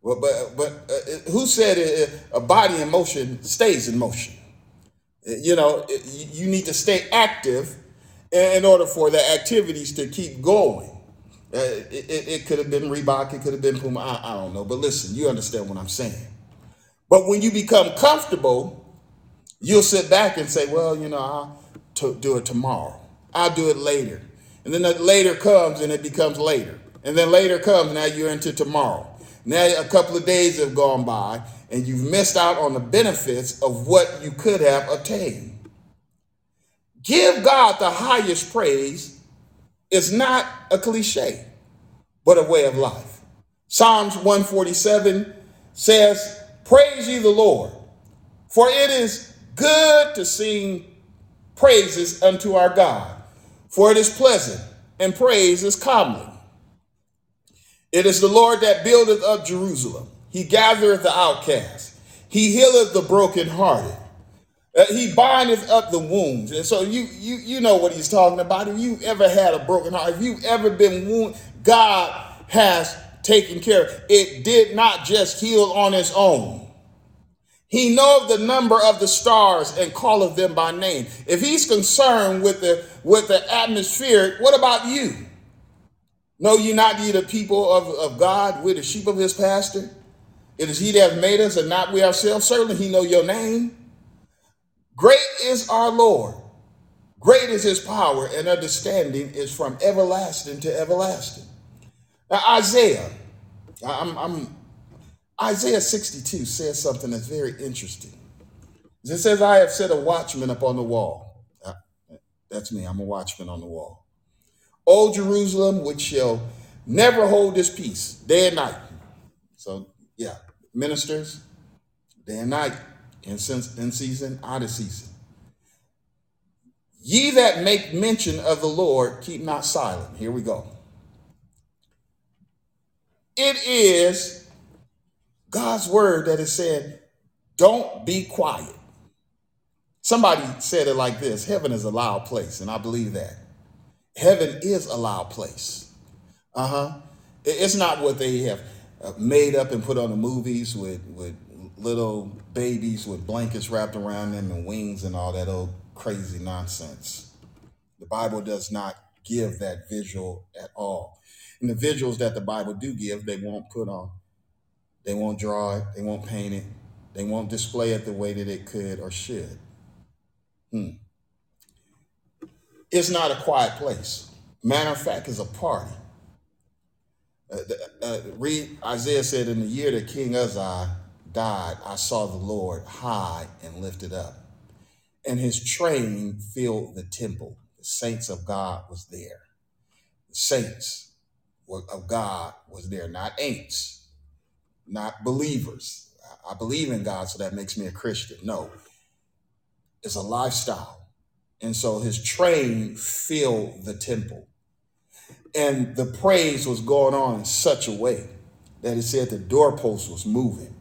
But, 0.04 0.20
but, 0.20 0.56
but 0.56 0.72
uh, 0.90 1.30
who 1.30 1.46
said 1.46 1.78
it, 1.78 2.10
a 2.32 2.40
body 2.40 2.80
in 2.82 2.90
motion 2.90 3.42
stays 3.42 3.88
in 3.88 3.98
motion? 3.98 4.34
Uh, 5.28 5.32
You 5.40 5.56
know, 5.56 5.84
it- 5.88 6.04
you 6.06 6.44
you 6.44 6.50
need 6.50 6.66
to 6.66 6.74
stay 6.74 7.08
active 7.12 7.76
in 8.32 8.64
order 8.64 8.86
for 8.86 9.10
the 9.10 9.22
activities 9.32 9.92
to 9.94 10.08
keep 10.08 10.42
going. 10.42 10.90
Uh, 11.54 11.58
it, 11.58 12.10
it, 12.10 12.28
it 12.28 12.46
could 12.46 12.58
have 12.58 12.70
been 12.70 12.84
Reebok, 12.84 13.34
it 13.34 13.42
could 13.42 13.52
have 13.54 13.62
been 13.62 13.78
Puma, 13.78 14.00
I, 14.00 14.32
I 14.32 14.34
don't 14.36 14.54
know. 14.54 14.64
But 14.64 14.76
listen, 14.76 15.14
you 15.16 15.28
understand 15.28 15.68
what 15.68 15.78
I'm 15.78 15.88
saying. 15.88 16.26
But 17.10 17.28
when 17.28 17.42
you 17.42 17.50
become 17.52 17.90
comfortable, 17.98 18.85
you'll 19.60 19.82
sit 19.82 20.08
back 20.10 20.36
and 20.36 20.48
say, 20.48 20.72
well, 20.72 20.96
you 20.96 21.08
know, 21.08 21.18
I'll 21.18 21.64
to 21.96 22.14
do 22.14 22.36
it 22.36 22.44
tomorrow. 22.44 22.98
I'll 23.34 23.54
do 23.54 23.70
it 23.70 23.76
later. 23.76 24.20
And 24.64 24.72
then 24.72 24.82
the 24.82 24.94
later 25.02 25.34
comes 25.34 25.80
and 25.80 25.92
it 25.92 26.02
becomes 26.02 26.38
later. 26.38 26.78
And 27.04 27.16
then 27.16 27.30
later 27.30 27.58
comes, 27.58 27.92
now 27.92 28.04
you're 28.04 28.30
into 28.30 28.52
tomorrow. 28.52 29.06
Now 29.44 29.64
a 29.78 29.84
couple 29.84 30.16
of 30.16 30.26
days 30.26 30.58
have 30.58 30.74
gone 30.74 31.04
by 31.04 31.42
and 31.70 31.86
you've 31.86 32.10
missed 32.10 32.36
out 32.36 32.58
on 32.58 32.74
the 32.74 32.80
benefits 32.80 33.62
of 33.62 33.86
what 33.86 34.20
you 34.22 34.30
could 34.30 34.60
have 34.60 34.88
attained. 34.90 35.52
Give 37.02 37.44
God 37.44 37.78
the 37.78 37.90
highest 37.90 38.52
praise 38.52 39.20
is 39.90 40.12
not 40.12 40.46
a 40.70 40.78
cliche, 40.78 41.44
but 42.24 42.38
a 42.38 42.42
way 42.42 42.64
of 42.64 42.76
life. 42.76 43.20
Psalms 43.68 44.16
147 44.16 45.32
says, 45.72 46.42
Praise 46.64 47.08
ye 47.08 47.18
the 47.18 47.30
Lord, 47.30 47.70
for 48.48 48.68
it 48.68 48.90
is 48.90 49.25
good 49.56 50.14
to 50.14 50.24
sing 50.24 50.84
praises 51.56 52.22
unto 52.22 52.54
our 52.54 52.70
God, 52.74 53.22
for 53.68 53.90
it 53.90 53.96
is 53.96 54.10
pleasant, 54.10 54.60
and 55.00 55.14
praise 55.14 55.64
is 55.64 55.76
comely. 55.76 56.26
It 57.92 58.06
is 58.06 58.20
the 58.20 58.28
Lord 58.28 58.60
that 58.60 58.84
buildeth 58.84 59.24
up 59.24 59.46
Jerusalem. 59.46 60.08
He 60.30 60.44
gathereth 60.44 61.02
the 61.02 61.16
outcasts. 61.16 61.98
He 62.28 62.52
healeth 62.52 62.92
the 62.92 63.02
brokenhearted. 63.02 63.96
Uh, 64.76 64.84
he 64.90 65.14
bindeth 65.14 65.70
up 65.70 65.90
the 65.90 65.98
wounds. 65.98 66.52
And 66.52 66.66
so 66.66 66.82
you 66.82 67.08
you 67.18 67.36
you 67.36 67.60
know 67.60 67.76
what 67.76 67.92
he's 67.92 68.08
talking 68.10 68.40
about. 68.40 68.68
If 68.68 68.78
you 68.78 68.98
ever 69.04 69.28
had 69.28 69.54
a 69.54 69.64
broken 69.64 69.94
heart, 69.94 70.14
if 70.14 70.22
you 70.22 70.36
ever 70.44 70.68
been 70.68 71.08
wounded, 71.08 71.40
God 71.62 72.12
has 72.48 72.94
taken 73.22 73.60
care. 73.60 73.88
It 74.10 74.44
did 74.44 74.76
not 74.76 75.06
just 75.06 75.40
heal 75.40 75.72
on 75.72 75.94
its 75.94 76.12
own. 76.14 76.65
He 77.68 77.94
knoweth 77.94 78.28
the 78.28 78.44
number 78.44 78.80
of 78.80 79.00
the 79.00 79.08
stars 79.08 79.76
and 79.76 79.94
calleth 79.94 80.36
them 80.36 80.54
by 80.54 80.70
name. 80.70 81.06
If 81.26 81.40
he's 81.40 81.66
concerned 81.66 82.42
with 82.42 82.60
the 82.60 82.84
with 83.02 83.28
the 83.28 83.42
atmosphere, 83.52 84.36
what 84.40 84.56
about 84.56 84.86
you? 84.86 85.26
Know 86.38 86.56
you 86.56 86.74
not 86.74 87.00
ye 87.00 87.12
the 87.12 87.22
people 87.22 87.72
of, 87.72 87.88
of 87.88 88.18
God, 88.18 88.62
we're 88.62 88.74
the 88.74 88.82
sheep 88.82 89.06
of 89.06 89.16
his 89.16 89.32
pasture? 89.32 89.90
It 90.58 90.68
is 90.68 90.78
he 90.78 90.92
that 90.92 91.12
hath 91.12 91.20
made 91.20 91.40
us 91.40 91.56
and 91.56 91.68
not 91.68 91.92
we 91.92 92.02
ourselves. 92.02 92.46
Certainly 92.46 92.76
he 92.76 92.90
know 92.90 93.02
your 93.02 93.24
name. 93.24 93.76
Great 94.94 95.18
is 95.42 95.68
our 95.68 95.90
Lord. 95.90 96.34
Great 97.20 97.50
is 97.50 97.62
his 97.62 97.80
power 97.80 98.28
and 98.32 98.46
understanding 98.48 99.30
is 99.34 99.54
from 99.54 99.76
everlasting 99.82 100.60
to 100.60 100.80
everlasting. 100.80 101.44
Now 102.30 102.40
Isaiah, 102.48 103.10
I'm, 103.86 104.16
I'm 104.16 104.55
Isaiah 105.42 105.80
62 105.80 106.44
says 106.46 106.80
something 106.80 107.10
that's 107.10 107.26
very 107.26 107.52
interesting. 107.62 108.12
It 109.04 109.18
says, 109.18 109.42
I 109.42 109.56
have 109.58 109.70
set 109.70 109.90
a 109.90 109.96
watchman 109.96 110.50
upon 110.50 110.76
the 110.76 110.82
wall. 110.82 111.44
Uh, 111.64 111.74
That's 112.50 112.72
me, 112.72 112.84
I'm 112.84 112.98
a 112.98 113.04
watchman 113.04 113.48
on 113.48 113.60
the 113.60 113.66
wall. 113.66 114.06
O 114.86 115.12
Jerusalem, 115.12 115.84
which 115.84 116.00
shall 116.00 116.40
never 116.86 117.26
hold 117.26 117.56
his 117.56 117.70
peace, 117.70 118.14
day 118.14 118.48
and 118.48 118.56
night. 118.56 118.74
So, 119.56 119.88
yeah, 120.16 120.36
ministers, 120.74 121.42
day 122.26 122.38
and 122.38 122.50
night, 122.50 122.72
in, 123.22 123.32
in 123.32 123.38
season, 123.38 124.40
out 124.42 124.62
of 124.62 124.70
season. 124.70 125.08
Ye 127.00 127.32
that 127.32 127.62
make 127.62 127.92
mention 127.94 128.40
of 128.40 128.60
the 128.60 128.66
Lord, 128.66 129.22
keep 129.22 129.42
not 129.42 129.64
silent. 129.64 130.16
Here 130.16 130.30
we 130.30 130.42
go. 130.42 130.66
It 133.36 133.56
is 133.66 134.45
God's 135.56 135.88
word 135.88 136.26
that 136.26 136.38
is 136.38 136.52
said, 136.52 137.00
don't 137.56 138.04
be 138.04 138.24
quiet. 138.26 138.74
Somebody 140.02 140.42
said 140.58 140.86
it 140.86 140.96
like 140.96 141.18
this 141.18 141.46
Heaven 141.46 141.72
is 141.72 141.84
a 141.84 141.90
loud 141.90 142.26
place, 142.26 142.60
and 142.60 142.70
I 142.70 142.76
believe 142.76 143.14
that. 143.14 143.36
Heaven 144.14 144.60
is 144.60 144.84
a 144.84 144.96
loud 144.96 145.30
place. 145.30 145.90
Uh 146.54 146.66
huh. 146.66 147.00
It's 147.46 147.74
not 147.74 148.02
what 148.02 148.18
they 148.18 148.40
have 148.40 148.60
uh, 149.02 149.14
made 149.18 149.54
up 149.54 149.72
and 149.72 149.82
put 149.82 149.96
on 149.96 150.10
the 150.10 150.16
movies 150.16 150.76
with, 150.76 151.02
with 151.06 151.34
little 151.78 152.38
babies 152.52 153.06
with 153.06 153.26
blankets 153.26 153.70
wrapped 153.70 153.96
around 153.96 154.32
them 154.32 154.50
and 154.50 154.66
wings 154.66 155.04
and 155.04 155.16
all 155.16 155.32
that 155.32 155.48
old 155.48 155.72
crazy 155.94 156.38
nonsense. 156.38 157.32
The 157.98 158.06
Bible 158.06 158.42
does 158.42 158.70
not 158.70 158.96
give 159.24 159.58
that 159.60 159.88
visual 159.88 160.48
at 160.62 160.68
all. 160.74 161.18
And 161.62 161.70
the 161.70 161.74
visuals 161.74 162.18
that 162.18 162.34
the 162.34 162.42
Bible 162.42 162.74
do 162.74 162.92
give, 162.92 163.24
they 163.24 163.38
won't 163.38 163.70
put 163.70 163.88
on. 163.88 164.10
They 165.06 165.14
won't 165.14 165.38
draw 165.38 165.76
it. 165.76 165.84
They 165.96 166.02
won't 166.02 166.26
paint 166.26 166.52
it. 166.52 166.64
They 167.14 167.24
won't 167.24 167.48
display 167.48 167.92
it 167.92 168.04
the 168.04 168.12
way 168.12 168.32
that 168.34 168.48
it 168.48 168.66
could 168.66 169.00
or 169.00 169.10
should. 169.10 169.58
Hmm. 170.72 170.88
It's 172.90 173.08
not 173.08 173.30
a 173.30 173.36
quiet 173.36 173.72
place. 173.76 174.30
Matter 174.62 174.90
of 174.90 175.00
fact, 175.00 175.28
it's 175.28 175.38
a 175.38 175.44
party. 175.44 175.94
Uh, 177.50 177.58
uh, 178.02 178.20
read 178.36 178.78
Isaiah 178.84 179.22
said, 179.22 179.46
In 179.46 179.60
the 179.60 179.66
year 179.66 179.92
that 179.92 180.08
King 180.08 180.34
Uzziah 180.34 180.96
died, 181.30 181.76
I 181.84 181.94
saw 181.94 182.26
the 182.26 182.36
Lord 182.36 182.84
high 182.84 183.46
and 183.62 183.76
lifted 183.76 184.12
up, 184.12 184.34
and 185.24 185.38
his 185.38 185.62
train 185.62 186.40
filled 186.40 186.96
the 186.96 187.04
temple. 187.04 187.56
The 187.78 187.84
saints 187.84 188.28
of 188.28 188.44
God 188.44 188.84
was 188.90 189.06
there. 189.06 189.42
The 190.30 190.34
saints 190.34 191.12
of 191.68 192.08
God 192.08 192.54
was 192.68 192.90
there, 192.90 193.08
not 193.08 193.38
ain'ts, 193.38 194.05
not 194.86 195.24
believers. 195.24 196.10
I 196.48 196.54
believe 196.54 196.90
in 196.90 197.02
God, 197.02 197.28
so 197.28 197.38
that 197.38 197.54
makes 197.54 197.76
me 197.76 197.86
a 197.86 197.92
Christian. 197.92 198.38
No, 198.42 198.70
it's 200.02 200.14
a 200.14 200.20
lifestyle. 200.20 201.08
And 201.60 201.74
so 201.74 202.00
his 202.00 202.22
train 202.22 202.96
filled 202.96 203.84
the 203.84 203.94
temple. 203.94 204.46
And 205.54 205.96
the 205.96 206.06
praise 206.06 206.66
was 206.66 206.80
going 206.80 207.14
on 207.14 207.40
in 207.40 207.44
such 207.44 207.88
a 207.88 207.92
way 207.92 208.28
that 208.82 208.96
it 208.96 209.02
said 209.02 209.30
the 209.30 209.38
doorpost 209.38 210.10
was 210.10 210.26
moving. 210.26 210.74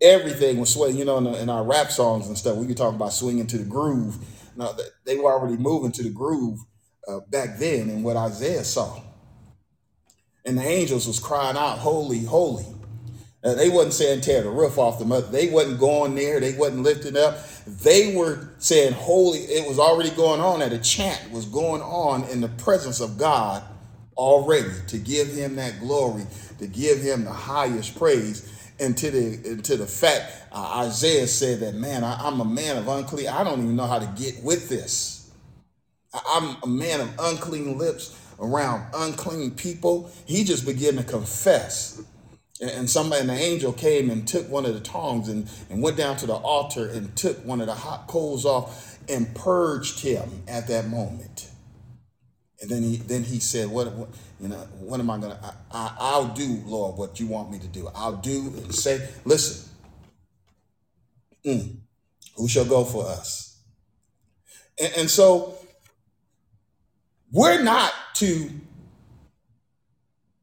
Everything 0.00 0.58
was 0.58 0.74
swaying. 0.74 0.96
You 0.96 1.04
know, 1.04 1.18
in, 1.18 1.24
the, 1.24 1.40
in 1.40 1.48
our 1.48 1.64
rap 1.64 1.90
songs 1.90 2.26
and 2.26 2.36
stuff, 2.36 2.56
we 2.56 2.66
could 2.66 2.76
talk 2.76 2.94
about 2.94 3.12
swinging 3.12 3.46
to 3.48 3.58
the 3.58 3.64
groove. 3.64 4.18
Now, 4.56 4.74
they 5.04 5.16
were 5.16 5.32
already 5.32 5.56
moving 5.56 5.92
to 5.92 6.02
the 6.02 6.10
groove 6.10 6.58
uh, 7.06 7.20
back 7.28 7.58
then 7.58 7.88
in 7.88 8.02
what 8.02 8.16
Isaiah 8.16 8.64
saw. 8.64 9.00
And 10.44 10.58
the 10.58 10.64
angels 10.64 11.06
was 11.06 11.20
crying 11.20 11.56
out, 11.56 11.78
holy, 11.78 12.24
holy. 12.24 12.66
Uh, 13.42 13.54
they 13.54 13.70
wasn't 13.70 13.94
saying 13.94 14.20
tear 14.20 14.42
the 14.42 14.50
roof 14.50 14.78
off 14.78 14.98
the 14.98 15.04
mother. 15.04 15.26
They 15.28 15.48
wasn't 15.50 15.80
going 15.80 16.14
there. 16.14 16.40
They 16.40 16.54
wasn't 16.54 16.82
lifting 16.82 17.16
up. 17.16 17.38
They 17.66 18.14
were 18.14 18.50
saying 18.58 18.92
holy. 18.92 19.38
It 19.40 19.66
was 19.68 19.78
already 19.78 20.10
going 20.10 20.40
on. 20.40 20.60
That 20.60 20.72
a 20.74 20.78
chant 20.78 21.30
was 21.32 21.46
going 21.46 21.82
on 21.82 22.24
in 22.24 22.42
the 22.42 22.48
presence 22.48 23.00
of 23.00 23.18
God 23.18 23.62
already 24.16 24.70
to 24.88 24.98
give 24.98 25.28
Him 25.28 25.56
that 25.56 25.80
glory, 25.80 26.26
to 26.58 26.66
give 26.66 27.00
Him 27.00 27.24
the 27.24 27.32
highest 27.32 27.98
praise. 27.98 28.56
And 28.78 28.96
to 28.98 29.10
the 29.10 29.50
and 29.50 29.64
to 29.66 29.76
the 29.76 29.86
fact 29.86 30.32
uh, 30.52 30.84
Isaiah 30.86 31.26
said 31.26 31.60
that 31.60 31.74
man, 31.74 32.04
I, 32.04 32.16
I'm 32.26 32.40
a 32.40 32.46
man 32.46 32.78
of 32.78 32.88
unclean. 32.88 33.28
I 33.28 33.44
don't 33.44 33.60
even 33.62 33.76
know 33.76 33.86
how 33.86 33.98
to 34.00 34.06
get 34.16 34.42
with 34.42 34.68
this. 34.70 35.30
I- 36.14 36.22
I'm 36.36 36.56
a 36.62 36.66
man 36.66 37.00
of 37.00 37.10
unclean 37.20 37.78
lips 37.78 38.18
around 38.40 38.86
unclean 38.94 39.52
people. 39.52 40.10
He 40.26 40.44
just 40.44 40.66
began 40.66 40.96
to 40.96 41.04
confess. 41.04 42.02
And 42.60 42.90
somebody, 42.90 43.22
and 43.22 43.30
the 43.30 43.34
angel 43.34 43.72
came 43.72 44.10
and 44.10 44.28
took 44.28 44.48
one 44.50 44.66
of 44.66 44.74
the 44.74 44.80
tongs 44.80 45.28
and, 45.28 45.48
and 45.70 45.82
went 45.82 45.96
down 45.96 46.16
to 46.18 46.26
the 46.26 46.34
altar 46.34 46.86
and 46.88 47.16
took 47.16 47.42
one 47.44 47.60
of 47.60 47.66
the 47.66 47.74
hot 47.74 48.06
coals 48.06 48.44
off 48.44 48.98
and 49.08 49.34
purged 49.34 50.00
him 50.00 50.42
at 50.46 50.68
that 50.68 50.86
moment. 50.88 51.50
And 52.60 52.70
then 52.70 52.82
he 52.82 52.96
then 52.96 53.24
he 53.24 53.40
said, 53.40 53.70
"What, 53.70 53.90
what 53.92 54.10
you 54.38 54.48
know? 54.48 54.56
What 54.80 55.00
am 55.00 55.08
I 55.08 55.18
gonna? 55.18 55.38
I, 55.42 55.78
I, 55.78 55.96
I'll 55.98 56.28
do, 56.28 56.62
Lord, 56.66 56.98
what 56.98 57.18
you 57.18 57.26
want 57.26 57.50
me 57.50 57.58
to 57.58 57.66
do. 57.66 57.88
I'll 57.94 58.16
do 58.16 58.52
and 58.58 58.74
say. 58.74 59.08
Listen, 59.24 59.70
mm, 61.46 61.76
who 62.36 62.48
shall 62.48 62.66
go 62.66 62.84
for 62.84 63.06
us? 63.06 63.58
And, 64.78 64.92
and 64.98 65.10
so 65.10 65.54
we're 67.32 67.62
not 67.62 67.92
to 68.16 68.50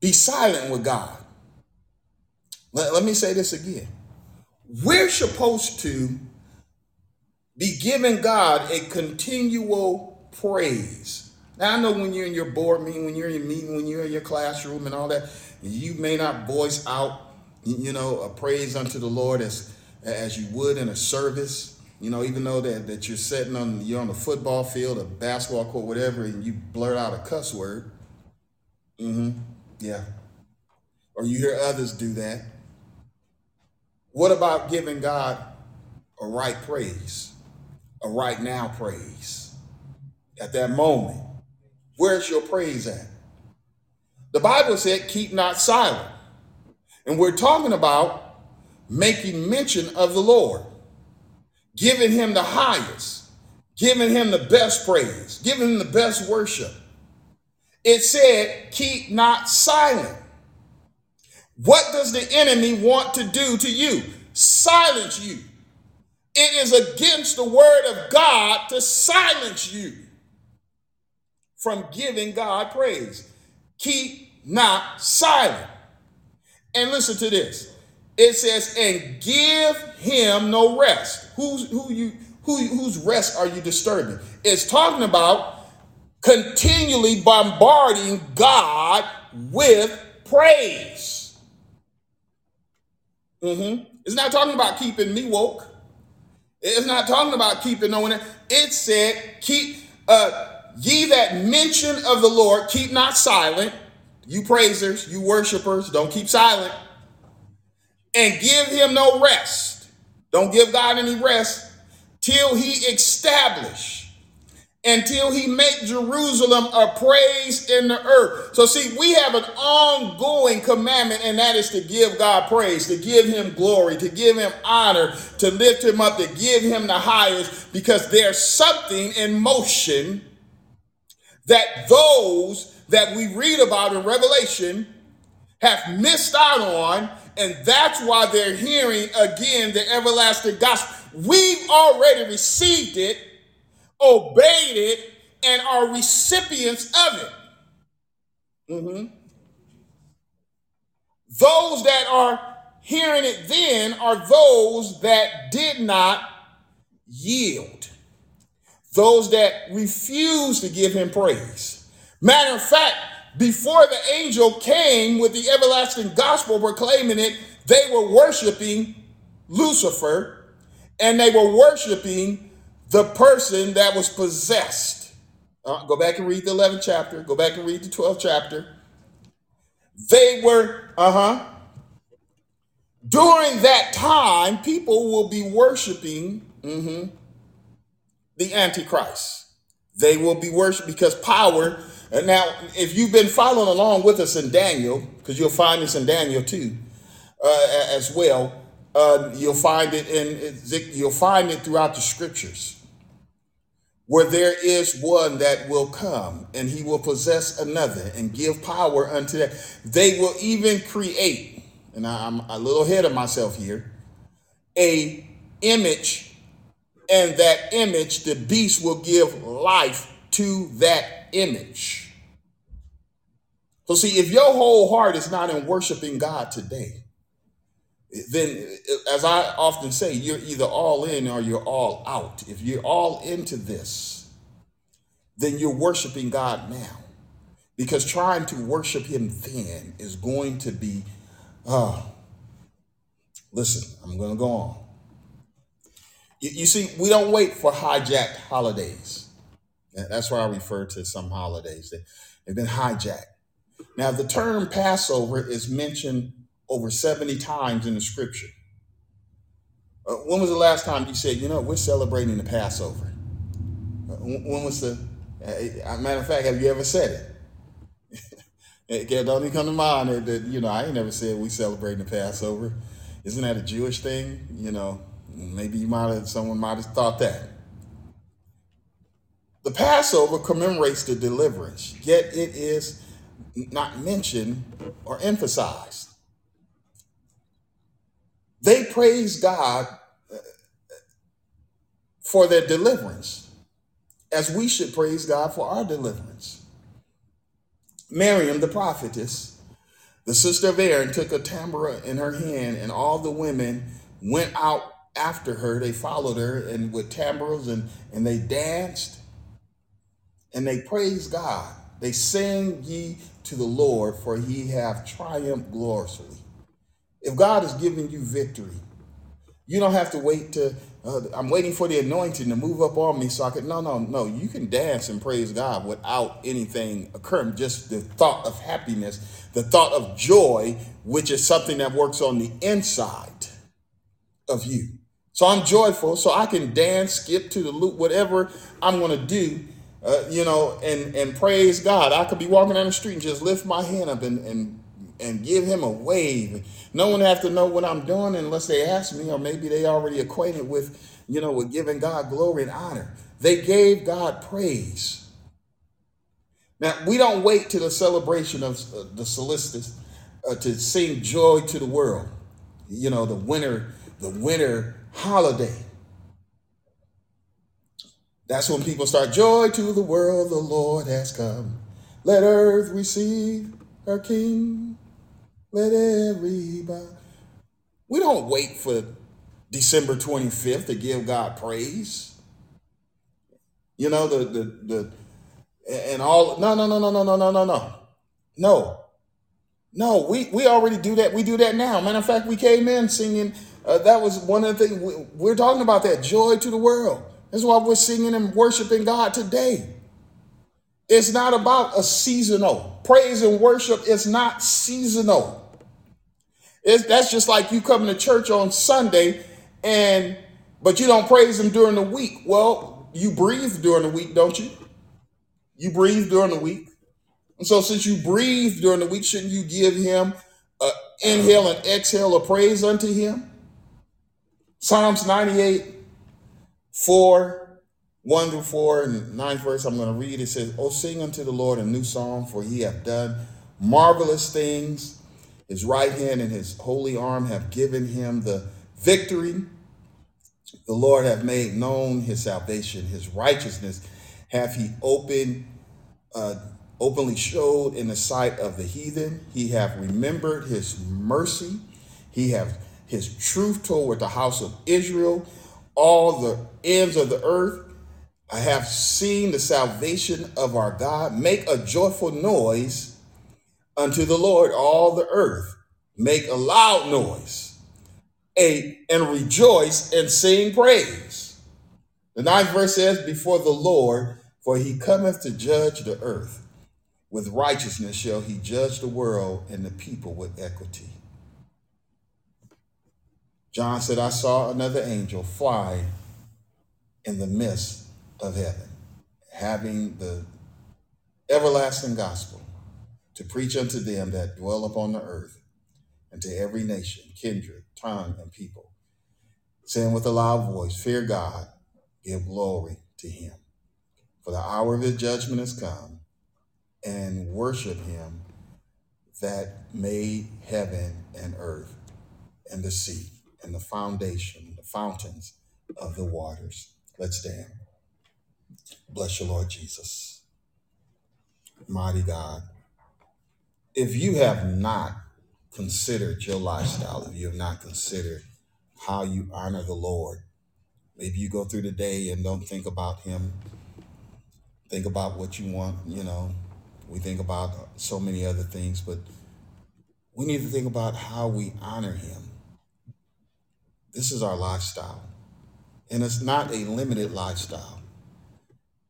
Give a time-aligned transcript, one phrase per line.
[0.01, 1.15] be silent with God.
[2.73, 3.87] Let, let me say this again.
[4.83, 6.09] We're supposed to
[7.57, 11.31] be giving God a continual praise.
[11.57, 13.87] Now I know when you're in your board meeting, when you're in your meeting, when
[13.87, 15.29] you're in your classroom and all that,
[15.63, 17.21] you may not voice out,
[17.63, 21.81] you know, a praise unto the Lord as as you would in a service.
[21.99, 25.03] You know, even though that, that you're sitting on you're on the football field, a
[25.03, 27.89] basketball court, whatever, and you blurt out a cuss word.
[28.99, 29.39] Mm-hmm.
[29.79, 30.03] Yeah.
[31.15, 32.45] Or you hear others do that.
[34.17, 35.37] What about giving God
[36.19, 37.33] a right praise,
[38.01, 39.53] a right now praise
[40.41, 41.21] at that moment?
[41.97, 43.05] Where's your praise at?
[44.33, 46.09] The Bible said, keep not silent.
[47.05, 48.39] And we're talking about
[48.89, 50.63] making mention of the Lord,
[51.75, 53.29] giving him the highest,
[53.77, 56.71] giving him the best praise, giving him the best worship.
[57.83, 60.17] It said, keep not silent.
[61.63, 64.03] What does the enemy want to do to you?
[64.33, 65.39] Silence you.
[66.35, 69.93] It is against the word of God to silence you
[71.57, 73.27] from giving God praise.
[73.79, 75.67] Keep not silent.
[76.75, 77.73] And listen to this.
[78.17, 81.29] It says, and give him no rest.
[81.35, 82.11] Who's who you
[82.43, 84.19] who whose rest are you disturbing?
[84.43, 85.59] It's talking about
[86.21, 89.05] continually bombarding God
[89.51, 91.26] with praise.
[93.41, 95.67] Hmm It's not talking about keeping me woke.
[96.61, 98.19] It's not talking about keeping no one.
[98.49, 99.77] It said, keep
[100.07, 103.73] uh ye that mention of the Lord, keep not silent.
[104.27, 106.73] You praisers, you worshipers, don't keep silent.
[108.15, 109.87] And give him no rest.
[110.31, 111.71] Don't give God any rest
[112.21, 113.96] till he establish,
[114.85, 118.55] until he make Jerusalem a praise in the earth.
[118.55, 122.97] So see, we have an ongoing commandment, and that is to give God praise, to
[122.97, 126.93] give him glory, to give him honor, to lift him up, to give him the
[126.93, 130.21] highest, because there's something in motion
[131.47, 134.87] that those that we read about in Revelation
[135.61, 140.95] have missed out on, and that's why they're hearing again the everlasting gospel.
[141.13, 143.17] We've already received it,
[144.01, 147.31] obeyed it, and are recipients of it.
[148.69, 149.11] Mhm.
[151.39, 156.21] Those that are hearing it then are those that did not
[157.07, 157.87] yield,
[158.93, 161.83] those that refused to give him praise.
[162.21, 162.95] Matter of fact,
[163.37, 167.37] before the angel came with the everlasting gospel proclaiming it,
[167.67, 168.95] they were worshiping
[169.47, 170.55] Lucifer
[170.99, 172.46] and they were worshiping
[172.89, 175.13] the person that was possessed.
[175.65, 178.75] Uh, go back and read the 11th chapter, go back and read the 12th chapter.
[180.09, 181.45] They were, uh huh.
[183.07, 187.11] During that time, people will be worshiping mhm,
[188.37, 189.47] the Antichrist.
[189.97, 191.79] They will be worshiped because power.
[192.11, 195.95] And now, if you've been following along with us in Daniel, because you'll find this
[195.95, 196.75] in Daniel too,
[197.43, 198.61] uh, as well,
[198.93, 200.57] uh, you'll find it in
[200.93, 202.76] you'll find it throughout the scriptures
[204.07, 209.09] where there is one that will come and he will possess another and give power
[209.09, 209.53] unto that.
[209.85, 211.61] They will even create,
[211.93, 213.91] and I'm a little ahead of myself here,
[214.77, 215.29] a
[215.61, 216.35] image,
[217.09, 222.13] and that image, the beast will give life to that image.
[223.85, 227.03] So see, if your whole heart is not in worshiping God today,
[228.31, 228.77] then
[229.11, 232.43] as I often say, you're either all in or you're all out.
[232.47, 234.29] If you're all into this,
[235.37, 236.99] then you're worshiping God now.
[237.77, 241.03] Because trying to worship him then is going to be,
[241.67, 242.11] oh,
[243.51, 244.77] listen, I'm going to go on.
[246.41, 249.27] You, you see, we don't wait for hijacked holidays.
[249.93, 251.89] That's why I refer to some holidays.
[251.91, 252.03] They-
[252.45, 253.25] They've been hijacked.
[253.97, 256.31] Now, the term Passover is mentioned
[256.69, 258.47] over 70 times in the scripture.
[260.05, 263.13] Uh, when was the last time you said, you know, we're celebrating the Passover?
[264.09, 264.97] Uh, when was the,
[265.85, 267.35] uh, matter of fact, have you ever said
[268.87, 269.11] it?
[269.11, 271.49] It don't even come to mind that, that, you know, I ain't never said we
[271.49, 272.73] celebrating the Passover.
[273.23, 274.47] Isn't that a Jewish thing?
[274.51, 275.01] You know,
[275.33, 277.49] maybe you might have, someone might have thought that.
[279.63, 283.03] The Passover commemorates the deliverance, yet it is
[283.69, 284.63] not mentioned
[285.03, 286.06] or emphasized.
[288.61, 289.87] They praise God
[290.33, 290.37] uh,
[292.21, 293.49] for their deliverance,
[294.31, 296.63] as we should praise God for our deliverance.
[298.09, 299.59] Miriam, the prophetess,
[300.25, 303.85] the sister of Aaron, took a tambour in her hand, and all the women
[304.21, 304.83] went out
[305.15, 305.79] after her.
[305.79, 309.17] They followed her, and with tambours, and, and they danced
[310.53, 311.73] and they praised God.
[311.99, 316.35] They sing ye to the Lord, for he hath triumphed gloriously.
[317.21, 318.75] If God is giving you victory,
[319.65, 322.97] you don't have to wait to, uh, I'm waiting for the anointing to move up
[322.97, 323.67] on me so I can.
[323.67, 324.25] No, no, no.
[324.25, 327.55] You can dance and praise God without anything occurring.
[327.55, 332.39] Just the thought of happiness, the thought of joy, which is something that works on
[332.39, 333.47] the inside
[334.49, 334.87] of you.
[335.33, 338.49] So I'm joyful, so I can dance, skip to the loop, whatever
[338.81, 339.65] I'm going to do,
[340.03, 342.11] uh, you know, and and praise God.
[342.11, 344.83] I could be walking down the street and just lift my hand up and and
[345.19, 346.65] and give him a wave.
[346.93, 349.85] No one have to know what I'm doing unless they ask me, or maybe they
[349.85, 353.13] already acquainted with, you know, with giving God glory and honor.
[353.39, 355.27] They gave God praise.
[356.79, 359.99] Now we don't wait to the celebration of uh, the solstice
[360.49, 362.27] uh, to sing joy to the world.
[362.89, 365.75] You know, the winter, the winter holiday.
[368.47, 371.79] That's when people start joy to the world, the Lord has come.
[372.23, 373.73] Let earth receive
[374.05, 374.86] her King.
[375.71, 377.07] Let everybody.
[378.07, 379.03] We don't wait for
[379.71, 382.35] December 25th to give God praise.
[383.97, 385.11] You know, the the the
[386.11, 387.93] and all no no no no no no no no no.
[388.57, 389.01] No.
[389.93, 391.33] No, we, we already do that.
[391.33, 391.99] We do that now.
[392.01, 393.53] Matter of fact, we came in singing.
[393.85, 396.03] Uh, that was one of the things we, we're talking about.
[396.03, 397.23] That joy to the world.
[397.51, 399.89] That's why we're singing and worshiping God today.
[401.09, 404.07] It's not about a seasonal praise and worship.
[404.07, 405.63] Is not seasonal.
[406.83, 409.43] It's, that's just like you coming to church on Sunday
[409.83, 410.37] and
[410.81, 412.43] but you don't praise Him during the week.
[412.45, 414.69] Well, you breathe during the week, don't you?
[415.75, 416.89] You breathe during the week.
[417.57, 420.33] And so, since you breathe during the week, shouldn't you give him
[420.79, 420.89] a
[421.23, 423.51] inhale and exhale of praise unto him?
[424.79, 425.85] Psalms 98,
[426.93, 427.66] 4,
[428.27, 430.41] 1 through 4, and ninth verse, I'm going to read.
[430.41, 433.37] It says, Oh, sing unto the Lord a new song, for he hath done
[433.79, 435.21] marvelous things.
[435.69, 438.67] His right hand and his holy arm have given him the
[438.99, 439.63] victory.
[440.87, 444.05] The Lord hath made known his salvation, his righteousness
[444.49, 445.65] hath he opened
[446.35, 446.55] uh,
[446.99, 449.39] openly showed in the sight of the heathen.
[449.53, 451.79] He hath remembered his mercy.
[452.31, 455.45] He hath his truth toward the house of Israel.
[455.95, 457.86] All the ends of the earth
[458.51, 461.37] I have seen the salvation of our God.
[461.37, 463.17] Make a joyful noise
[463.97, 465.75] unto the Lord, all the earth.
[466.17, 467.67] Make a loud noise
[468.57, 471.59] a, and rejoice and sing praise.
[472.35, 476.63] The ninth verse says, Before the Lord, for he cometh to judge the earth.
[477.29, 481.09] With righteousness shall he judge the world and the people with equity.
[483.71, 486.05] John said, I saw another angel fly
[487.25, 488.06] in the midst
[488.39, 488.89] of heaven,
[489.53, 490.45] having the
[491.49, 492.61] everlasting gospel
[493.35, 495.59] to preach unto them that dwell upon the earth,
[496.31, 498.91] and to every nation, kindred, tongue, and people,
[499.85, 501.67] saying with a loud voice, Fear God,
[502.23, 503.53] give glory to him.
[504.43, 506.19] For the hour of his judgment is come,
[507.05, 508.41] and worship him
[509.41, 511.93] that made heaven and earth
[512.71, 513.31] and the sea
[513.63, 515.53] and the foundation, the fountains
[515.97, 516.93] of the waters.
[517.19, 517.76] Let's stand.
[519.09, 520.41] Bless you, Lord Jesus.
[521.87, 522.63] Mighty God.
[523.95, 525.13] If you have not
[525.73, 528.43] considered your lifestyle, if you have not considered
[529.07, 530.39] how you honor the Lord,
[531.17, 533.53] maybe you go through the day and don't think about Him,
[534.89, 536.51] think about what you want, you know.
[537.07, 539.19] We think about so many other things, but
[540.33, 542.41] we need to think about how we honor Him.
[544.13, 545.23] This is our lifestyle.
[546.09, 548.01] And it's not a limited lifestyle.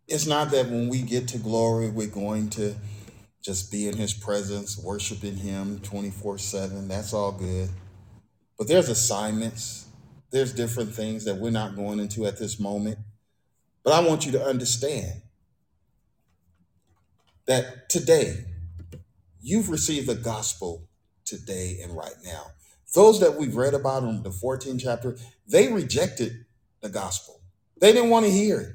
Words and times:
It's 0.08 0.26
not 0.26 0.52
that 0.52 0.68
when 0.70 0.88
we 0.88 1.02
get 1.02 1.28
to 1.30 1.38
glory, 1.38 1.90
we're 1.90 2.08
going 2.08 2.50
to 2.52 2.76
just 3.44 3.72
be 3.72 3.88
in 3.88 3.98
his 3.98 4.14
presence, 4.14 4.78
worshiping 4.78 5.36
him 5.36 5.80
24 5.80 6.38
7. 6.38 6.88
That's 6.88 7.14
all 7.14 7.32
good. 7.32 7.70
But 8.58 8.68
there's 8.68 8.90
assignments, 8.90 9.88
there's 10.32 10.54
different 10.54 10.94
things 10.94 11.26
that 11.26 11.36
we're 11.36 11.52
not 11.52 11.76
going 11.76 12.00
into 12.00 12.26
at 12.26 12.40
this 12.40 12.60
moment. 12.60 12.98
But 13.84 13.94
I 13.94 14.08
want 14.08 14.26
you 14.26 14.32
to 14.34 14.44
understand 14.44 15.22
that 17.46 17.90
today, 17.90 18.46
you've 19.42 19.70
received 19.70 20.08
the 20.08 20.16
gospel 20.16 20.88
today 21.26 21.80
and 21.84 21.96
right 21.96 22.16
now. 22.24 22.48
Those 22.94 23.20
that 23.20 23.36
we've 23.36 23.56
read 23.56 23.74
about 23.74 24.04
in 24.04 24.24
the 24.24 24.30
14th 24.30 24.82
chapter, 24.82 25.18
they 25.48 25.72
rejected 25.72 26.46
the 26.82 26.90
gospel. 26.90 27.42
They 27.80 27.94
didn't 27.94 28.10
want 28.10 28.26
to 28.26 28.32
hear 28.32 28.60
it. 28.60 28.74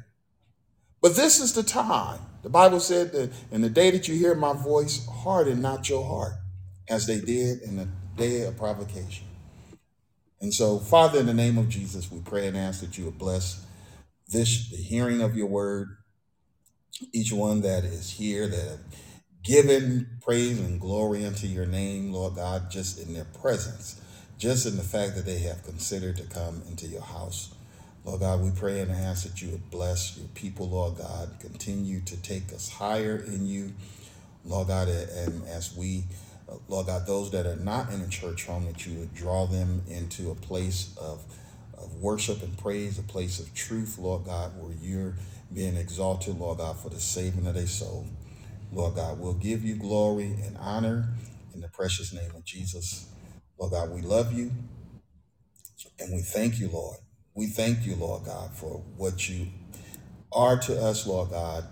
But 1.02 1.16
this 1.16 1.40
is 1.40 1.52
the 1.52 1.64
time. 1.64 2.20
The 2.42 2.48
Bible 2.48 2.80
said 2.80 3.12
that 3.12 3.32
in 3.50 3.60
the 3.60 3.68
day 3.68 3.90
that 3.90 4.08
you 4.08 4.14
hear 4.14 4.34
my 4.34 4.52
voice, 4.52 5.06
harden 5.06 5.60
not 5.60 5.88
your 5.88 6.04
heart, 6.04 6.34
as 6.88 7.06
they 7.06 7.20
did 7.20 7.62
in 7.62 7.76
the 7.76 7.88
day 8.16 8.42
of 8.42 8.56
provocation. 8.56 9.26
And 10.40 10.54
so, 10.54 10.78
Father, 10.78 11.20
in 11.20 11.26
the 11.26 11.34
name 11.34 11.58
of 11.58 11.68
Jesus, 11.68 12.10
we 12.10 12.20
pray 12.20 12.48
and 12.48 12.56
ask 12.56 12.80
that 12.80 12.98
you 12.98 13.04
would 13.04 13.18
bless 13.18 13.64
this, 14.28 14.70
the 14.70 14.76
hearing 14.76 15.20
of 15.20 15.36
your 15.36 15.46
word, 15.46 15.88
each 17.12 17.32
one 17.32 17.60
that 17.62 17.84
is 17.84 18.10
here 18.10 18.46
that 18.46 18.68
have 18.68 18.80
given 19.42 20.18
praise 20.20 20.58
and 20.60 20.80
glory 20.80 21.24
unto 21.24 21.46
your 21.46 21.66
name, 21.66 22.12
Lord 22.12 22.36
God, 22.36 22.70
just 22.70 23.00
in 23.00 23.14
their 23.14 23.24
presence, 23.24 24.00
just 24.38 24.66
in 24.66 24.76
the 24.76 24.82
fact 24.82 25.16
that 25.16 25.26
they 25.26 25.38
have 25.38 25.64
considered 25.64 26.16
to 26.16 26.24
come 26.24 26.62
into 26.68 26.86
your 26.86 27.02
house. 27.02 27.54
Lord 28.04 28.20
God, 28.20 28.40
we 28.40 28.50
pray 28.50 28.80
and 28.80 28.90
ask 28.90 29.24
that 29.24 29.40
you 29.40 29.50
would 29.50 29.70
bless 29.70 30.18
your 30.18 30.26
people, 30.28 30.68
Lord 30.68 30.98
God. 30.98 31.30
Continue 31.40 32.00
to 32.00 32.16
take 32.20 32.52
us 32.52 32.68
higher 32.68 33.16
in 33.16 33.46
you, 33.46 33.72
Lord 34.44 34.68
God, 34.68 34.88
and 34.88 35.46
as 35.46 35.76
we, 35.76 36.04
Lord 36.68 36.86
God, 36.86 37.06
those 37.06 37.30
that 37.30 37.46
are 37.46 37.56
not 37.56 37.92
in 37.92 38.00
a 38.00 38.08
church 38.08 38.46
home, 38.46 38.66
that 38.66 38.84
you 38.86 38.98
would 38.98 39.14
draw 39.14 39.46
them 39.46 39.82
into 39.88 40.32
a 40.32 40.34
place 40.34 40.94
of, 41.00 41.22
of 41.78 41.94
worship 41.94 42.42
and 42.42 42.58
praise, 42.58 42.98
a 42.98 43.02
place 43.02 43.38
of 43.38 43.54
truth, 43.54 43.96
Lord 43.98 44.24
God, 44.24 44.50
where 44.60 44.74
you're 44.80 45.14
being 45.54 45.76
exalted, 45.76 46.38
Lord 46.38 46.58
God, 46.58 46.78
for 46.80 46.88
the 46.88 47.00
saving 47.00 47.46
of 47.46 47.54
their 47.54 47.66
soul. 47.68 48.06
Lord 48.72 48.96
God, 48.96 49.20
we'll 49.20 49.34
give 49.34 49.64
you 49.64 49.76
glory 49.76 50.34
and 50.44 50.56
honor 50.58 51.06
in 51.54 51.60
the 51.60 51.68
precious 51.68 52.12
name 52.12 52.30
of 52.34 52.44
Jesus. 52.44 53.06
Lord 53.58 53.72
God, 53.72 53.90
we 53.90 54.00
love 54.00 54.32
you 54.32 54.50
and 56.00 56.12
we 56.12 56.22
thank 56.22 56.58
you, 56.58 56.68
Lord. 56.68 56.96
We 57.34 57.46
thank 57.46 57.86
you, 57.86 57.96
Lord 57.96 58.24
God, 58.26 58.52
for 58.54 58.82
what 58.96 59.28
you 59.28 59.48
are 60.32 60.58
to 60.58 60.82
us, 60.82 61.06
Lord 61.06 61.30
God. 61.30 61.64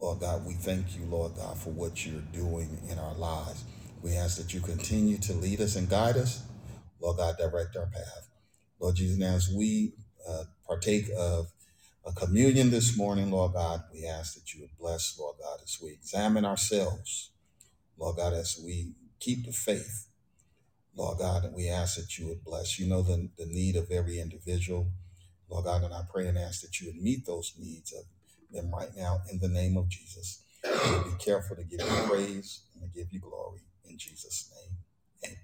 Lord 0.00 0.20
God, 0.20 0.46
we 0.46 0.54
thank 0.54 0.96
you, 0.96 1.04
Lord 1.06 1.34
God, 1.36 1.58
for 1.58 1.70
what 1.70 2.06
you're 2.06 2.22
doing 2.32 2.78
in 2.90 2.98
our 2.98 3.14
lives. 3.14 3.64
We 4.02 4.16
ask 4.16 4.38
that 4.38 4.54
you 4.54 4.60
continue 4.60 5.18
to 5.18 5.32
lead 5.34 5.60
us 5.62 5.76
and 5.76 5.88
guide 5.88 6.16
us. 6.18 6.42
Lord 7.00 7.18
God, 7.18 7.36
direct 7.38 7.76
our 7.76 7.86
path. 7.86 8.28
Lord 8.80 8.96
Jesus, 8.96 9.18
now 9.18 9.34
as 9.34 9.50
we 9.50 9.94
uh, 10.28 10.44
partake 10.66 11.06
of 11.18 11.48
a 12.06 12.12
communion 12.12 12.70
this 12.70 12.96
morning, 12.96 13.30
Lord 13.30 13.54
God, 13.54 13.82
we 13.92 14.06
ask 14.06 14.34
that 14.34 14.54
you 14.54 14.62
would 14.62 14.76
bless, 14.78 15.18
Lord 15.18 15.36
God, 15.42 15.60
as 15.64 15.78
we 15.82 15.90
examine 15.92 16.44
ourselves, 16.44 17.30
Lord 17.98 18.16
God, 18.18 18.34
as 18.34 18.60
we 18.64 18.92
keep 19.20 19.46
the 19.46 19.52
faith. 19.52 20.07
Lord 20.98 21.20
God, 21.20 21.44
and 21.46 21.54
we 21.56 21.70
ask 21.70 21.96
that 21.96 22.18
you 22.18 22.28
would 22.28 22.44
bless. 22.44 22.80
You 22.80 22.88
know 22.88 23.02
the, 23.02 23.30
the 23.38 23.46
need 23.46 23.76
of 23.76 23.90
every 23.92 24.20
individual. 24.20 24.88
Lord 25.50 25.66
God, 25.66 25.84
and 25.84 25.94
I 25.94 26.02
pray 26.12 26.28
and 26.28 26.38
ask 26.38 26.62
that 26.62 26.80
you 26.80 26.88
would 26.88 27.02
meet 27.02 27.26
those 27.26 27.54
needs 27.58 27.94
of 27.94 28.04
them 28.52 28.72
right 28.72 28.90
now 28.96 29.20
in 29.32 29.40
the 29.40 29.48
name 29.48 29.78
of 29.78 29.88
Jesus. 29.88 30.44
Be 30.64 31.16
careful 31.20 31.56
to 31.56 31.64
give 31.64 31.80
you 31.80 32.08
praise 32.08 32.62
and 32.74 32.82
to 32.84 32.98
give 32.98 33.12
you 33.12 33.20
glory 33.20 33.62
in 33.88 33.98
Jesus' 33.98 34.52
name. 34.52 34.78
Amen. 35.24 35.38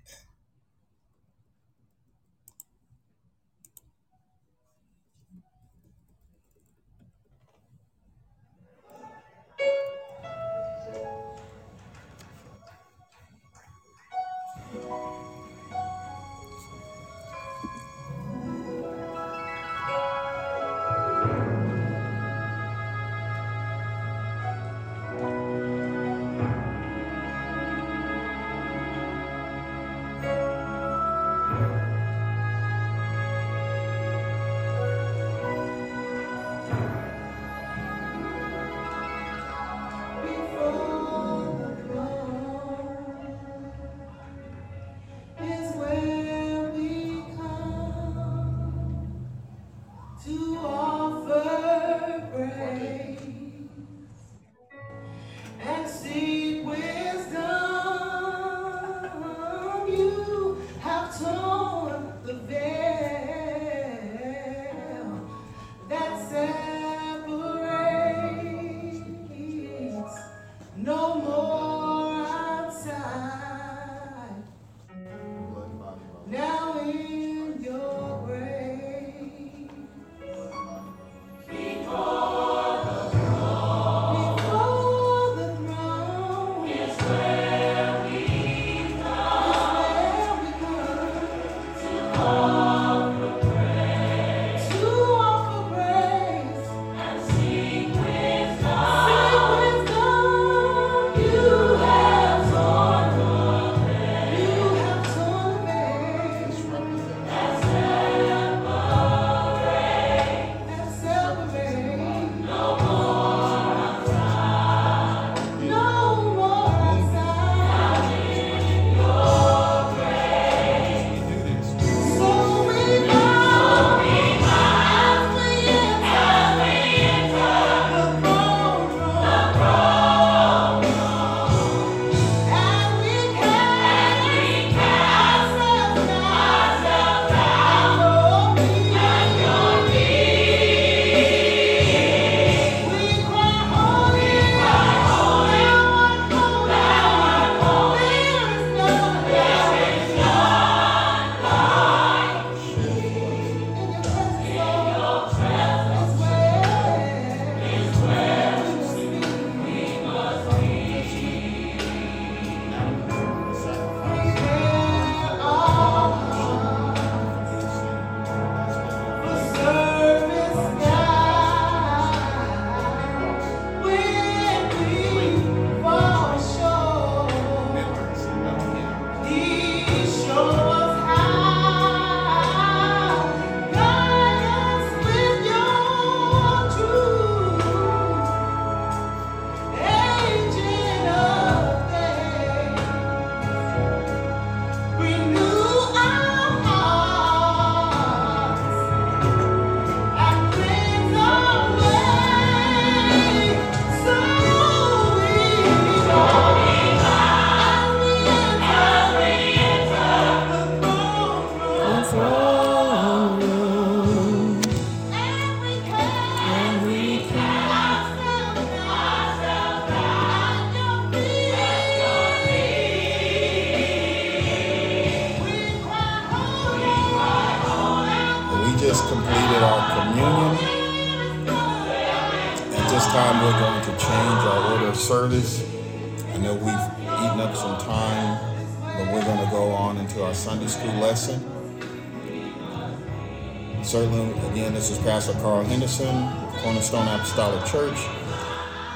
Pastor 245.05 245.35
Carl 245.35 245.65
Henderson 245.65 246.31
Cornerstone 246.63 247.07
Apostolic 247.09 247.63
Church, 247.67 247.99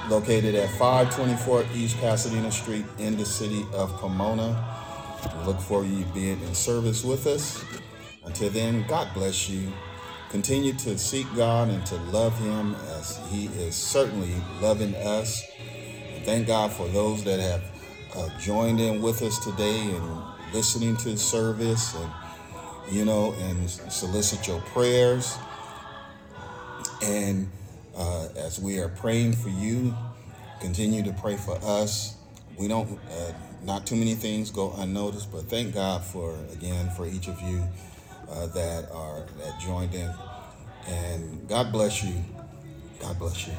located 0.09 0.55
at 0.55 0.71
524 0.79 1.67
East 1.75 1.99
Pasadena 1.99 2.51
Street 2.51 2.87
in 2.97 3.19
the 3.19 3.27
city 3.27 3.67
of 3.75 3.93
Pomona. 3.99 4.57
We 5.39 5.45
look 5.45 5.61
for 5.61 5.85
you 5.85 6.07
being 6.15 6.41
in 6.41 6.55
service 6.55 7.05
with 7.05 7.27
us. 7.27 7.63
Until 8.25 8.49
then, 8.49 8.87
God 8.89 9.13
bless 9.13 9.51
you. 9.51 9.71
Continue 10.31 10.73
to 10.79 10.97
seek 10.97 11.27
God 11.37 11.69
and 11.69 11.85
to 11.85 11.97
love 11.97 12.39
Him 12.39 12.75
as 12.97 13.21
He 13.31 13.49
is 13.49 13.75
certainly 13.75 14.35
loving 14.63 14.95
us. 14.95 15.45
And 16.15 16.25
thank 16.25 16.47
God 16.47 16.73
for 16.73 16.89
those 16.89 17.23
that 17.25 17.39
have 17.39 17.63
uh, 18.17 18.31
joined 18.39 18.81
in 18.81 19.03
with 19.03 19.21
us 19.21 19.39
today 19.45 19.79
and 19.95 20.23
listening 20.55 20.97
to 20.97 21.11
the 21.11 21.19
service 21.19 21.95
and 21.95 22.11
you 22.91 23.05
know 23.05 23.35
and 23.41 23.69
solicit 23.69 24.49
your 24.49 24.63
prayers. 24.63 25.37
And 27.03 27.51
uh, 27.97 28.29
as 28.37 28.59
we 28.59 28.79
are 28.79 28.89
praying 28.89 29.35
for 29.35 29.49
you, 29.49 29.95
continue 30.61 31.03
to 31.03 31.13
pray 31.13 31.37
for 31.37 31.59
us. 31.63 32.17
We 32.57 32.69
don't, 32.69 32.99
uh, 33.11 33.33
not 33.63 33.87
too 33.87 33.97
many 33.97 34.15
things 34.15 34.51
go 34.51 34.73
unnoticed, 34.79 35.31
but 35.33 35.45
thank 35.45 35.75
God 35.75 36.05
for 36.05 36.37
again 36.53 36.91
for 36.91 37.07
each 37.07 37.29
of 37.29 37.41
you 37.41 37.63
uh, 38.31 38.47
that 38.49 38.91
are 38.93 39.27
that 39.39 39.61
joined 39.61 39.95
in. 39.95 40.13
And 40.87 41.49
God 41.49 41.73
bless 41.73 42.03
you. 42.03 42.15
God 43.01 43.19
bless 43.19 43.47
you. 43.47 43.55